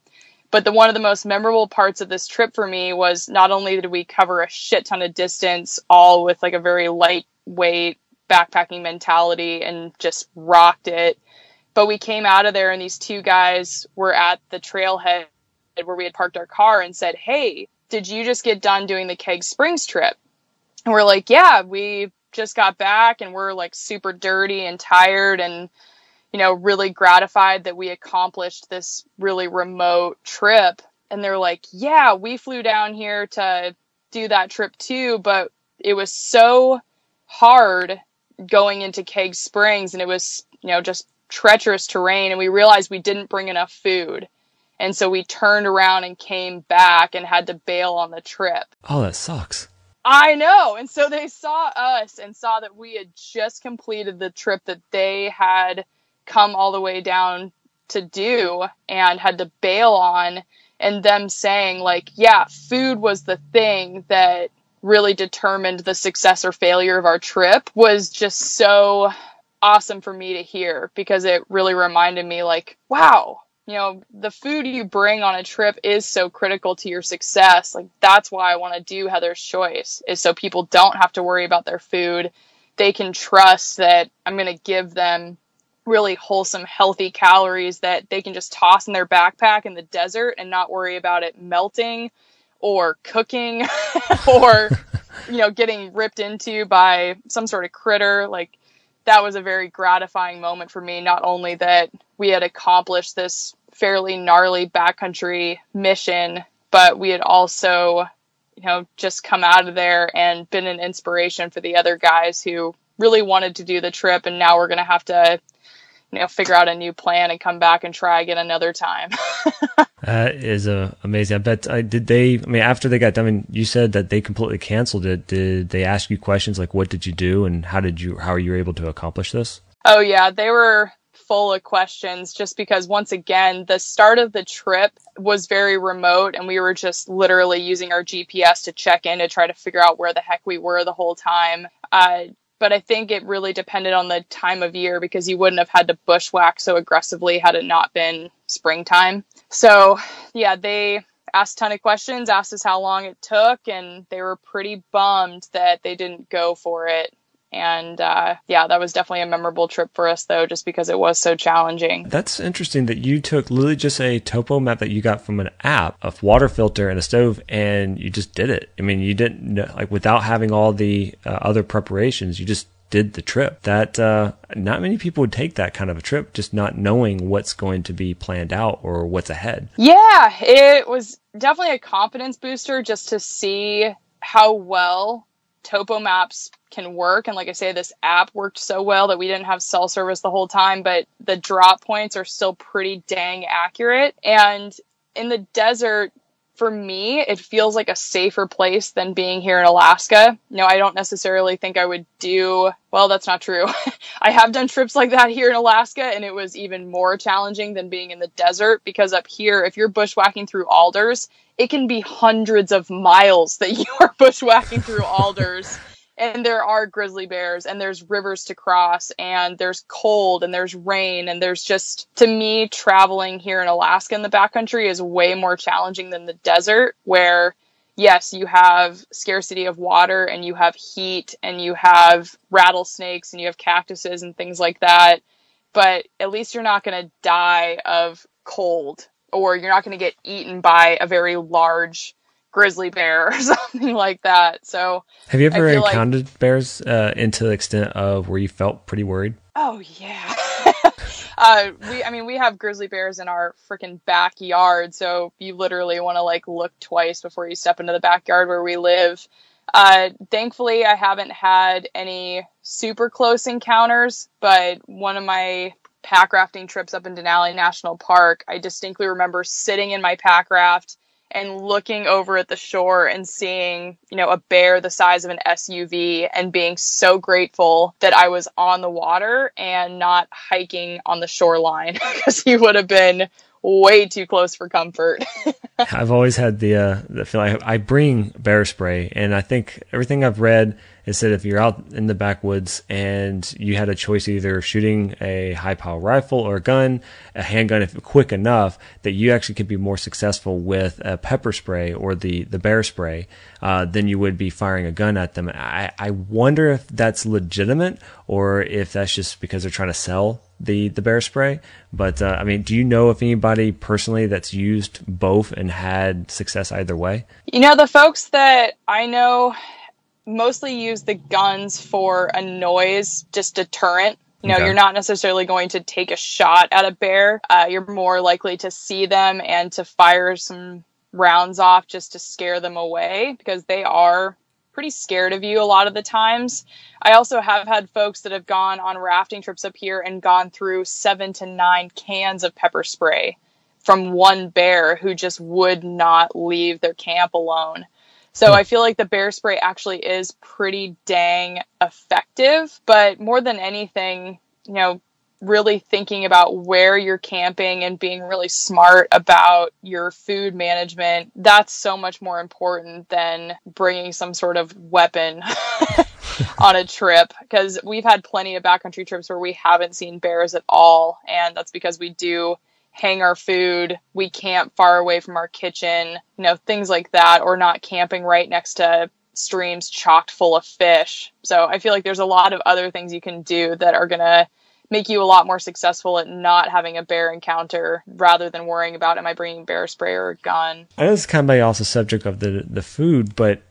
But 0.51 0.66
the 0.66 0.72
one 0.72 0.88
of 0.88 0.93
the 0.93 1.01
most 1.01 1.26
memorable 1.26 1.68
parts 1.68 1.99
of 1.99 2.09
this 2.09 2.28
trip 2.28 2.53
for 2.53 2.68
me 2.68 2.93
was 2.93 3.28
not 3.28 3.51
only 3.51 3.76
did 3.76 3.88
we 3.88 4.05
cover 4.05 4.41
a 4.41 4.49
shit 4.49 4.86
ton 4.86 5.01
of 5.01 5.14
distance, 5.14 5.80
all 5.89 6.24
with 6.24 6.41
like 6.43 6.53
a 6.53 6.59
very 6.59 6.89
lightweight 6.89 7.97
backpacking 8.30 8.84
mentality 8.84 9.64
and 9.64 9.91
just 9.99 10.30
rocked 10.36 10.88
it, 10.88 11.18
but 11.74 11.88
we 11.88 11.97
came 11.97 12.26
out 12.26 12.45
of 12.45 12.53
there 12.53 12.72
and 12.72 12.82
these 12.82 12.99
two 12.99 13.22
guys 13.22 13.88
were 13.95 14.14
at 14.14 14.39
the 14.49 14.59
trailhead 14.59 15.26
where 15.84 15.95
we 15.95 16.03
had 16.03 16.14
parked 16.14 16.38
our 16.38 16.45
car 16.45 16.82
and 16.82 16.95
said, 16.95 17.16
Hey, 17.16 17.68
did 17.89 18.07
you 18.07 18.24
just 18.24 18.43
get 18.43 18.61
done 18.61 18.86
doing 18.86 19.07
the 19.07 19.16
Keg 19.16 19.43
Springs 19.43 19.86
trip? 19.86 20.16
And 20.86 20.93
we're 20.93 21.03
like, 21.03 21.30
Yeah, 21.30 21.64
we 21.64 22.11
just 22.34 22.55
got 22.55 22.77
back 22.77 23.21
and 23.21 23.34
we're 23.34 23.53
like 23.53 23.75
super 23.75 24.13
dirty 24.13 24.65
and 24.65 24.79
tired 24.79 25.39
and 25.39 25.69
you 26.31 26.39
know 26.39 26.53
really 26.53 26.89
gratified 26.89 27.65
that 27.65 27.77
we 27.77 27.89
accomplished 27.89 28.69
this 28.69 29.05
really 29.17 29.47
remote 29.47 30.17
trip. 30.23 30.81
And 31.09 31.23
they're 31.23 31.38
like 31.38 31.65
yeah 31.71 32.15
we 32.15 32.38
flew 32.38 32.63
down 32.63 32.93
here 32.93 33.27
to 33.27 33.75
do 34.11 34.27
that 34.27 34.49
trip 34.49 34.75
too 34.77 35.19
but 35.19 35.51
it 35.79 35.93
was 35.93 36.11
so 36.11 36.79
hard 37.25 37.99
going 38.47 38.81
into 38.81 39.03
keg 39.03 39.36
springs 39.36 39.93
and 39.93 40.01
it 40.01 40.07
was 40.07 40.45
you 40.61 40.69
know 40.69 40.81
just 40.81 41.07
treacherous 41.34 41.88
terrain 41.88 42.31
and 42.31 42.38
we 42.38 42.47
realized 42.47 42.91
we 42.91 42.99
didn't 42.99 43.29
bring 43.29 43.47
enough 43.47 43.71
food. 43.71 44.27
And 44.79 44.95
so 44.95 45.09
we 45.09 45.23
turned 45.23 45.65
around 45.65 46.03
and 46.03 46.17
came 46.17 46.59
back 46.61 47.15
and 47.15 47.25
had 47.25 47.47
to 47.47 47.53
bail 47.53 47.93
on 47.93 48.11
the 48.11 48.21
trip. 48.21 48.65
Oh 48.88 49.01
that 49.01 49.15
sucks 49.15 49.67
I 50.05 50.35
know. 50.35 50.75
And 50.75 50.89
so 50.89 51.09
they 51.09 51.27
saw 51.27 51.67
us 51.67 52.19
and 52.19 52.35
saw 52.35 52.59
that 52.61 52.75
we 52.75 52.95
had 52.95 53.09
just 53.15 53.61
completed 53.61 54.19
the 54.19 54.31
trip 54.31 54.61
that 54.65 54.81
they 54.91 55.29
had 55.29 55.85
come 56.25 56.55
all 56.55 56.71
the 56.71 56.81
way 56.81 57.01
down 57.01 57.51
to 57.89 58.01
do 58.01 58.65
and 58.89 59.19
had 59.19 59.37
to 59.39 59.51
bail 59.61 59.91
on 59.91 60.43
and 60.79 61.03
them 61.03 61.29
saying 61.29 61.79
like, 61.79 62.09
yeah, 62.15 62.45
food 62.45 62.99
was 62.99 63.23
the 63.23 63.39
thing 63.53 64.03
that 64.09 64.49
really 64.81 65.13
determined 65.13 65.79
the 65.81 65.95
success 65.95 66.43
or 66.43 66.51
failure 66.51 66.97
of 66.97 67.05
our 67.05 67.19
trip 67.19 67.69
was 67.75 68.09
just 68.09 68.39
so 68.39 69.11
awesome 69.61 70.01
for 70.01 70.13
me 70.13 70.33
to 70.33 70.43
hear 70.43 70.91
because 70.95 71.25
it 71.25 71.43
really 71.49 71.75
reminded 71.75 72.25
me 72.25 72.43
like, 72.43 72.77
wow, 72.89 73.39
you 73.66 73.76
know, 73.76 74.01
the 74.14 74.32
food 74.32 74.68
you 74.68 74.84
bring 74.84 75.24
on 75.24 75.36
a 75.36 75.43
trip 75.43 75.80
is 75.84 76.05
so 76.05 76.30
critical 76.30 76.76
to 76.78 76.89
your 76.89 77.01
success. 77.01 77.74
Like 77.74 77.88
that's 78.01 78.32
why 78.32 78.51
I 78.51 78.57
want 78.57 78.76
to 78.76 78.82
do 78.82 79.07
Heather's 79.07 79.41
Choice 79.41 80.01
is 80.07 80.20
so 80.20 80.34
people 80.34 80.64
don't 80.64 80.97
have 80.97 81.14
to 81.14 81.24
worry 81.24 81.45
about 81.45 81.66
their 81.66 81.80
food. 81.80 82.32
They 82.76 82.91
can 82.91 83.14
trust 83.14 83.78
that 83.78 84.09
I'm 84.26 84.36
going 84.36 84.53
to 84.53 84.64
give 84.64 84.93
them 84.93 85.38
really 85.86 86.16
wholesome, 86.16 86.64
healthy 86.64 87.11
calories 87.11 87.80
that 87.80 88.09
they 88.09 88.22
can 88.22 88.34
just 88.34 88.53
toss 88.53 88.88
in 88.88 88.93
their 88.93 89.07
backpack 89.07 89.66
in 89.66 89.74
the 89.74 89.82
desert 89.82 90.36
and 90.38 90.49
not 90.49 90.72
worry 90.72 90.97
about 90.97 91.24
it 91.24 91.39
melting 91.41 92.11
or 92.59 92.97
cooking 93.03 93.66
or 94.28 94.70
you 95.30 95.38
know 95.38 95.51
getting 95.51 95.93
ripped 95.93 96.20
into 96.20 96.66
by 96.66 97.16
some 97.28 97.47
sort 97.47 97.66
of 97.66 97.72
critter 97.72 98.28
like 98.28 98.57
that 99.05 99.23
was 99.23 99.35
a 99.35 99.41
very 99.41 99.67
gratifying 99.67 100.39
moment 100.41 100.71
for 100.71 100.81
me 100.81 101.01
not 101.01 101.21
only 101.23 101.55
that 101.55 101.89
we 102.17 102.29
had 102.29 102.43
accomplished 102.43 103.15
this 103.15 103.55
fairly 103.73 104.17
gnarly 104.17 104.69
backcountry 104.69 105.57
mission 105.73 106.43
but 106.71 106.97
we 106.99 107.09
had 107.09 107.21
also 107.21 108.05
you 108.55 108.63
know 108.63 108.85
just 108.97 109.23
come 109.23 109.43
out 109.43 109.67
of 109.67 109.75
there 109.75 110.15
and 110.15 110.49
been 110.49 110.67
an 110.67 110.79
inspiration 110.79 111.49
for 111.49 111.61
the 111.61 111.75
other 111.75 111.97
guys 111.97 112.41
who 112.41 112.73
really 112.99 113.21
wanted 113.21 113.55
to 113.55 113.63
do 113.63 113.81
the 113.81 113.91
trip 113.91 114.25
and 114.25 114.39
now 114.39 114.57
we're 114.57 114.67
going 114.67 114.77
to 114.77 114.83
have 114.83 115.03
to 115.03 115.39
you 116.14 116.20
know 116.20 116.28
figure 116.28 116.55
out 116.55 116.68
a 116.68 116.76
new 116.76 116.93
plan 116.93 117.32
and 117.32 117.39
come 117.39 117.59
back 117.59 117.84
and 117.84 117.93
try 117.93 118.22
again 118.22 118.38
another 118.38 118.74
time. 118.74 119.09
That 120.03 120.36
is 120.36 120.68
uh, 120.68 120.93
amazing. 121.03 121.36
I 121.36 121.38
bet 121.38 121.68
uh, 121.68 121.82
did 121.82 122.07
they 122.07 122.36
i 122.38 122.45
mean 122.45 122.61
after 122.61 122.89
they 122.89 122.99
got 122.99 123.14
done 123.14 123.26
I 123.26 123.32
mean, 123.32 123.47
you 123.49 123.64
said 123.64 123.93
that 123.93 124.09
they 124.09 124.20
completely 124.20 124.57
canceled 124.57 125.05
it. 125.05 125.28
Did 125.28 125.70
they 125.70 125.86
ask 125.86 126.09
you 126.09 126.18
questions 126.18 126.59
like 126.59 126.74
what 126.74 126.89
did 126.89 127.05
you 127.05 127.14
do 127.14 127.45
and 127.45 127.66
how 127.66 127.80
did 127.80 128.01
you 128.01 128.18
how 128.18 128.34
are 128.34 128.39
you 128.39 128.55
able 128.55 128.74
to 128.74 128.89
accomplish 128.89 129.32
this? 129.32 129.61
Oh 129.86 130.01
yeah. 130.01 130.30
They 130.30 130.49
were 130.49 130.91
full 131.14 131.53
of 131.53 131.64
questions 131.64 132.34
just 132.34 132.57
because 132.57 132.86
once 132.86 133.14
again 133.14 133.64
the 133.66 133.80
start 133.80 134.20
of 134.20 134.34
the 134.34 134.43
trip 134.43 134.91
was 135.18 135.47
very 135.47 135.78
remote 135.78 136.36
and 136.36 136.47
we 136.47 136.59
were 136.59 136.74
just 136.74 137.07
literally 137.07 137.61
using 137.61 137.93
our 137.93 138.03
gps 138.03 138.64
to 138.64 138.74
check 138.74 139.05
in 139.05 139.20
to 139.20 139.28
try 139.30 139.47
to 139.47 139.53
figure 139.53 139.82
out 139.82 139.97
where 139.97 140.14
the 140.14 140.20
heck 140.20 140.41
we 140.43 140.57
were 140.57 140.84
the 140.84 140.91
whole 140.91 141.16
time. 141.16 141.66
Uh, 141.93 142.26
but 142.64 142.72
I 142.72 142.80
think 142.80 143.11
it 143.11 143.26
really 143.26 143.51
depended 143.51 143.91
on 143.91 144.07
the 144.07 144.24
time 144.30 144.64
of 144.64 144.74
year 144.74 145.01
because 145.01 145.28
you 145.28 145.38
wouldn't 145.38 145.59
have 145.59 145.68
had 145.68 145.89
to 145.89 145.99
bushwhack 146.05 146.61
so 146.61 146.78
aggressively 146.78 147.38
had 147.38 147.55
it 147.55 147.66
not 147.66 147.91
been 147.91 148.30
springtime. 148.47 149.26
So, 149.49 149.99
yeah, 150.34 150.55
they 150.55 151.03
asked 151.34 151.57
a 151.57 151.59
ton 151.59 151.72
of 151.74 151.82
questions, 151.82 152.30
asked 152.30 152.53
us 152.53 152.64
how 152.64 152.80
long 152.80 153.03
it 153.03 153.22
took, 153.22 153.68
and 153.68 154.05
they 154.09 154.22
were 154.22 154.38
pretty 154.38 154.82
bummed 154.93 155.45
that 155.51 155.84
they 155.84 155.95
didn't 155.95 156.30
go 156.30 156.55
for 156.55 156.88
it. 156.88 157.14
And 157.53 157.99
uh, 158.01 158.35
yeah, 158.47 158.67
that 158.67 158.79
was 158.79 158.93
definitely 158.93 159.21
a 159.21 159.27
memorable 159.27 159.67
trip 159.67 159.91
for 159.93 160.07
us, 160.07 160.25
though, 160.25 160.45
just 160.45 160.65
because 160.65 160.89
it 160.89 160.97
was 160.97 161.19
so 161.19 161.35
challenging. 161.35 162.09
That's 162.09 162.39
interesting 162.39 162.87
that 162.87 162.99
you 162.99 163.21
took 163.21 163.49
literally 163.49 163.75
just 163.75 164.01
a 164.01 164.19
topo 164.19 164.59
map 164.59 164.79
that 164.79 164.89
you 164.89 165.01
got 165.01 165.21
from 165.21 165.39
an 165.39 165.49
app, 165.63 165.97
a 166.01 166.13
water 166.21 166.49
filter, 166.49 166.89
and 166.89 166.99
a 166.99 167.01
stove, 167.01 167.41
and 167.47 167.99
you 167.99 168.09
just 168.09 168.33
did 168.33 168.49
it. 168.49 168.71
I 168.79 168.81
mean, 168.81 168.99
you 168.99 169.13
didn't 169.13 169.41
know, 169.41 169.71
like 169.75 169.91
without 169.91 170.23
having 170.23 170.51
all 170.51 170.73
the 170.73 171.13
uh, 171.25 171.29
other 171.41 171.63
preparations, 171.63 172.39
you 172.39 172.45
just 172.45 172.67
did 172.89 173.13
the 173.13 173.23
trip. 173.23 173.63
That 173.63 173.97
uh, 173.97 174.33
not 174.55 174.81
many 174.81 174.99
people 174.99 175.21
would 175.21 175.31
take 175.31 175.55
that 175.55 175.73
kind 175.73 175.89
of 175.89 175.97
a 175.97 176.01
trip, 176.01 176.31
just 176.33 176.53
not 176.53 176.77
knowing 176.77 177.27
what's 177.27 177.53
going 177.53 177.81
to 177.83 177.93
be 177.93 178.13
planned 178.13 178.53
out 178.53 178.79
or 178.83 179.07
what's 179.07 179.31
ahead. 179.31 179.69
Yeah, 179.77 180.31
it 180.41 180.87
was 180.87 181.19
definitely 181.35 181.73
a 181.73 181.79
confidence 181.79 182.37
booster 182.37 182.83
just 182.83 183.09
to 183.09 183.19
see 183.19 183.91
how 184.19 184.53
well 184.53 185.27
topo 185.63 185.99
maps 185.99 186.51
can 186.74 186.95
work. 186.95 187.28
And 187.28 187.36
like 187.36 187.47
i 187.47 187.51
say 187.53 187.71
this 187.71 187.93
app 188.01 188.32
worked 188.34 188.57
so 188.57 188.82
well 188.82 189.07
that 189.07 189.19
we 189.19 189.28
didn't 189.28 189.45
have 189.45 189.61
cell 189.61 189.88
service 189.88 190.21
the 190.21 190.32
whole 190.32 190.47
time 190.47 190.84
but 190.84 191.05
the 191.24 191.38
drop 191.38 191.82
points 191.82 192.17
are 192.17 192.26
still 192.26 192.55
pretty 192.55 193.03
dang 193.07 193.45
accurate. 193.45 194.15
And 194.24 194.76
in 195.15 195.30
the 195.30 195.39
desert 195.53 196.11
for 196.55 196.69
me 196.69 197.19
it 197.21 197.39
feels 197.39 197.76
like 197.76 197.89
a 197.89 197.95
safer 197.95 198.45
place 198.47 198.91
than 198.91 199.13
being 199.13 199.41
here 199.41 199.59
in 199.59 199.65
alaska. 199.65 200.38
No, 200.49 200.65
i 200.65 200.78
don't 200.78 200.95
necessarily 200.95 201.55
think 201.55 201.78
i 201.78 201.86
would 201.86 202.05
do 202.19 202.71
well 202.91 203.07
that's 203.07 203.28
not 203.28 203.41
true. 203.41 203.65
I 204.21 204.32
have 204.32 204.51
done 204.51 204.67
trips 204.67 204.95
like 204.95 205.11
that 205.11 205.30
here 205.30 205.49
in 205.49 205.55
alaska 205.55 206.03
and 206.03 206.24
it 206.24 206.34
was 206.34 206.55
even 206.55 206.89
more 206.89 207.17
challenging 207.17 207.74
than 207.74 207.89
being 207.89 208.11
in 208.11 208.19
the 208.19 208.28
desert 208.36 208.82
because 208.84 209.13
up 209.13 209.28
here 209.28 209.63
if 209.63 209.78
you're 209.78 209.89
bushwhacking 209.89 210.47
through 210.47 210.67
alders 210.67 211.30
it 211.57 211.69
can 211.69 211.88
be 211.88 212.01
hundreds 212.01 212.71
of 212.71 212.89
miles 212.89 213.57
that 213.57 213.71
you 213.78 213.86
are 213.99 214.13
bushwhacking 214.17 214.82
through 214.82 215.03
alders 215.03 215.78
and 216.18 216.45
there 216.45 216.64
are 216.64 216.86
grizzly 216.86 217.26
bears 217.26 217.66
and 217.66 217.80
there's 217.82 218.07
rivers 218.09 218.45
to 218.45 218.55
cross 218.55 219.11
and 219.18 219.57
there's 219.57 219.84
cold 219.88 220.43
and 220.43 220.53
there's 220.53 220.76
rain 220.76 221.28
and 221.28 221.41
there's 221.41 221.64
just 221.64 222.07
to 222.16 222.28
me 222.28 222.68
traveling 222.68 223.39
here 223.39 223.61
in 223.61 223.68
Alaska 223.68 224.16
in 224.16 224.22
the 224.22 224.30
backcountry 224.30 224.88
is 224.89 225.01
way 225.01 225.34
more 225.36 225.57
challenging 225.57 226.09
than 226.09 226.26
the 226.26 226.34
desert 226.34 226.95
where 227.03 227.55
yes 227.95 228.34
you 228.34 228.45
have 228.45 229.03
scarcity 229.11 229.66
of 229.66 229.78
water 229.78 230.26
and 230.26 230.45
you 230.45 230.53
have 230.53 230.76
heat 230.76 231.36
and 231.41 231.61
you 231.61 231.74
have 231.74 232.36
rattlesnakes 232.51 233.34
and 233.34 233.41
you 233.41 233.47
have 233.47 233.57
cactuses 233.57 234.24
and 234.24 234.38
things 234.38 234.59
like 234.59 234.80
that. 234.82 235.22
But 235.74 236.05
at 236.20 236.30
least 236.30 236.53
you're 236.53 236.64
not 236.64 236.84
going 236.84 237.05
to 237.05 237.11
die 237.24 237.80
of 237.84 238.26
cold 238.43 239.07
or 239.32 239.55
you're 239.55 239.70
not 239.70 239.84
going 239.84 239.97
to 239.97 240.03
get 240.03 240.16
eaten 240.24 240.61
by 240.61 240.99
a 241.01 241.07
very 241.07 241.36
large 241.36 242.16
grizzly 242.53 242.89
bear 242.89 243.27
or 243.27 243.33
something 243.39 243.93
like 243.93 244.21
that. 244.21 244.65
So, 244.65 245.03
have 245.27 245.41
you 245.41 245.47
ever 245.47 245.67
encountered 245.67 246.25
like, 246.25 246.39
bears 246.39 246.79
uh, 246.81 247.13
into 247.17 247.43
the 247.43 247.51
extent 247.51 247.89
of 247.89 248.29
where 248.29 248.39
you 248.39 248.47
felt 248.47 248.87
pretty 248.87 249.03
worried? 249.03 249.33
Oh 249.57 249.81
yeah. 249.99 250.33
uh, 251.37 251.71
we, 251.89 252.03
I 252.03 252.09
mean, 252.09 252.25
we 252.25 252.37
have 252.37 252.57
grizzly 252.57 252.87
bears 252.87 253.19
in 253.19 253.27
our 253.27 253.53
freaking 253.69 253.99
backyard, 254.05 254.95
so 254.95 255.33
you 255.37 255.55
literally 255.55 255.99
want 255.99 256.15
to 256.15 256.21
like 256.21 256.47
look 256.47 256.71
twice 256.79 257.21
before 257.21 257.49
you 257.49 257.55
step 257.55 257.81
into 257.81 257.91
the 257.91 257.99
backyard 257.99 258.47
where 258.47 258.63
we 258.63 258.77
live. 258.77 259.27
Uh, 259.73 260.09
thankfully, 260.29 260.85
I 260.85 260.95
haven't 260.95 261.31
had 261.31 261.89
any 261.95 262.47
super 262.61 263.09
close 263.09 263.47
encounters, 263.47 264.29
but 264.39 264.87
one 264.87 265.17
of 265.17 265.23
my 265.23 265.73
pack 266.03 266.33
rafting 266.33 266.67
trips 266.67 266.93
up 266.93 267.07
in 267.07 267.15
Denali 267.15 267.55
National 267.55 267.97
Park, 267.97 268.43
I 268.47 268.57
distinctly 268.57 269.07
remember 269.07 269.43
sitting 269.43 269.91
in 269.91 270.01
my 270.01 270.17
pack 270.17 270.51
raft 270.51 270.97
and 271.34 271.61
looking 271.61 272.07
over 272.07 272.38
at 272.38 272.47
the 272.47 272.55
shore 272.55 273.07
and 273.07 273.27
seeing, 273.27 273.97
you 274.09 274.17
know, 274.17 274.29
a 274.29 274.38
bear 274.38 274.79
the 274.79 274.89
size 274.89 275.25
of 275.25 275.31
an 275.31 275.39
SUV 275.45 276.29
and 276.34 276.51
being 276.51 276.77
so 276.77 277.17
grateful 277.17 277.95
that 277.99 278.13
I 278.13 278.29
was 278.29 278.47
on 278.57 278.81
the 278.81 278.89
water 278.89 279.51
and 279.57 279.99
not 279.99 280.27
hiking 280.31 280.99
on 281.05 281.19
the 281.19 281.27
shoreline 281.27 281.93
because 282.15 282.41
he 282.41 282.55
would 282.55 282.75
have 282.75 282.88
been 282.88 283.29
way 283.61 284.05
too 284.05 284.27
close 284.27 284.55
for 284.55 284.69
comfort. 284.69 285.23
I've 285.79 286.11
always 286.11 286.36
had 286.36 286.59
the 286.59 286.75
uh, 286.75 287.01
the 287.09 287.25
feeling 287.25 287.57
I, 287.63 287.73
I 287.73 287.77
bring 287.77 288.34
bear 288.38 288.65
spray, 288.65 289.11
and 289.15 289.34
I 289.34 289.41
think 289.41 289.81
everything 289.91 290.23
I've 290.23 290.39
read 290.39 290.77
is 291.05 291.19
that 291.19 291.31
if 291.31 291.43
you're 291.43 291.59
out 291.59 291.83
in 291.91 292.07
the 292.07 292.15
backwoods 292.15 292.83
and 292.89 293.53
you 293.59 293.75
had 293.75 293.89
a 293.89 293.95
choice 293.95 294.27
either 294.27 294.61
shooting 294.61 295.15
a 295.19 295.53
high 295.53 295.75
power 295.75 295.99
rifle 295.99 296.39
or 296.39 296.55
a 296.55 296.61
gun, 296.61 297.01
a 297.35 297.43
handgun, 297.43 297.81
if 297.81 298.01
quick 298.03 298.31
enough, 298.31 298.77
that 299.01 299.11
you 299.11 299.31
actually 299.31 299.55
could 299.55 299.67
be 299.67 299.77
more 299.77 299.97
successful 299.97 300.59
with 300.59 301.01
a 301.03 301.17
pepper 301.17 301.51
spray 301.51 301.93
or 301.93 302.15
the 302.15 302.43
the 302.45 302.59
bear 302.59 302.83
spray 302.83 303.27
uh, 303.61 303.85
than 303.85 304.07
you 304.07 304.17
would 304.17 304.37
be 304.37 304.49
firing 304.49 304.85
a 304.85 304.91
gun 304.91 305.17
at 305.17 305.33
them. 305.33 305.49
I 305.53 305.91
I 305.99 306.11
wonder 306.11 306.69
if 306.69 306.87
that's 306.87 307.25
legitimate 307.25 307.99
or 308.27 308.61
if 308.61 308.93
that's 308.93 309.13
just 309.13 309.41
because 309.41 309.63
they're 309.63 309.71
trying 309.71 309.89
to 309.89 309.93
sell 309.93 310.41
the 310.59 310.87
the 310.89 311.01
bear 311.01 311.21
spray. 311.21 311.59
But 311.91 312.21
uh, 312.21 312.37
I 312.39 312.43
mean, 312.43 312.61
do 312.61 312.75
you 312.75 312.83
know 312.83 313.09
if 313.09 313.21
anybody 313.21 313.71
personally 313.71 314.27
that's 314.27 314.53
used 314.53 315.01
both 315.05 315.51
and 315.51 315.69
had 315.69 316.31
success 316.31 316.71
either 316.71 316.95
way? 316.95 317.25
You 317.51 317.59
know, 317.59 317.75
the 317.75 317.87
folks 317.87 318.29
that 318.29 318.75
I 318.87 319.05
know 319.05 319.53
mostly 320.26 320.82
use 320.82 321.03
the 321.03 321.15
guns 321.15 321.80
for 321.80 322.30
a 322.34 322.41
noise, 322.41 323.26
just 323.32 323.55
deterrent. 323.55 324.17
You 324.41 324.49
know, 324.49 324.55
okay. 324.55 324.65
you're 324.65 324.74
not 324.74 324.93
necessarily 324.93 325.45
going 325.45 325.69
to 325.69 325.80
take 325.80 326.11
a 326.11 326.17
shot 326.17 326.67
at 326.71 326.86
a 326.86 326.91
bear. 326.91 327.39
Uh, 327.49 327.67
you're 327.69 327.86
more 327.86 328.19
likely 328.19 328.57
to 328.57 328.71
see 328.71 329.05
them 329.05 329.41
and 329.43 329.71
to 329.74 329.86
fire 329.86 330.36
some 330.36 330.84
rounds 331.13 331.59
off 331.59 331.88
just 331.88 332.11
to 332.11 332.19
scare 332.19 332.59
them 332.59 332.76
away 332.76 333.36
because 333.38 333.63
they 333.65 333.84
are 333.84 334.36
pretty 334.74 334.89
scared 334.89 335.32
of 335.32 335.43
you 335.43 335.61
a 335.61 335.63
lot 335.63 335.88
of 335.88 335.93
the 335.93 336.01
times. 336.01 336.65
I 337.01 337.13
also 337.13 337.39
have 337.39 337.67
had 337.67 337.89
folks 337.91 338.21
that 338.21 338.32
have 338.32 338.45
gone 338.45 338.80
on 338.80 338.97
rafting 338.97 339.41
trips 339.41 339.63
up 339.63 339.78
here 339.78 340.01
and 340.01 340.21
gone 340.21 340.49
through 340.49 340.86
seven 340.86 341.32
to 341.34 341.45
nine 341.45 341.89
cans 341.91 342.43
of 342.43 342.55
pepper 342.55 342.84
spray 342.84 343.38
from 343.80 344.11
one 344.11 344.49
bear 344.49 344.95
who 344.95 345.13
just 345.13 345.39
would 345.39 345.84
not 345.84 346.36
leave 346.36 346.82
their 346.82 346.93
camp 346.93 347.34
alone. 347.34 347.86
So 348.34 348.47
hmm. 348.47 348.53
I 348.53 348.63
feel 348.63 348.81
like 348.81 348.97
the 348.97 349.05
bear 349.05 349.31
spray 349.31 349.57
actually 349.57 349.99
is 349.99 350.31
pretty 350.41 350.95
dang 351.05 351.59
effective, 351.81 352.79
but 352.86 353.19
more 353.19 353.41
than 353.41 353.57
anything, 353.57 354.39
you 354.65 354.73
know, 354.73 355.01
really 355.43 355.79
thinking 355.79 356.23
about 356.23 356.55
where 356.55 356.97
you're 356.97 357.17
camping 357.17 357.84
and 357.84 357.99
being 357.99 358.21
really 358.21 358.47
smart 358.47 359.09
about 359.11 359.73
your 359.81 360.09
food 360.09 360.55
management, 360.55 361.31
that's 361.36 361.73
so 361.73 361.97
much 361.97 362.21
more 362.21 362.39
important 362.39 363.09
than 363.09 363.53
bringing 363.65 364.13
some 364.13 364.34
sort 364.34 364.55
of 364.55 364.73
weapon 364.77 365.41
on 366.59 366.75
a 366.75 366.86
trip 366.86 367.34
because 367.41 367.77
we've 367.84 368.05
had 368.05 368.23
plenty 368.23 368.55
of 368.55 368.63
backcountry 368.63 369.05
trips 369.05 369.29
where 369.29 369.39
we 369.39 369.53
haven't 369.53 369.95
seen 369.95 370.19
bears 370.19 370.55
at 370.55 370.63
all 370.69 371.19
and 371.27 371.55
that's 371.55 371.71
because 371.71 371.99
we 371.99 372.09
do 372.09 372.55
hang 372.93 373.21
our 373.21 373.35
food, 373.35 373.99
we 374.13 374.29
camp 374.29 374.73
far 374.75 374.97
away 374.97 375.19
from 375.19 375.35
our 375.35 375.47
kitchen, 375.47 376.17
you 376.37 376.43
know, 376.43 376.55
things 376.55 376.89
like 376.89 377.11
that 377.11 377.41
or 377.41 377.57
not 377.57 377.81
camping 377.81 378.23
right 378.23 378.47
next 378.47 378.75
to 378.75 379.09
streams 379.33 379.89
chocked 379.89 380.31
full 380.31 380.55
of 380.55 380.63
fish. 380.63 381.33
So 381.43 381.65
I 381.65 381.79
feel 381.79 381.91
like 381.91 382.03
there's 382.03 382.19
a 382.19 382.25
lot 382.25 382.53
of 382.53 382.61
other 382.65 382.91
things 382.91 383.11
you 383.11 383.19
can 383.19 383.41
do 383.41 383.75
that 383.75 383.95
are 383.95 384.07
going 384.07 384.19
to 384.19 384.47
make 384.91 385.09
you 385.09 385.21
a 385.21 385.25
lot 385.25 385.47
more 385.47 385.57
successful 385.57 386.19
at 386.19 386.27
not 386.27 386.69
having 386.69 386.97
a 386.97 387.03
bear 387.03 387.33
encounter 387.33 388.03
rather 388.05 388.51
than 388.51 388.67
worrying 388.67 388.95
about 388.95 389.17
am 389.17 389.25
I 389.25 389.33
bringing 389.33 389.65
bear 389.65 389.87
spray 389.87 390.13
or 390.13 390.29
a 390.29 390.35
gun. 390.37 390.85
I 390.97 391.05
know 391.05 391.11
this 391.11 391.21
is 391.21 391.25
kind 391.25 391.49
of 391.49 391.61
also 391.61 391.83
subject 391.83 392.27
of 392.27 392.39
the 392.39 392.63
the 392.69 392.83
food, 392.83 393.35
but 393.35 393.63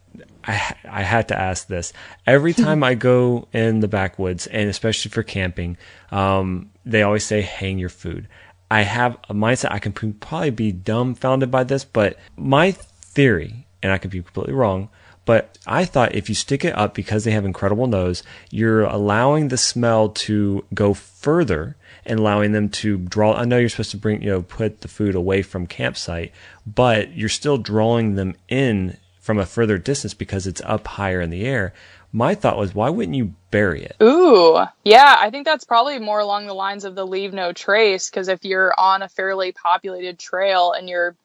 I 0.45 0.75
I 0.91 1.03
had 1.03 1.29
to 1.29 1.39
ask 1.39 1.69
this 1.69 1.93
every 2.27 2.53
time 2.67 2.83
I 2.83 2.95
go 2.95 3.47
in 3.53 3.79
the 3.79 3.89
backwoods 3.89 4.49
and 4.49 4.69
especially 4.69 5.11
for 5.11 5.23
camping. 5.23 5.77
Um, 6.11 6.71
they 6.85 7.03
always 7.03 7.25
say 7.25 7.43
hang 7.43 7.79
your 7.79 7.89
food. 7.89 8.27
I 8.73 8.85
have 8.85 9.19
a 9.29 9.35
mindset. 9.35 9.71
I 9.71 9.79
can 9.79 9.93
probably 9.93 10.49
be 10.49 10.73
dumbfounded 10.73 11.51
by 11.51 11.63
this, 11.63 11.85
but 11.85 12.17
my 12.39 12.71
theory, 12.71 13.67
and 13.83 13.93
I 13.93 13.99
could 13.99 14.11
be 14.11 14.23
completely 14.23 14.55
wrong, 14.55 14.89
but 15.27 15.59
I 15.67 15.85
thought 15.85 16.15
if 16.15 16.31
you 16.31 16.35
stick 16.35 16.65
it 16.65 16.75
up 16.75 16.95
because 16.95 17.25
they 17.25 17.33
have 17.33 17.45
incredible 17.45 17.87
nose, 17.87 18.23
you're 18.51 18.85
allowing 18.85 19.49
the 19.49 19.59
smell 19.59 20.09
to 20.09 20.65
go 20.73 20.95
further 20.95 21.77
and 22.07 22.19
allowing 22.19 22.53
them 22.53 22.71
to 22.71 22.97
draw. 22.97 23.35
I 23.35 23.45
know 23.45 23.59
you're 23.59 23.69
supposed 23.69 23.91
to 23.91 23.99
bring, 23.99 24.23
you 24.23 24.31
know, 24.31 24.41
put 24.41 24.81
the 24.81 24.89
food 24.89 25.15
away 25.15 25.43
from 25.43 25.67
campsite, 25.67 26.33
but 26.67 27.15
you're 27.15 27.29
still 27.29 27.59
drawing 27.59 28.15
them 28.15 28.37
in 28.49 28.97
from 29.21 29.37
a 29.37 29.45
further 29.45 29.77
distance 29.77 30.15
because 30.15 30.47
it's 30.47 30.63
up 30.63 30.87
higher 30.87 31.21
in 31.21 31.29
the 31.29 31.45
air. 31.45 31.75
My 32.13 32.35
thought 32.35 32.59
was, 32.59 32.75
why 32.75 32.91
wouldn't 32.91 33.17
you 33.17 33.35
bury 33.51 33.85
it? 33.85 33.97
Ooh, 34.03 34.59
yeah, 34.85 35.17
I 35.19 35.31
think 35.31 35.47
that's 35.47 35.65
probably 35.65 35.99
more 35.99 36.21
along 36.21 36.47
the 36.47 36.55
lines 36.55 36.85
of 36.85 36.95
the 36.95 37.07
leave 37.07 37.33
no 37.33 37.53
trace. 37.53 38.11
Because 38.11 38.29
if 38.29 38.45
you're 38.45 38.75
on 38.79 39.03
a 39.03 39.09
fairly 39.09 39.53
populated 39.53 40.19
trail 40.19 40.73
and 40.73 40.89
you're 40.89 41.17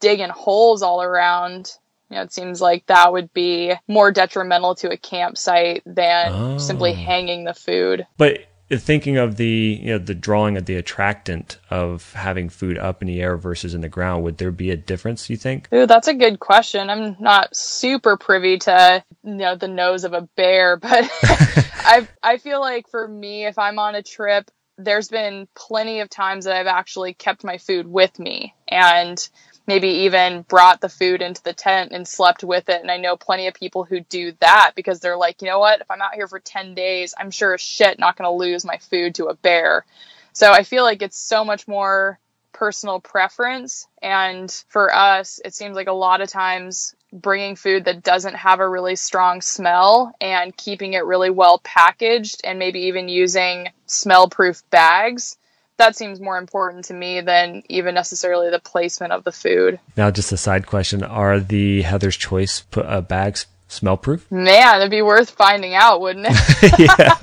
digging 0.00 0.30
holes 0.30 0.82
all 0.82 1.00
around, 1.00 1.72
you 2.10 2.16
know, 2.16 2.22
it 2.22 2.32
seems 2.32 2.60
like 2.60 2.84
that 2.86 3.12
would 3.12 3.32
be 3.32 3.72
more 3.86 4.10
detrimental 4.10 4.74
to 4.76 4.90
a 4.90 4.96
campsite 4.96 5.82
than 5.86 6.32
oh. 6.32 6.58
simply 6.58 6.92
hanging 6.92 7.44
the 7.44 7.54
food. 7.54 8.06
But 8.18 8.44
thinking 8.78 9.16
of 9.16 9.36
the 9.36 9.80
you 9.82 9.90
know 9.92 9.98
the 9.98 10.14
drawing 10.14 10.56
of 10.56 10.66
the 10.66 10.76
attractant 10.76 11.58
of 11.70 12.12
having 12.12 12.48
food 12.48 12.78
up 12.78 13.02
in 13.02 13.08
the 13.08 13.20
air 13.20 13.36
versus 13.36 13.74
in 13.74 13.80
the 13.80 13.88
ground, 13.88 14.24
would 14.24 14.38
there 14.38 14.50
be 14.50 14.70
a 14.70 14.76
difference? 14.76 15.28
You 15.28 15.36
think? 15.36 15.68
Ooh, 15.72 15.86
that's 15.86 16.08
a 16.08 16.14
good 16.14 16.40
question. 16.40 16.90
I'm 16.90 17.16
not 17.20 17.54
super 17.56 18.16
privy 18.16 18.58
to 18.58 19.04
you 19.22 19.34
know 19.34 19.56
the 19.56 19.68
nose 19.68 20.04
of 20.04 20.12
a 20.12 20.28
bear, 20.36 20.76
but 20.82 21.10
I 21.22 22.06
I 22.22 22.38
feel 22.38 22.60
like 22.60 22.88
for 22.88 23.06
me, 23.06 23.46
if 23.46 23.58
I'm 23.58 23.78
on 23.78 23.94
a 23.94 24.02
trip, 24.02 24.50
there's 24.78 25.08
been 25.08 25.48
plenty 25.54 26.00
of 26.00 26.08
times 26.08 26.44
that 26.44 26.56
I've 26.56 26.66
actually 26.66 27.14
kept 27.14 27.44
my 27.44 27.58
food 27.58 27.86
with 27.86 28.18
me 28.18 28.54
and 28.68 29.28
maybe 29.66 29.88
even 29.88 30.42
brought 30.42 30.80
the 30.80 30.88
food 30.88 31.22
into 31.22 31.42
the 31.42 31.52
tent 31.52 31.92
and 31.92 32.06
slept 32.06 32.42
with 32.42 32.68
it. 32.68 32.80
And 32.80 32.90
I 32.90 32.96
know 32.96 33.16
plenty 33.16 33.46
of 33.46 33.54
people 33.54 33.84
who 33.84 34.00
do 34.00 34.32
that 34.40 34.72
because 34.74 35.00
they're 35.00 35.16
like, 35.16 35.40
you 35.40 35.48
know 35.48 35.58
what? 35.58 35.80
If 35.80 35.90
I'm 35.90 36.02
out 36.02 36.14
here 36.14 36.28
for 36.28 36.40
10 36.40 36.74
days, 36.74 37.14
I'm 37.16 37.30
sure 37.30 37.54
as 37.54 37.60
shit 37.60 37.98
not 37.98 38.16
going 38.16 38.28
to 38.28 38.36
lose 38.36 38.64
my 38.64 38.78
food 38.78 39.14
to 39.16 39.26
a 39.26 39.34
bear. 39.34 39.84
So 40.32 40.50
I 40.50 40.64
feel 40.64 40.82
like 40.82 41.02
it's 41.02 41.18
so 41.18 41.44
much 41.44 41.68
more 41.68 42.18
personal 42.52 43.00
preference. 43.00 43.86
And 44.00 44.50
for 44.68 44.94
us, 44.94 45.40
it 45.44 45.54
seems 45.54 45.76
like 45.76 45.88
a 45.88 45.92
lot 45.92 46.20
of 46.20 46.28
times 46.28 46.94
bringing 47.12 47.56
food 47.56 47.84
that 47.84 48.02
doesn't 48.02 48.34
have 48.34 48.60
a 48.60 48.68
really 48.68 48.96
strong 48.96 49.40
smell 49.42 50.12
and 50.20 50.56
keeping 50.56 50.94
it 50.94 51.04
really 51.04 51.30
well 51.30 51.58
packaged 51.58 52.40
and 52.44 52.58
maybe 52.58 52.80
even 52.80 53.08
using 53.08 53.68
smell 53.86 54.28
proof 54.28 54.62
bags 54.70 55.36
that 55.82 55.96
seems 55.96 56.20
more 56.20 56.38
important 56.38 56.84
to 56.86 56.94
me 56.94 57.20
than 57.20 57.62
even 57.68 57.94
necessarily 57.94 58.50
the 58.50 58.60
placement 58.60 59.12
of 59.12 59.24
the 59.24 59.32
food. 59.32 59.80
Now, 59.96 60.10
just 60.12 60.30
a 60.30 60.36
side 60.36 60.66
question: 60.66 61.02
Are 61.02 61.40
the 61.40 61.82
Heather's 61.82 62.16
Choice 62.16 62.64
uh, 62.76 63.00
bags 63.00 63.46
smell 63.66 63.96
proof? 63.96 64.30
Man, 64.30 64.76
it'd 64.76 64.90
be 64.90 65.02
worth 65.02 65.30
finding 65.30 65.74
out, 65.74 66.00
wouldn't 66.00 66.26
it? 66.28 66.78
yeah. 66.98 67.18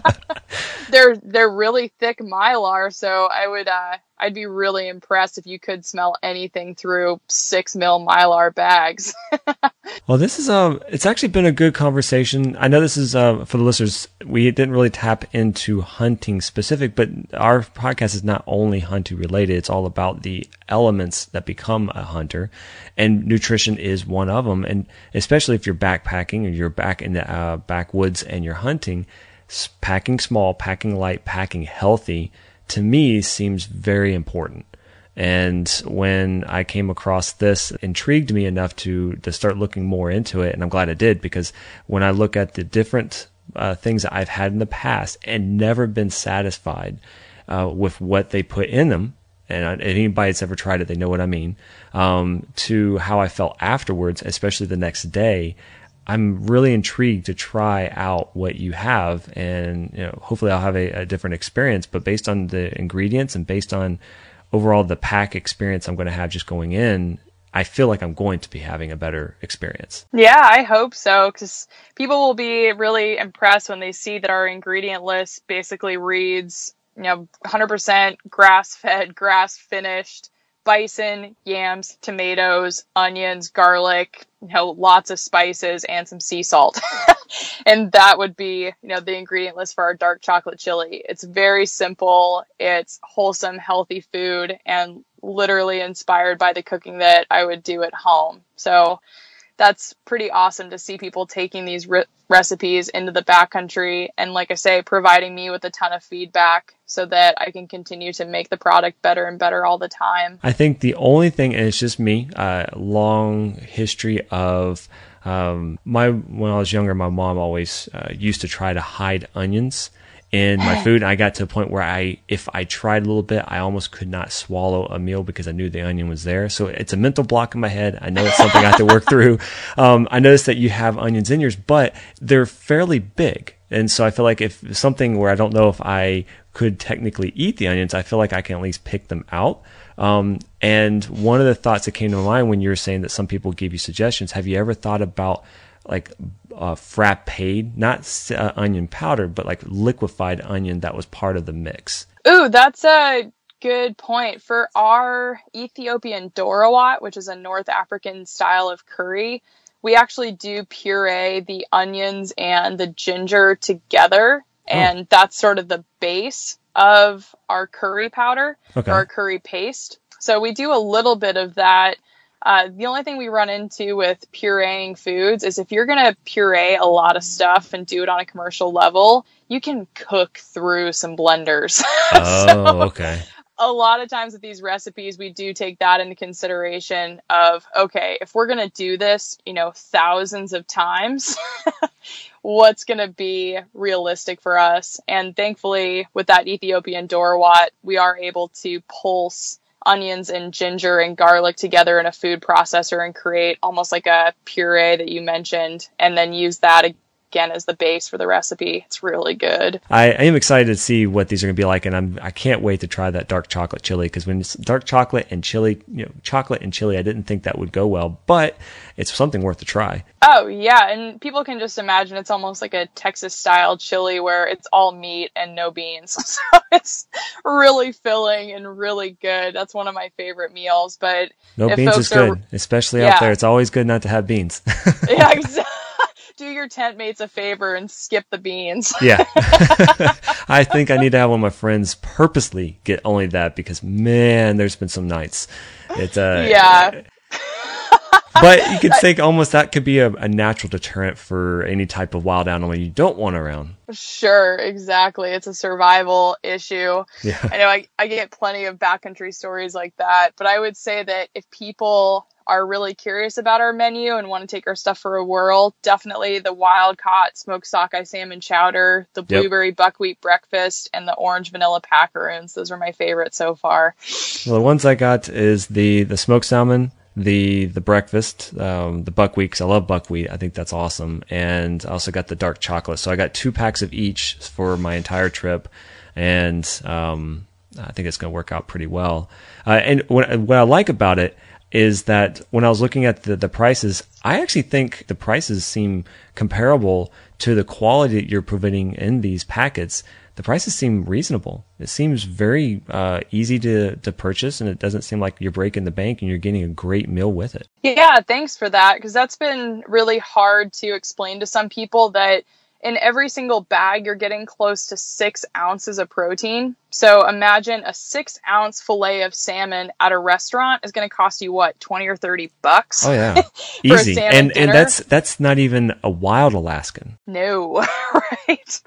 they're 0.89 1.16
they're 1.24 1.49
really 1.49 1.93
thick 1.99 2.20
mylar, 2.20 2.93
so 2.93 3.30
I 3.32 3.47
would 3.47 3.68
uh, 3.68 3.97
I'd 4.20 4.34
be 4.34 4.45
really 4.45 4.89
impressed 4.89 5.38
if 5.38 5.45
you 5.45 5.59
could 5.59 5.86
smell 5.86 6.15
anything 6.22 6.76
through 6.76 7.22
six 7.28 7.76
mil 7.76 8.05
mylar 8.05 8.53
bags. 8.53 9.15
well, 10.07 10.17
this 10.17 10.39
is 10.39 10.49
um, 10.49 10.82
it's 10.89 11.05
actually 11.05 11.30
been 11.30 11.45
a 11.45 11.51
good 11.53 11.74
conversation. 11.74 12.57
I 12.59 12.67
know 12.67 12.82
this 12.82 12.97
is 12.97 13.15
uh, 13.15 13.45
for 13.45 13.57
the 13.57 13.63
listeners. 13.63 14.07
We 14.26 14.51
didn't 14.51 14.72
really 14.74 14.89
tap 14.89 15.24
into 15.34 15.82
hunting 15.82 16.41
specific, 16.41 16.95
but 16.95 17.09
our 17.34 17.61
podcast 17.61 18.13
is 18.13 18.24
not 18.24 18.43
only 18.45 18.82
hunting 18.82 19.17
related. 19.17 19.55
It's 19.55 19.70
all 19.70 19.86
about 19.86 20.24
the 20.24 20.45
elements 20.67 21.26
that 21.26 21.45
become 21.45 21.89
a 21.95 22.03
hunter, 22.03 22.51
and 22.97 23.26
nutrition 23.26 23.78
is 23.78 24.05
one 24.05 24.30
of 24.30 24.43
them. 24.43 24.65
And 24.65 24.86
especially 25.13 25.55
if 25.55 25.65
you're 25.65 25.76
backpacking 25.76 26.45
or 26.45 26.49
you're 26.49 26.70
back 26.70 27.01
in 27.01 27.13
the 27.13 27.30
uh, 27.32 27.57
backwoods 27.57 28.22
and 28.24 28.43
you're 28.43 28.55
hunting, 28.55 29.05
packing 29.80 30.20
small, 30.20 30.53
packing 30.53 30.97
light, 30.97 31.24
packing 31.24 31.63
healthy 31.63 32.34
to 32.70 32.82
me 32.82 33.22
seems 33.22 33.65
very 33.65 34.13
important. 34.13 34.65
And 35.15 35.67
when 35.86 36.45
I 36.45 36.63
came 36.63 36.89
across 36.89 37.34
this, 37.34 37.72
intrigued 37.82 38.34
me 38.34 38.45
enough 38.45 38.76
to 38.78 39.13
to 39.17 39.32
start 39.34 39.57
looking 39.57 39.86
more 39.86 40.09
into 40.09 40.41
it, 40.41 40.53
and 40.53 40.63
I'm 40.63 40.70
glad 40.70 40.89
I 40.89 40.93
did 40.93 41.20
because 41.20 41.51
when 41.88 42.03
I 42.03 42.11
look 42.11 42.38
at 42.38 42.53
the 42.53 42.63
different 42.63 43.28
uh, 43.55 43.76
things 43.76 44.03
that 44.03 44.13
I've 44.13 44.30
had 44.30 44.53
in 44.53 44.59
the 44.59 44.65
past 44.65 45.17
and 45.26 45.57
never 45.57 45.88
been 45.88 46.09
satisfied 46.09 46.99
uh, 47.49 47.70
with 47.74 47.99
what 47.99 48.30
they 48.30 48.43
put 48.43 48.70
in 48.70 48.89
them, 48.89 49.15
and 49.49 49.82
anybody 49.82 50.30
that's 50.30 50.43
ever 50.43 50.55
tried 50.55 50.80
it, 50.80 50.88
they 50.88 50.95
know 50.95 51.09
what 51.09 51.22
I 51.22 51.26
mean. 51.26 51.57
Um, 51.93 52.47
to 52.67 52.99
how 52.99 53.20
I 53.20 53.28
felt 53.28 53.57
afterwards, 53.59 54.22
especially 54.24 54.67
the 54.67 54.78
next 54.78 55.03
day, 55.11 55.55
I'm 56.08 56.47
really 56.47 56.74
intrigued 56.74 57.28
to 57.28 57.34
try 57.34 57.88
out 57.95 58.36
what 58.36 58.56
you 58.56 58.72
have, 58.72 59.32
and 59.36 59.91
you 59.93 60.04
know, 60.04 60.18
hopefully 60.22 60.52
I'll 60.52 60.60
have 60.60 60.76
a, 60.76 60.89
a, 61.02 61.06
different 61.06 61.36
experience. 61.36 61.86
But 61.86 62.04
based 62.04 62.28
on 62.28 62.47
the 62.47 62.76
ingredients 62.80 63.36
and 63.36 63.45
based 63.45 63.74
on 63.74 64.00
overall 64.52 64.84
the 64.84 64.95
pack 64.95 65.36
experience 65.36 65.88
I'm 65.88 65.95
going 65.95 66.08
to 66.08 66.12
have 66.12 66.32
just 66.32 66.47
going 66.47 66.72
in, 66.72 67.20
I 67.54 67.64
feel 67.64 67.88
like 67.88 68.02
I'm 68.02 68.14
going 68.14 68.39
to 68.39 68.50
be 68.50 68.60
having 68.60 68.91
a 68.91 68.95
better 68.95 69.36
experience. 69.41 70.06
Yeah, 70.14 70.39
I 70.41 70.64
hope 70.64 70.93
so, 70.93 71.32
because 71.32 71.68
people 71.95 72.20
will 72.20 72.36
be 72.36 72.72
really 72.72 73.18
impressed 73.18 73.70
when 73.70 73.80
they 73.80 73.91
see 73.91 74.20
that 74.20 74.30
our 74.30 74.47
ingredient 74.47 75.04
list 75.04 75.45
basically 75.47 75.97
reads, 75.97 76.74
you 76.95 77.04
know, 77.04 77.28
100% 77.45 78.18
grass-fed, 78.30 79.16
grass-finished 79.16 80.30
bison, 80.70 81.36
yams, 81.45 81.97
tomatoes, 81.99 82.84
onions, 82.95 83.49
garlic, 83.49 84.28
you 84.39 84.49
know, 84.49 84.70
lots 84.70 85.09
of 85.09 85.20
spices 85.20 85.84
and 85.84 86.07
some 86.07 86.20
sea 86.20 86.43
salt. 86.43 86.80
and 87.65 87.91
that 87.93 88.20
would 88.20 88.36
be, 88.36 88.65
you 88.65 88.74
know, 88.84 88.99
the 88.99 89.17
ingredient 89.17 89.57
list 89.57 89.74
for 89.74 89.84
our 89.84 89.95
dark 89.95 90.22
chocolate 90.22 90.59
chili. 90.59 91.03
It's 91.09 91.24
very 91.24 91.65
simple. 91.65 92.43
It's 92.59 92.99
wholesome, 93.01 93.57
healthy 93.57 94.01
food 94.13 94.59
and 94.63 95.03
literally 95.24 95.82
inspired 95.82 96.38
by 96.38 96.53
the 96.53 96.61
cooking 96.61 96.99
that 96.99 97.26
I 97.32 97.45
would 97.45 97.63
do 97.63 97.82
at 97.82 97.95
home. 97.95 98.41
So 98.55 98.99
that's 99.60 99.93
pretty 100.05 100.32
awesome 100.32 100.70
to 100.72 100.80
see 100.80 100.97
people 100.97 101.28
taking 101.28 101.66
these 101.66 101.86
re- 101.86 102.05
recipes 102.30 102.88
into 102.88 103.12
the 103.12 103.22
backcountry 103.22 104.07
and 104.18 104.34
like 104.34 104.49
i 104.49 104.55
say 104.55 104.82
providing 104.82 105.36
me 105.36 105.51
with 105.51 105.64
a 105.66 105.70
ton 105.70 105.91
of 105.91 106.01
feedback 106.01 106.74
so 106.86 107.05
that 107.05 107.36
i 107.39 107.51
can 107.51 107.68
continue 107.68 108.14
to 108.14 108.26
make 108.26 108.49
the 108.49 108.57
product 108.57 108.99
better 109.01 109.26
and 109.26 109.38
better 109.38 109.66
all 109.66 109.78
the 109.78 109.89
time. 109.89 110.39
I 110.41 110.53
think 110.53 110.80
the 110.80 110.95
only 110.95 111.30
thing 111.30 111.53
and 111.53 111.68
it's 111.68 111.78
just 111.78 111.99
me 111.99 112.30
uh, 112.36 112.66
long 112.76 113.55
history 113.55 114.22
of 114.32 114.88
um, 115.26 115.78
my 115.84 116.10
when 116.10 116.51
i 116.51 116.57
was 116.57 116.72
younger 116.72 116.95
my 116.95 117.10
mom 117.10 117.38
always 117.38 117.89
uh, 117.93 118.10
used 118.16 118.41
to 118.41 118.47
try 118.47 118.74
to 118.74 118.82
hide 118.82 119.28
onions 119.36 119.91
in 120.32 120.59
my 120.59 120.80
food. 120.84 121.03
I 121.03 121.15
got 121.15 121.36
to 121.36 121.43
a 121.43 121.47
point 121.47 121.71
where 121.71 121.82
I, 121.82 122.19
if 122.27 122.47
I 122.53 122.63
tried 122.63 123.03
a 123.03 123.05
little 123.05 123.23
bit, 123.23 123.43
I 123.47 123.59
almost 123.59 123.91
could 123.91 124.07
not 124.07 124.32
swallow 124.32 124.86
a 124.86 124.99
meal 124.99 125.23
because 125.23 125.47
I 125.47 125.51
knew 125.51 125.69
the 125.69 125.82
onion 125.82 126.07
was 126.09 126.23
there. 126.23 126.49
So 126.49 126.67
it's 126.67 126.93
a 126.93 126.97
mental 126.97 127.23
block 127.23 127.55
in 127.55 127.61
my 127.61 127.67
head. 127.67 127.97
I 128.01 128.09
know 128.09 128.25
it's 128.25 128.38
something 128.38 128.61
I 128.61 128.69
have 128.69 128.77
to 128.77 128.86
work 128.86 129.05
through. 129.09 129.39
Um, 129.77 130.07
I 130.11 130.19
noticed 130.19 130.45
that 130.45 130.57
you 130.57 130.69
have 130.69 130.97
onions 130.97 131.32
in 131.32 131.39
yours, 131.39 131.55
but 131.55 131.95
they're 132.21 132.45
fairly 132.45 132.99
big. 132.99 133.55
And 133.71 133.89
so 133.89 134.05
I 134.05 134.11
feel 134.11 134.25
like 134.25 134.41
if 134.41 134.75
something 134.75 135.17
where 135.17 135.30
I 135.30 135.36
don't 135.36 135.53
know 135.53 135.69
if 135.69 135.80
I 135.82 136.25
could 136.53 136.80
technically 136.80 137.32
eat 137.36 137.57
the 137.57 137.67
onions, 137.67 137.93
I 137.93 138.01
feel 138.01 138.17
like 138.17 138.34
I 138.34 138.41
can 138.41 138.55
at 138.55 138.61
least 138.61 138.84
pick 138.84 139.07
them 139.07 139.25
out. 139.32 139.61
Um, 139.97 140.39
and 140.61 141.03
one 141.05 141.39
of 141.39 141.45
the 141.45 141.55
thoughts 141.55 141.86
that 141.86 141.91
came 141.91 142.11
to 142.11 142.17
mind 142.17 142.49
when 142.49 142.61
you 142.61 142.69
were 142.69 142.75
saying 142.75 143.01
that 143.01 143.11
some 143.11 143.27
people 143.27 143.51
give 143.51 143.73
you 143.73 143.77
suggestions, 143.77 144.32
have 144.32 144.47
you 144.47 144.57
ever 144.57 144.73
thought 144.73 145.01
about 145.01 145.43
like 145.89 146.11
uh, 146.55 146.75
frappade, 146.75 147.75
not 147.75 148.07
uh, 148.31 148.53
onion 148.55 148.87
powder, 148.87 149.27
but 149.27 149.45
like 149.45 149.61
liquefied 149.65 150.41
onion 150.41 150.81
that 150.81 150.95
was 150.95 151.05
part 151.07 151.35
of 151.35 151.45
the 151.45 151.53
mix. 151.53 152.05
Ooh, 152.27 152.49
that's 152.49 152.85
a 152.85 153.31
good 153.61 153.97
point. 153.97 154.41
For 154.41 154.69
our 154.75 155.41
Ethiopian 155.55 156.29
dorawat, 156.29 157.01
which 157.01 157.17
is 157.17 157.27
a 157.27 157.35
North 157.35 157.69
African 157.69 158.25
style 158.25 158.69
of 158.69 158.85
curry, 158.85 159.41
we 159.81 159.95
actually 159.95 160.31
do 160.31 160.65
puree 160.65 161.41
the 161.41 161.65
onions 161.71 162.33
and 162.37 162.77
the 162.77 162.87
ginger 162.87 163.55
together, 163.55 164.43
oh. 164.43 164.73
and 164.73 165.07
that's 165.09 165.37
sort 165.37 165.59
of 165.59 165.67
the 165.67 165.83
base 165.99 166.57
of 166.75 167.35
our 167.47 167.67
curry 167.67 168.09
powder 168.09 168.57
okay. 168.75 168.89
or 168.89 168.95
our 168.95 169.05
curry 169.05 169.39
paste. 169.39 169.99
So 170.19 170.39
we 170.39 170.51
do 170.51 170.73
a 170.73 170.79
little 170.79 171.15
bit 171.15 171.37
of 171.37 171.55
that. 171.55 171.97
Uh, 172.41 172.69
the 172.73 172.85
only 172.85 173.03
thing 173.03 173.17
we 173.17 173.27
run 173.27 173.49
into 173.49 173.95
with 173.95 174.31
pureeing 174.31 174.97
foods 174.97 175.43
is 175.43 175.59
if 175.59 175.71
you're 175.71 175.85
going 175.85 175.99
to 175.99 176.15
puree 176.25 176.75
a 176.75 176.85
lot 176.85 177.17
of 177.17 177.23
stuff 177.23 177.73
and 177.73 177.85
do 177.85 178.01
it 178.03 178.09
on 178.09 178.19
a 178.19 178.25
commercial 178.25 178.71
level, 178.71 179.25
you 179.47 179.59
can 179.59 179.87
cook 179.93 180.37
through 180.37 180.93
some 180.93 181.17
blenders. 181.17 181.83
Oh, 182.11 182.47
so, 182.47 182.81
okay 182.83 183.21
a 183.59 183.71
lot 183.71 183.99
of 183.99 184.09
times 184.09 184.33
with 184.33 184.41
these 184.41 184.61
recipes, 184.61 185.17
we 185.17 185.31
do 185.31 185.53
take 185.53 185.79
that 185.79 185.99
into 185.99 186.15
consideration 186.15 187.21
of, 187.29 187.67
okay, 187.75 188.17
if 188.21 188.33
we're 188.33 188.47
going 188.47 188.69
to 188.69 188.69
do 188.69 188.97
this, 188.97 189.37
you 189.45 189.53
know, 189.53 189.71
thousands 189.75 190.53
of 190.53 190.65
times, 190.65 191.35
what's 192.41 192.85
going 192.85 192.99
to 192.99 193.09
be 193.09 193.59
realistic 193.73 194.41
for 194.41 194.57
us? 194.57 195.01
And 195.07 195.35
thankfully, 195.35 196.07
with 196.13 196.27
that 196.27 196.47
Ethiopian 196.47 197.09
Dorawat, 197.09 197.67
we 197.83 197.97
are 197.97 198.17
able 198.17 198.47
to 198.61 198.79
pulse 198.81 199.59
onions 199.86 200.30
and 200.30 200.53
ginger 200.53 200.99
and 200.99 201.17
garlic 201.17 201.55
together 201.55 201.99
in 201.99 202.05
a 202.05 202.11
food 202.11 202.41
processor 202.41 203.03
and 203.03 203.15
create 203.15 203.57
almost 203.63 203.91
like 203.91 204.07
a 204.07 204.34
puree 204.45 204.97
that 204.97 205.09
you 205.09 205.21
mentioned, 205.21 205.88
and 205.97 206.17
then 206.17 206.34
use 206.34 206.59
that 206.59 206.86
again 207.30 207.51
as 207.51 207.65
the 207.65 207.75
base 207.75 208.07
for 208.07 208.17
the 208.17 208.27
recipe. 208.27 208.84
It's 208.86 209.03
really 209.03 209.36
good. 209.36 209.80
I, 209.89 210.11
I 210.11 210.23
am 210.23 210.36
excited 210.36 210.67
to 210.67 210.75
see 210.75 211.05
what 211.05 211.30
these 211.30 211.43
are 211.43 211.47
going 211.47 211.55
to 211.55 211.59
be 211.59 211.65
like, 211.65 211.86
and 211.86 211.95
I'm 211.95 212.19
I 212.21 212.32
can't 212.32 212.61
wait 212.61 212.82
to 212.82 212.88
try 212.88 213.11
that 213.11 213.27
dark 213.27 213.47
chocolate 213.47 213.84
chili 213.84 214.07
because 214.07 214.25
when 214.25 214.39
it's 214.39 214.55
dark 214.55 214.86
chocolate 214.86 215.27
and 215.30 215.43
chili, 215.43 215.82
you 215.93 216.05
know, 216.05 216.11
chocolate 216.23 216.61
and 216.61 216.73
chili, 216.73 216.97
I 216.97 217.01
didn't 217.01 217.23
think 217.23 217.43
that 217.43 217.57
would 217.57 217.71
go 217.71 217.86
well, 217.88 218.19
but 218.25 218.57
it's 218.97 219.13
something 219.13 219.41
worth 219.41 219.61
a 219.61 219.65
try. 219.65 220.03
Oh 220.21 220.47
yeah, 220.47 220.89
and 220.89 221.21
people 221.21 221.43
can 221.43 221.59
just 221.59 221.77
imagine 221.77 222.17
it's 222.17 222.32
almost 222.32 222.61
like 222.61 222.73
a 222.73 222.88
Texas 222.88 223.36
style 223.36 223.77
chili 223.77 224.19
where 224.19 224.47
it's 224.47 224.67
all 224.73 224.91
meat 224.91 225.32
and 225.36 225.55
no 225.55 225.69
beans, 225.71 226.11
so 226.53 226.59
it's 226.71 227.07
really 227.45 227.91
filling 227.91 228.51
and 228.51 228.77
really 228.77 229.11
good. 229.21 229.53
That's 229.53 229.73
one 229.73 229.88
of 229.88 229.93
my 229.93 230.11
favorite 230.17 230.51
meals. 230.51 230.97
But 230.99 231.32
no 231.57 231.75
beans 231.75 231.97
is 231.97 232.09
good, 232.09 232.30
are, 232.30 232.39
especially 232.51 233.01
yeah. 233.01 233.13
out 233.13 233.19
there. 233.19 233.32
It's 233.32 233.43
always 233.43 233.69
good 233.69 233.86
not 233.86 234.01
to 234.01 234.07
have 234.07 234.25
beans. 234.25 234.61
yeah, 235.07 235.32
exactly 235.32 235.78
do 236.39 236.47
your 236.47 236.67
tent 236.67 236.97
mates 236.97 237.19
a 237.19 237.27
favor 237.27 237.75
and 237.75 237.91
skip 237.91 238.25
the 238.31 238.37
beans. 238.37 238.93
yeah. 239.01 239.25
I 240.47 240.63
think 240.63 240.89
I 240.89 240.97
need 240.97 241.11
to 241.11 241.19
have 241.19 241.29
one 241.29 241.39
of 241.39 241.41
my 241.41 241.49
friends 241.49 241.95
purposely 241.95 242.79
get 242.85 243.01
only 243.05 243.27
that 243.27 243.55
because 243.55 243.83
man, 243.83 244.57
there's 244.57 244.75
been 244.75 244.89
some 244.89 245.07
nights. 245.07 245.47
It's 245.91 246.17
uh 246.17 246.47
Yeah. 246.49 247.01
but 248.41 248.71
you 248.71 248.79
could 248.79 248.93
think 249.01 249.19
almost 249.19 249.51
that 249.51 249.71
could 249.71 249.83
be 249.83 249.99
a, 249.99 250.11
a, 250.13 250.27
natural 250.27 250.69
deterrent 250.69 251.17
for 251.17 251.63
any 251.63 251.85
type 251.85 252.13
of 252.15 252.23
wild 252.23 252.47
animal 252.47 252.75
you 252.75 252.89
don't 252.89 253.17
want 253.17 253.35
around. 253.35 253.75
Sure, 253.91 254.55
exactly. 254.55 255.31
It's 255.31 255.47
a 255.47 255.53
survival 255.53 256.37
issue. 256.41 257.03
Yeah. 257.23 257.39
I 257.51 257.57
know 257.57 257.67
I, 257.67 257.87
I 257.97 258.07
get 258.07 258.31
plenty 258.31 258.65
of 258.65 258.77
backcountry 258.77 259.33
stories 259.33 259.75
like 259.75 259.95
that, 259.97 260.31
but 260.37 260.47
I 260.47 260.59
would 260.59 260.77
say 260.77 261.03
that 261.03 261.29
if 261.35 261.49
people 261.51 262.27
are 262.50 262.66
really 262.66 262.95
curious 262.95 263.38
about 263.38 263.62
our 263.62 263.72
menu 263.72 264.18
and 264.18 264.28
want 264.28 264.41
to 264.41 264.47
take 264.47 264.66
our 264.66 264.76
stuff 264.76 264.97
for 264.97 265.16
a 265.18 265.24
whirl, 265.24 265.76
definitely 265.84 266.39
the 266.39 266.52
wild 266.52 266.97
caught 266.97 267.38
smoked 267.38 267.68
sockeye 267.68 268.04
salmon 268.04 268.41
chowder, 268.41 269.08
the 269.14 269.22
blueberry 269.22 269.68
yep. 269.68 269.78
buckwheat 269.78 270.20
breakfast, 270.20 270.89
and 270.91 271.08
the 271.08 271.14
orange 271.14 271.52
vanilla 271.52 271.80
packaroons. 271.80 272.54
Those 272.54 272.72
are 272.72 272.78
my 272.78 272.91
favorites 272.91 273.38
so 273.38 273.56
far. 273.56 273.95
Well, 274.45 274.56
the 274.56 274.62
ones 274.62 274.84
I 274.84 274.95
got 274.95 275.30
is 275.30 275.68
the 275.68 276.04
the 276.04 276.18
smoked 276.18 276.45
salmon, 276.45 276.91
the 277.16 277.66
the 277.66 277.82
breakfast, 277.82 278.58
um, 278.58 279.04
the 279.04 279.12
buckwheat. 279.12 279.52
Cause 279.52 279.62
I 279.62 279.66
love 279.66 279.86
buckwheat. 279.86 280.32
I 280.32 280.38
think 280.38 280.56
that's 280.56 280.74
awesome. 280.74 281.24
And 281.30 281.86
I 281.86 281.91
also 281.91 282.12
got 282.12 282.28
the 282.28 282.36
dark 282.36 282.60
chocolate. 282.60 282.97
So 282.97 283.12
I 283.12 283.16
got 283.16 283.36
two 283.36 283.52
packs 283.52 283.84
of 283.84 283.93
each 283.93 284.36
for 284.36 284.76
my 284.76 284.95
entire 284.95 285.30
trip, 285.30 285.70
and 286.16 286.68
um, 286.84 287.45
I 287.78 287.91
think 287.91 288.08
it's 288.08 288.18
going 288.18 288.32
to 288.32 288.36
work 288.36 288.52
out 288.52 288.68
pretty 288.68 288.88
well. 288.88 289.30
Uh, 289.68 289.72
and 289.72 290.04
what, 290.08 290.39
what 290.39 290.58
I 290.58 290.64
like 290.64 290.89
about 290.89 291.20
it 291.20 291.38
is 291.72 292.03
that 292.03 292.41
when 292.49 292.63
I 292.63 292.70
was 292.70 292.82
looking 292.82 293.05
at 293.05 293.24
the, 293.24 293.36
the 293.36 293.49
prices, 293.49 294.03
I 294.24 294.41
actually 294.41 294.63
think 294.63 295.05
the 295.07 295.15
prices 295.15 295.65
seem 295.65 296.03
comparable 296.36 297.11
to 297.39 297.55
the 297.55 297.63
quality 297.63 298.15
that 298.15 298.30
you're 298.30 298.41
providing 298.41 298.95
in 298.95 299.22
these 299.22 299.43
packets. 299.43 300.03
The 300.36 300.43
prices 300.43 300.74
seem 300.74 301.03
reasonable. 301.03 301.65
It 301.80 301.89
seems 301.89 302.24
very 302.24 302.82
uh, 302.89 303.22
easy 303.30 303.59
to, 303.59 303.97
to 303.97 304.11
purchase, 304.11 304.61
and 304.61 304.70
it 304.70 304.80
doesn't 304.80 305.01
seem 305.01 305.20
like 305.20 305.36
you're 305.39 305.51
breaking 305.51 305.84
the 305.84 305.91
bank 305.91 306.22
and 306.22 306.30
you're 306.30 306.38
getting 306.38 306.63
a 306.63 306.70
great 306.70 307.09
meal 307.09 307.32
with 307.32 307.55
it. 307.55 307.67
Yeah, 307.84 308.22
thanks 308.22 308.55
for 308.55 308.70
that, 308.70 308.95
because 308.95 309.13
that's 309.13 309.36
been 309.36 309.84
really 309.88 310.17
hard 310.17 310.72
to 310.74 310.95
explain 310.95 311.41
to 311.41 311.45
some 311.45 311.67
people 311.70 312.11
that 312.11 312.45
in 312.82 312.95
every 312.97 313.27
single 313.27 313.61
bag, 313.61 314.05
you're 314.05 314.15
getting 314.15 314.45
close 314.45 314.88
to 314.88 314.97
six 314.97 315.45
ounces 315.55 315.99
of 315.99 316.09
protein. 316.09 316.75
So 316.91 317.27
imagine 317.27 317.84
a 317.86 317.93
six 317.93 318.39
ounce 318.49 318.82
fillet 318.82 319.23
of 319.23 319.36
salmon 319.36 319.91
at 319.99 320.11
a 320.11 320.17
restaurant 320.17 320.86
is 320.86 320.91
going 320.91 321.07
to 321.07 321.13
cost 321.13 321.41
you 321.41 321.51
what, 321.51 321.80
20 321.80 322.07
or 322.07 322.15
30 322.15 322.51
bucks? 322.61 323.05
Oh 323.05 323.11
yeah. 323.11 323.41
Easy. 323.84 324.19
and, 324.19 324.51
dinner? 324.51 324.67
and 324.67 324.71
that's, 324.71 324.99
that's 324.99 325.39
not 325.39 325.59
even 325.59 325.93
a 326.03 326.09
wild 326.09 326.53
Alaskan. 326.53 327.17
No, 327.27 327.86
right. 328.47 328.82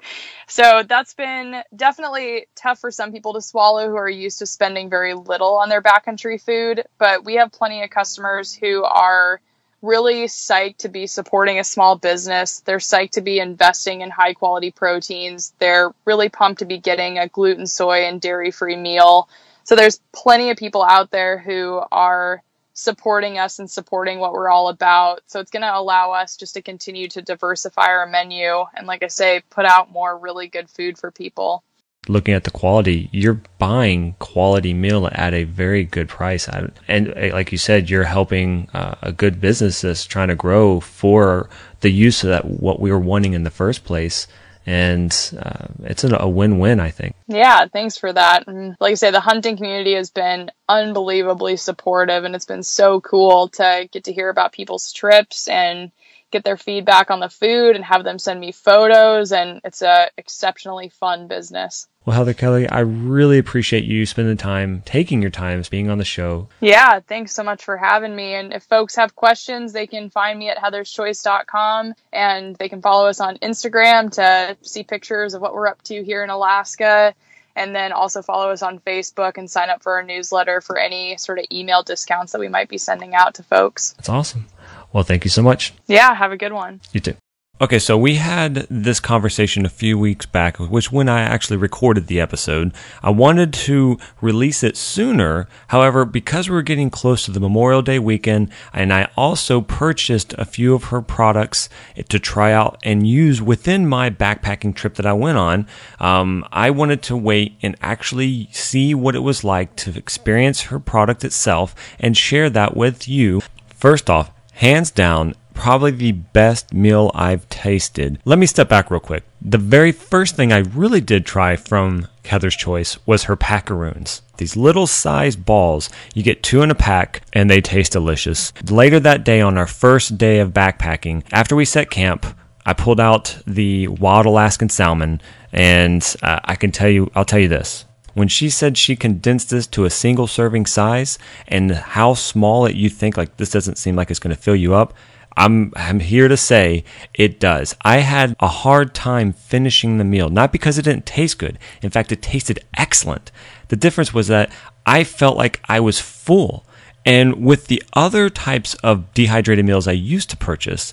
So 0.49 0.83
that's 0.89 1.15
been 1.15 1.63
definitely 1.75 2.47
tough 2.57 2.81
for 2.81 2.91
some 2.91 3.13
people 3.13 3.35
to 3.35 3.43
swallow 3.43 3.89
who 3.89 3.97
are 3.97 4.09
used 4.09 4.39
to 4.41 4.47
spending 4.47 4.91
very 4.91 5.15
little 5.15 5.57
on 5.59 5.69
their 5.69 5.83
backcountry 5.83 6.43
food. 6.43 6.85
But 6.99 7.25
we 7.25 7.35
have 7.35 7.53
plenty 7.53 7.83
of 7.83 7.91
customers 7.91 8.55
who 8.55 8.85
are 8.85 9.41
really 9.83 10.25
psyched 10.25 10.79
to 10.79 10.89
be 10.89 11.07
supporting 11.07 11.59
a 11.59 11.65
small 11.65 11.97
business. 11.97 12.61
They're 12.61 12.79
psyched 12.79 13.13
to 13.13 13.21
be 13.21 13.41
investing 13.41 14.01
in 14.01 14.11
high 14.11 14.35
quality 14.35 14.71
proteins. 14.71 15.53
They're 15.59 15.93
really 16.05 16.29
pumped 16.29 16.61
to 16.61 16.65
be 16.65 16.79
getting 16.79 17.19
a 17.19 17.29
gluten, 17.29 17.67
soy, 17.67 18.05
and 18.05 18.21
dairy 18.21 18.53
free 18.53 18.77
meal. 18.77 19.29
So 19.65 19.77
there's 19.77 20.01
plenty 20.13 20.51
of 20.51 20.57
people 20.57 20.83
out 20.83 21.11
there 21.11 21.39
who 21.39 21.83
are 21.91 22.43
supporting 22.75 23.39
us 23.39 23.59
and 23.59 23.71
supporting 23.71 24.19
what 24.19 24.33
we're 24.33 24.49
all 24.49 24.69
about. 24.69 25.21
So 25.27 25.41
it's 25.41 25.51
going 25.51 25.63
to 25.63 25.77
allow 25.77 26.13
us 26.13 26.37
just 26.37 26.55
to 26.55 26.63
continue 26.63 27.09
to 27.09 27.23
diversify 27.23 27.89
our 27.89 28.07
menu 28.07 28.65
and, 28.75 28.87
like 28.87 29.03
I 29.03 29.09
say, 29.09 29.43
put 29.51 29.67
out 29.67 29.93
more 29.93 30.17
really 30.17 30.47
good 30.47 30.71
food 30.71 30.97
for 30.97 31.11
people 31.11 31.63
looking 32.09 32.35
at 32.35 32.45
the 32.45 32.51
quality, 32.51 33.09
you're 33.13 33.41
buying 33.59 34.15
quality 34.19 34.75
meal 34.75 35.09
at 35.13 35.35
a 35.35 35.45
very 35.45 35.85
good 35.85 36.09
price. 36.09 36.49
And 36.89 37.13
uh, 37.17 37.31
like 37.33 37.53
you 37.53 37.59
said, 37.59 37.89
you're 37.89 38.05
helping 38.05 38.69
uh, 38.75 38.97
a 39.03 39.13
good 39.13 39.41
business 39.41 39.83
that's 39.83 40.05
trying 40.05 40.29
to 40.29 40.35
grow 40.35 40.81
for 40.81 41.49
the 41.81 41.91
use 41.91 42.25
of 42.25 42.31
that, 42.31 42.45
what 42.45 42.81
we 42.81 42.91
were 42.91 42.99
wanting 42.99 43.35
in 43.35 43.45
the 43.45 43.51
first 43.51 43.85
place. 43.85 44.27
And 44.65 45.13
uh, 45.41 45.67
it's 45.81 46.05
a 46.05 46.29
win-win, 46.29 46.79
I 46.79 46.91
think. 46.91 47.17
Yeah, 47.27 47.67
thanks 47.67 47.97
for 47.97 48.13
that. 48.13 48.47
And 48.47 48.77
like 48.79 48.93
I 48.93 48.95
say, 48.95 49.11
the 49.11 49.19
hunting 49.19 49.57
community 49.57 49.95
has 49.95 50.11
been 50.11 50.53
unbelievably 50.69 51.57
supportive, 51.57 52.23
and 52.23 52.37
it's 52.37 52.45
been 52.45 52.63
so 52.63 53.01
cool 53.01 53.49
to 53.49 53.89
get 53.91 54.05
to 54.05 54.13
hear 54.13 54.29
about 54.29 54.53
people's 54.53 54.93
trips 54.93 55.49
and 55.49 55.91
get 56.33 56.45
their 56.45 56.57
feedback 56.57 57.11
on 57.11 57.21
the 57.21 57.29
food 57.29 57.77
and 57.77 57.85
have 57.85 58.05
them 58.05 58.19
send 58.19 58.41
me 58.41 58.51
photos 58.51 59.33
and 59.33 59.61
it's 59.65 59.83
a 59.83 60.09
exceptionally 60.17 60.89
fun 60.89 61.29
business. 61.29 61.87
Well, 62.05 62.17
Heather 62.17 62.35
Kelly, 62.35 62.69
I 62.69 62.81
really 62.81 63.39
appreciate 63.39 63.85
you 63.85 64.07
spending 64.07 64.37
time, 64.37 64.83
taking 64.85 65.23
your 65.23 65.31
time, 65.31 65.63
being 65.71 65.89
on 65.89 65.99
the 65.99 66.05
show. 66.05 66.49
Yeah, 66.61 66.99
thanks 66.99 67.33
so 67.33 67.45
much 67.45 67.63
for 67.63 67.77
having 67.77 68.17
me. 68.17 68.35
And 68.35 68.53
if 68.53 68.65
folks 68.65 68.97
have 68.97 69.15
questions, 69.15 69.73
they 69.73 69.87
can 69.87 70.11
find 70.11 70.37
me 70.37 70.49
at 70.49 70.59
heatherschoice.com 70.59 71.95
and 72.13 72.57
they 72.57 72.69
can 72.69 72.83
follow 72.83 73.07
us 73.07 73.21
on 73.21 73.37
Instagram 73.39 74.11
to 74.13 74.57
see 74.63 74.83
pictures 74.83 75.35
of 75.35 75.43
what 75.43 75.55
we're 75.55 75.69
up 75.69 75.81
to 75.83 76.03
here 76.03 76.25
in 76.25 76.31
Alaska. 76.31 77.15
And 77.55 77.77
then 77.77 77.93
also 77.93 78.23
follow 78.23 78.51
us 78.51 78.63
on 78.63 78.81
Facebook 78.81 79.37
and 79.37 79.49
sign 79.49 79.71
up 79.71 79.83
for 79.83 79.93
our 79.93 80.03
newsletter 80.03 80.61
for 80.61 80.79
any 80.79 81.17
sort 81.19 81.39
of 81.39 81.45
email 81.53 81.83
discounts 81.83 82.33
that 82.33 82.41
we 82.41 82.49
might 82.49 82.69
be 82.69 82.79
sending 82.79 83.15
out 83.15 83.35
to 83.35 83.43
folks. 83.43 83.93
That's 83.93 84.09
awesome. 84.09 84.47
Well, 84.93 85.05
thank 85.05 85.25
you 85.25 85.31
so 85.31 85.43
much. 85.43 85.73
Yeah, 85.87 86.15
have 86.15 86.33
a 86.33 86.37
good 86.37 86.53
one. 86.53 86.81
You 86.93 87.01
too. 87.01 87.15
Okay, 87.63 87.79
so 87.79 87.97
we 87.97 88.17
had 88.17 88.67
this 88.69 88.99
conversation 88.99 89.65
a 89.65 89.69
few 89.69 89.97
weeks 89.97 90.27
back, 90.27 90.59
which 90.59 90.91
when 90.91 91.09
I 91.09 91.21
actually 91.21 91.59
recorded 91.59 92.09
the 92.09 92.21
episode, 92.21 92.75
I 93.05 93.11
wanted 93.11 93.53
to 93.53 93.99
release 94.21 94.65
it 94.65 94.77
sooner. 94.77 95.47
However, 95.69 96.05
because 96.05 96.51
we 96.51 96.57
are 96.57 96.63
getting 96.63 96.91
close 96.91 97.25
to 97.25 97.31
the 97.31 97.39
Memorial 97.39 97.81
Day 97.81 98.01
weekend, 98.01 98.51
and 98.73 98.93
I 98.93 99.13
also 99.17 99.61
purchased 99.61 100.33
a 100.33 100.45
few 100.45 100.75
of 100.75 100.87
her 100.87 101.01
products 101.01 101.69
to 102.09 102.19
try 102.19 102.53
out 102.53 102.81
and 102.83 103.07
use 103.07 103.41
within 103.41 103.87
my 103.87 104.11
backpacking 104.11 104.75
trip 104.75 104.97
that 104.97 105.07
I 105.07 105.13
went 105.13 105.39
on, 105.39 105.69
um, 106.01 106.45
I 106.51 106.71
wanted 106.71 107.01
to 107.03 107.17
wait 107.17 107.59
and 107.63 107.77
actually 107.81 108.49
see 108.51 108.93
what 108.93 109.15
it 109.15 109.21
was 109.21 109.45
like 109.45 109.77
to 109.77 109.97
experience 109.97 110.63
her 110.63 110.81
product 110.81 111.23
itself 111.23 111.77
and 112.01 112.17
share 112.17 112.51
that 112.51 112.77
with 112.77 113.07
you. 113.07 113.41
First 113.69 114.11
off, 114.11 114.33
hands 114.55 114.91
down, 114.91 115.37
probably 115.55 115.91
the 115.91 116.13
best 116.13 116.73
meal 116.73 117.11
I've 117.15 117.49
tasted. 117.49 118.19
Let 118.25 118.39
me 118.39 118.47
step 118.47 118.69
back 118.69 118.91
real 118.91 119.01
quick. 119.01 119.25
The 119.41 119.59
very 119.59 119.93
first 119.93 120.37
thing 120.37 120.53
I 120.53 120.59
really 120.59 121.01
did 121.01 121.27
try 121.27 121.57
from 121.57 122.07
Heather's 122.25 122.57
Choice 122.57 122.99
was 123.07 123.25
her 123.25 123.37
packaroons. 123.37 124.23
These 124.37 124.57
little 124.57 124.87
sized 124.87 125.45
balls. 125.45 125.91
You 126.15 126.23
get 126.23 126.43
two 126.43 126.63
in 126.63 126.71
a 126.71 126.75
pack 126.75 127.23
and 127.33 127.51
they 127.51 127.61
taste 127.61 127.93
delicious. 127.93 128.53
Later 128.71 129.01
that 129.01 129.25
day 129.25 129.41
on 129.41 129.59
our 129.59 129.67
first 129.67 130.19
day 130.19 130.39
of 130.39 130.53
backpacking, 130.53 131.25
after 131.33 131.57
we 131.57 131.65
set 131.65 131.91
camp, 131.91 132.27
I 132.65 132.73
pulled 132.73 133.01
out 133.01 133.39
the 133.47 133.89
wild 133.89 134.27
Alaskan 134.27 134.69
salmon 134.69 135.21
and 135.53 136.03
uh, 136.23 136.41
I 136.45 136.55
can 136.55 136.71
tell 136.71 136.89
you, 136.89 137.11
I'll 137.15 137.25
tell 137.25 137.41
you 137.41 137.49
this. 137.49 137.85
When 138.15 138.29
she 138.29 138.51
said 138.51 138.77
she 138.77 138.95
condensed 138.95 139.51
this 139.51 139.67
to 139.69 139.85
a 139.85 139.91
single 139.91 140.27
serving 140.27 140.67
size 140.67 141.19
and 141.49 141.73
how 141.73 142.15
small 142.15 142.67
it 142.67 142.77
you 142.77 142.89
think 142.89 143.17
like 143.17 143.37
this 143.39 143.51
doesn't 143.51 143.79
seem 143.79 143.97
like 143.97 144.11
it's 144.11 144.21
going 144.21 144.37
to 144.37 144.41
fill 144.41 144.57
you 144.57 144.75
up, 144.75 144.93
I'm 145.37 145.73
I'm 145.77 146.01
here 146.01 146.29
to 146.29 146.37
say 146.37 146.85
it 147.15 147.41
does. 147.41 147.75
I 147.83 147.99
had 147.99 148.37
a 148.41 148.49
hard 148.49 148.95
time 148.95 149.33
finishing 149.33 149.99
the 149.99 150.05
meal, 150.05 150.29
not 150.29 150.53
because 150.53 150.79
it 150.79 150.83
didn't 150.83 151.07
taste 151.07 151.39
good. 151.39 151.59
In 151.81 151.91
fact, 151.91 152.13
it 152.13 152.23
tasted 152.23 152.61
excellent. 152.77 153.31
The 153.69 153.77
difference 153.77 154.13
was 154.13 154.29
that 154.29 154.53
I 154.85 155.05
felt 155.05 155.37
like 155.37 155.61
I 155.69 155.81
was 155.81 156.01
full. 156.01 156.65
And 157.05 157.45
with 157.45 157.67
the 157.67 157.83
other 157.95 158.31
types 158.31 158.75
of 158.77 159.13
dehydrated 159.13 159.65
meals 159.65 159.89
I 159.89 159.93
used 159.93 160.31
to 160.31 160.37
purchase, 160.37 160.93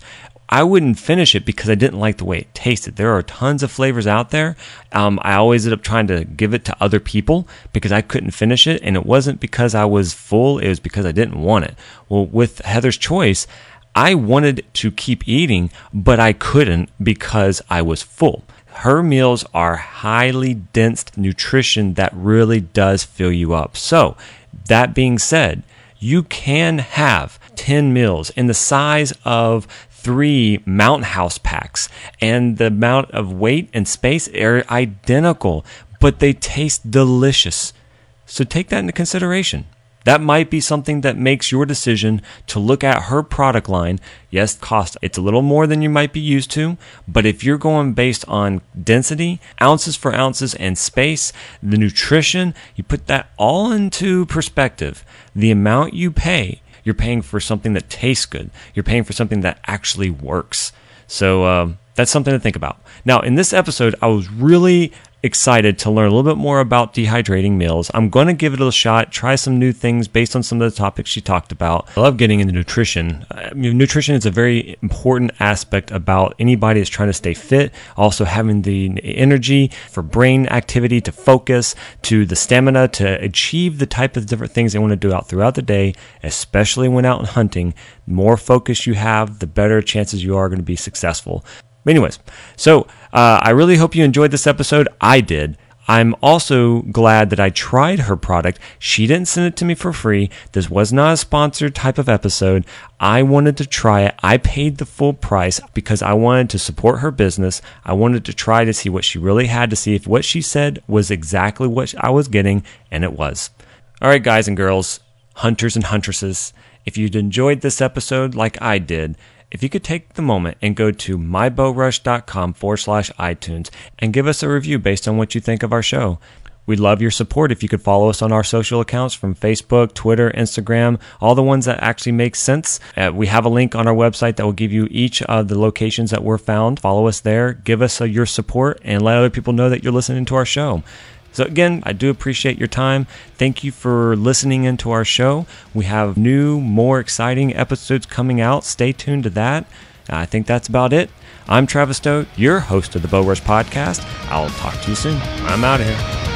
I 0.51 0.63
wouldn't 0.63 0.97
finish 0.97 1.35
it 1.35 1.45
because 1.45 1.69
I 1.69 1.75
didn't 1.75 1.99
like 1.99 2.17
the 2.17 2.25
way 2.25 2.39
it 2.39 2.53
tasted. 2.55 2.95
There 2.95 3.15
are 3.15 3.21
tons 3.21 3.61
of 3.61 3.69
flavors 3.71 4.07
out 4.07 4.31
there. 4.31 4.55
Um, 4.91 5.19
I 5.21 5.35
always 5.35 5.65
ended 5.67 5.77
up 5.77 5.83
trying 5.83 6.07
to 6.07 6.25
give 6.25 6.55
it 6.55 6.65
to 6.65 6.83
other 6.83 6.99
people 6.99 7.47
because 7.71 7.91
I 7.91 8.01
couldn't 8.01 8.31
finish 8.31 8.65
it. 8.65 8.81
And 8.81 8.95
it 8.95 9.05
wasn't 9.05 9.39
because 9.39 9.75
I 9.75 9.85
was 9.85 10.13
full, 10.13 10.57
it 10.57 10.67
was 10.67 10.79
because 10.79 11.05
I 11.05 11.11
didn't 11.11 11.39
want 11.39 11.65
it. 11.65 11.75
Well, 12.09 12.25
with 12.25 12.59
Heather's 12.59 12.97
Choice, 12.97 13.45
I 13.95 14.15
wanted 14.15 14.65
to 14.73 14.91
keep 14.91 15.27
eating, 15.27 15.71
but 15.93 16.19
I 16.19 16.33
couldn't 16.33 16.89
because 17.03 17.61
I 17.69 17.81
was 17.81 18.01
full. 18.01 18.43
Her 18.67 19.03
meals 19.03 19.43
are 19.53 19.75
highly 19.75 20.53
dense 20.53 21.05
nutrition 21.17 21.95
that 21.95 22.13
really 22.15 22.61
does 22.61 23.03
fill 23.03 23.31
you 23.31 23.53
up. 23.53 23.75
So, 23.75 24.15
that 24.67 24.93
being 24.93 25.17
said, 25.19 25.63
you 25.99 26.23
can 26.23 26.77
have 26.79 27.39
10 27.55 27.91
meals 27.91 28.29
in 28.31 28.47
the 28.47 28.53
size 28.53 29.11
of 29.25 29.67
three 29.89 30.63
Mountain 30.65 31.03
House 31.03 31.37
packs, 31.37 31.89
and 32.21 32.57
the 32.57 32.67
amount 32.67 33.11
of 33.11 33.33
weight 33.33 33.69
and 33.73 33.87
space 33.87 34.29
are 34.29 34.63
identical, 34.69 35.65
but 35.99 36.19
they 36.19 36.31
taste 36.31 36.89
delicious. 36.89 37.73
So 38.25 38.43
take 38.43 38.69
that 38.69 38.79
into 38.79 38.93
consideration. 38.93 39.65
That 40.05 40.21
might 40.21 40.49
be 40.49 40.61
something 40.61 41.01
that 41.01 41.17
makes 41.17 41.51
your 41.51 41.65
decision 41.65 42.21
to 42.47 42.59
look 42.59 42.83
at 42.83 43.03
her 43.03 43.21
product 43.21 43.67
line. 43.67 43.99
Yes, 44.29 44.55
cost, 44.55 44.97
it's 45.01 45.17
a 45.17 45.21
little 45.21 45.41
more 45.41 45.67
than 45.67 45.81
you 45.81 45.89
might 45.89 46.13
be 46.13 46.19
used 46.19 46.51
to, 46.51 46.77
but 47.07 47.25
if 47.25 47.43
you're 47.43 47.57
going 47.57 47.93
based 47.93 48.25
on 48.27 48.61
density, 48.81 49.41
ounces 49.61 49.95
for 49.95 50.13
ounces, 50.13 50.55
and 50.55 50.77
space, 50.77 51.33
the 51.61 51.77
nutrition, 51.77 52.53
you 52.75 52.83
put 52.83 53.07
that 53.07 53.31
all 53.37 53.71
into 53.71 54.25
perspective. 54.27 55.03
The 55.35 55.51
amount 55.51 55.93
you 55.93 56.11
pay, 56.11 56.61
you're 56.83 56.95
paying 56.95 57.21
for 57.21 57.39
something 57.39 57.73
that 57.73 57.89
tastes 57.89 58.25
good. 58.25 58.51
You're 58.73 58.83
paying 58.83 59.03
for 59.03 59.13
something 59.13 59.41
that 59.41 59.59
actually 59.67 60.09
works. 60.09 60.71
So, 61.07 61.43
uh, 61.43 61.73
that's 61.95 62.11
something 62.11 62.33
to 62.33 62.39
think 62.39 62.55
about. 62.55 62.79
Now, 63.03 63.19
in 63.19 63.35
this 63.35 63.51
episode, 63.51 63.93
I 64.01 64.07
was 64.07 64.31
really 64.31 64.93
excited 65.21 65.77
to 65.79 65.91
learn 65.91 66.07
a 66.07 66.15
little 66.15 66.29
bit 66.31 66.37
more 66.37 66.59
about 66.59 66.93
dehydrating 66.93 67.53
meals. 67.53 67.91
I'm 67.93 68.09
going 68.09 68.27
to 68.27 68.33
give 68.33 68.53
it 68.53 68.61
a 68.61 68.71
shot, 68.71 69.11
try 69.11 69.35
some 69.35 69.59
new 69.59 69.71
things 69.71 70.07
based 70.07 70.35
on 70.35 70.43
some 70.43 70.61
of 70.61 70.71
the 70.71 70.77
topics 70.77 71.09
she 71.09 71.21
talked 71.21 71.51
about. 71.51 71.89
I 71.97 72.01
love 72.01 72.17
getting 72.17 72.39
into 72.39 72.53
nutrition. 72.53 73.25
I 73.31 73.53
mean, 73.53 73.77
nutrition 73.77 74.15
is 74.15 74.25
a 74.25 74.31
very 74.31 74.77
important 74.81 75.31
aspect 75.39 75.91
about 75.91 76.35
anybody 76.39 76.79
that's 76.79 76.89
trying 76.89 77.09
to 77.09 77.13
stay 77.13 77.33
fit, 77.33 77.73
also 77.97 78.23
having 78.25 78.61
the 78.61 78.99
energy 79.03 79.71
for 79.89 80.01
brain 80.01 80.47
activity 80.47 81.01
to 81.01 81.11
focus, 81.11 81.75
to 82.03 82.25
the 82.25 82.35
stamina 82.35 82.87
to 82.89 83.21
achieve 83.21 83.79
the 83.79 83.85
type 83.85 84.15
of 84.15 84.25
different 84.25 84.53
things 84.53 84.73
they 84.73 84.79
want 84.79 84.91
to 84.91 84.95
do 84.95 85.13
out 85.13 85.27
throughout 85.27 85.55
the 85.55 85.61
day, 85.61 85.93
especially 86.23 86.87
when 86.87 87.05
out 87.05 87.25
hunting. 87.29 87.73
The 88.07 88.13
more 88.13 88.37
focus 88.37 88.87
you 88.87 88.93
have, 88.93 89.39
the 89.39 89.47
better 89.47 89.81
chances 89.81 90.23
you 90.23 90.37
are 90.37 90.47
going 90.47 90.59
to 90.59 90.63
be 90.63 90.75
successful. 90.75 91.43
Anyways, 91.87 92.19
so 92.55 92.87
uh, 93.13 93.39
I 93.41 93.51
really 93.51 93.77
hope 93.77 93.95
you 93.95 94.03
enjoyed 94.03 94.31
this 94.31 94.47
episode. 94.47 94.87
I 95.01 95.21
did. 95.21 95.57
I'm 95.89 96.15
also 96.21 96.83
glad 96.83 97.31
that 97.31 97.39
I 97.39 97.49
tried 97.49 98.01
her 98.01 98.15
product. 98.15 98.59
She 98.77 99.07
didn't 99.07 99.27
send 99.27 99.47
it 99.47 99.55
to 99.55 99.65
me 99.65 99.73
for 99.73 99.91
free. 99.91 100.29
This 100.51 100.69
was 100.69 100.93
not 100.93 101.13
a 101.13 101.17
sponsored 101.17 101.73
type 101.73 101.97
of 101.97 102.07
episode. 102.07 102.63
I 102.99 103.23
wanted 103.23 103.57
to 103.57 103.65
try 103.65 104.01
it. 104.03 104.13
I 104.21 104.37
paid 104.37 104.77
the 104.77 104.85
full 104.85 105.13
price 105.13 105.59
because 105.73 106.03
I 106.03 106.13
wanted 106.13 106.51
to 106.51 106.59
support 106.59 106.99
her 106.99 107.09
business. 107.09 107.59
I 107.83 107.93
wanted 107.93 108.23
to 108.25 108.33
try 108.33 108.65
to 108.65 108.73
see 108.73 108.87
what 108.87 109.03
she 109.03 109.17
really 109.17 109.47
had 109.47 109.71
to 109.71 109.75
see 109.75 109.95
if 109.95 110.05
what 110.05 110.23
she 110.23 110.43
said 110.43 110.83
was 110.87 111.09
exactly 111.09 111.67
what 111.67 111.95
I 111.97 112.11
was 112.11 112.27
getting, 112.27 112.63
and 112.91 113.03
it 113.03 113.13
was. 113.13 113.49
All 113.99 114.09
right, 114.09 114.21
guys 114.21 114.47
and 114.47 114.55
girls, 114.55 114.99
hunters 115.37 115.75
and 115.75 115.85
huntresses, 115.85 116.53
if 116.85 116.99
you'd 116.99 117.15
enjoyed 117.15 117.61
this 117.61 117.81
episode 117.81 118.35
like 118.35 118.61
I 118.61 118.77
did, 118.77 119.17
if 119.51 119.63
you 119.63 119.69
could 119.69 119.83
take 119.83 120.13
the 120.13 120.21
moment 120.21 120.57
and 120.61 120.75
go 120.75 120.91
to 120.91 121.17
mybowrush.com 121.17 122.53
forward 122.53 122.77
slash 122.77 123.11
iTunes 123.13 123.69
and 123.97 124.13
give 124.13 124.27
us 124.27 124.43
a 124.43 124.49
review 124.49 124.79
based 124.79 125.07
on 125.07 125.17
what 125.17 125.35
you 125.35 125.41
think 125.41 125.63
of 125.63 125.73
our 125.73 125.83
show. 125.83 126.19
We'd 126.69 126.79
love 126.79 127.01
your 127.01 127.09
support 127.09 127.51
if 127.51 127.63
you 127.63 127.69
could 127.69 127.81
follow 127.81 128.09
us 128.09 128.21
on 128.21 128.31
our 128.31 128.43
social 128.43 128.79
accounts 128.79 129.15
from 129.15 129.33
Facebook, 129.33 129.95
Twitter, 129.95 130.29
Instagram, 130.29 131.01
all 131.19 131.33
the 131.33 131.41
ones 131.41 131.65
that 131.65 131.81
actually 131.81 132.11
make 132.11 132.35
sense. 132.35 132.79
Uh, 132.95 133.11
we 133.11 133.25
have 133.25 133.43
a 133.43 133.49
link 133.49 133.73
on 133.73 133.87
our 133.87 133.95
website 133.95 134.35
that 134.35 134.45
will 134.45 134.53
give 134.53 134.71
you 134.71 134.87
each 134.91 135.23
of 135.23 135.47
the 135.47 135.57
locations 135.57 136.11
that 136.11 136.23
we're 136.23 136.37
found. 136.37 136.79
Follow 136.79 137.07
us 137.07 137.21
there, 137.21 137.53
give 137.53 137.81
us 137.81 137.99
your 138.01 138.27
support, 138.27 138.79
and 138.83 139.01
let 139.01 139.17
other 139.17 139.31
people 139.31 139.51
know 139.51 139.67
that 139.67 139.83
you're 139.83 139.91
listening 139.91 140.25
to 140.25 140.35
our 140.35 140.45
show. 140.45 140.83
So, 141.39 141.45
again, 141.45 141.81
I 141.85 141.93
do 141.93 142.09
appreciate 142.09 142.57
your 142.57 142.67
time. 142.67 143.07
Thank 143.35 143.63
you 143.63 143.71
for 143.71 144.17
listening 144.17 144.65
into 144.65 144.91
our 144.91 145.05
show. 145.05 145.45
We 145.73 145.85
have 145.85 146.17
new, 146.17 146.59
more 146.59 146.99
exciting 146.99 147.55
episodes 147.55 148.05
coming 148.05 148.41
out. 148.41 148.65
Stay 148.65 148.91
tuned 148.91 149.23
to 149.23 149.29
that. 149.29 149.65
I 150.09 150.25
think 150.25 150.47
that's 150.47 150.67
about 150.67 150.91
it. 150.91 151.09
I'm 151.47 151.65
Travis 151.65 151.95
Stowe, 151.95 152.25
your 152.35 152.59
host 152.59 152.93
of 152.97 153.03
the 153.03 153.07
Bow 153.07 153.21
Rush 153.21 153.41
Podcast. 153.41 154.03
I'll 154.29 154.49
talk 154.49 154.81
to 154.81 154.89
you 154.89 154.97
soon. 154.97 155.17
I'm 155.43 155.63
out 155.63 155.79
of 155.79 155.87
here. 155.87 156.28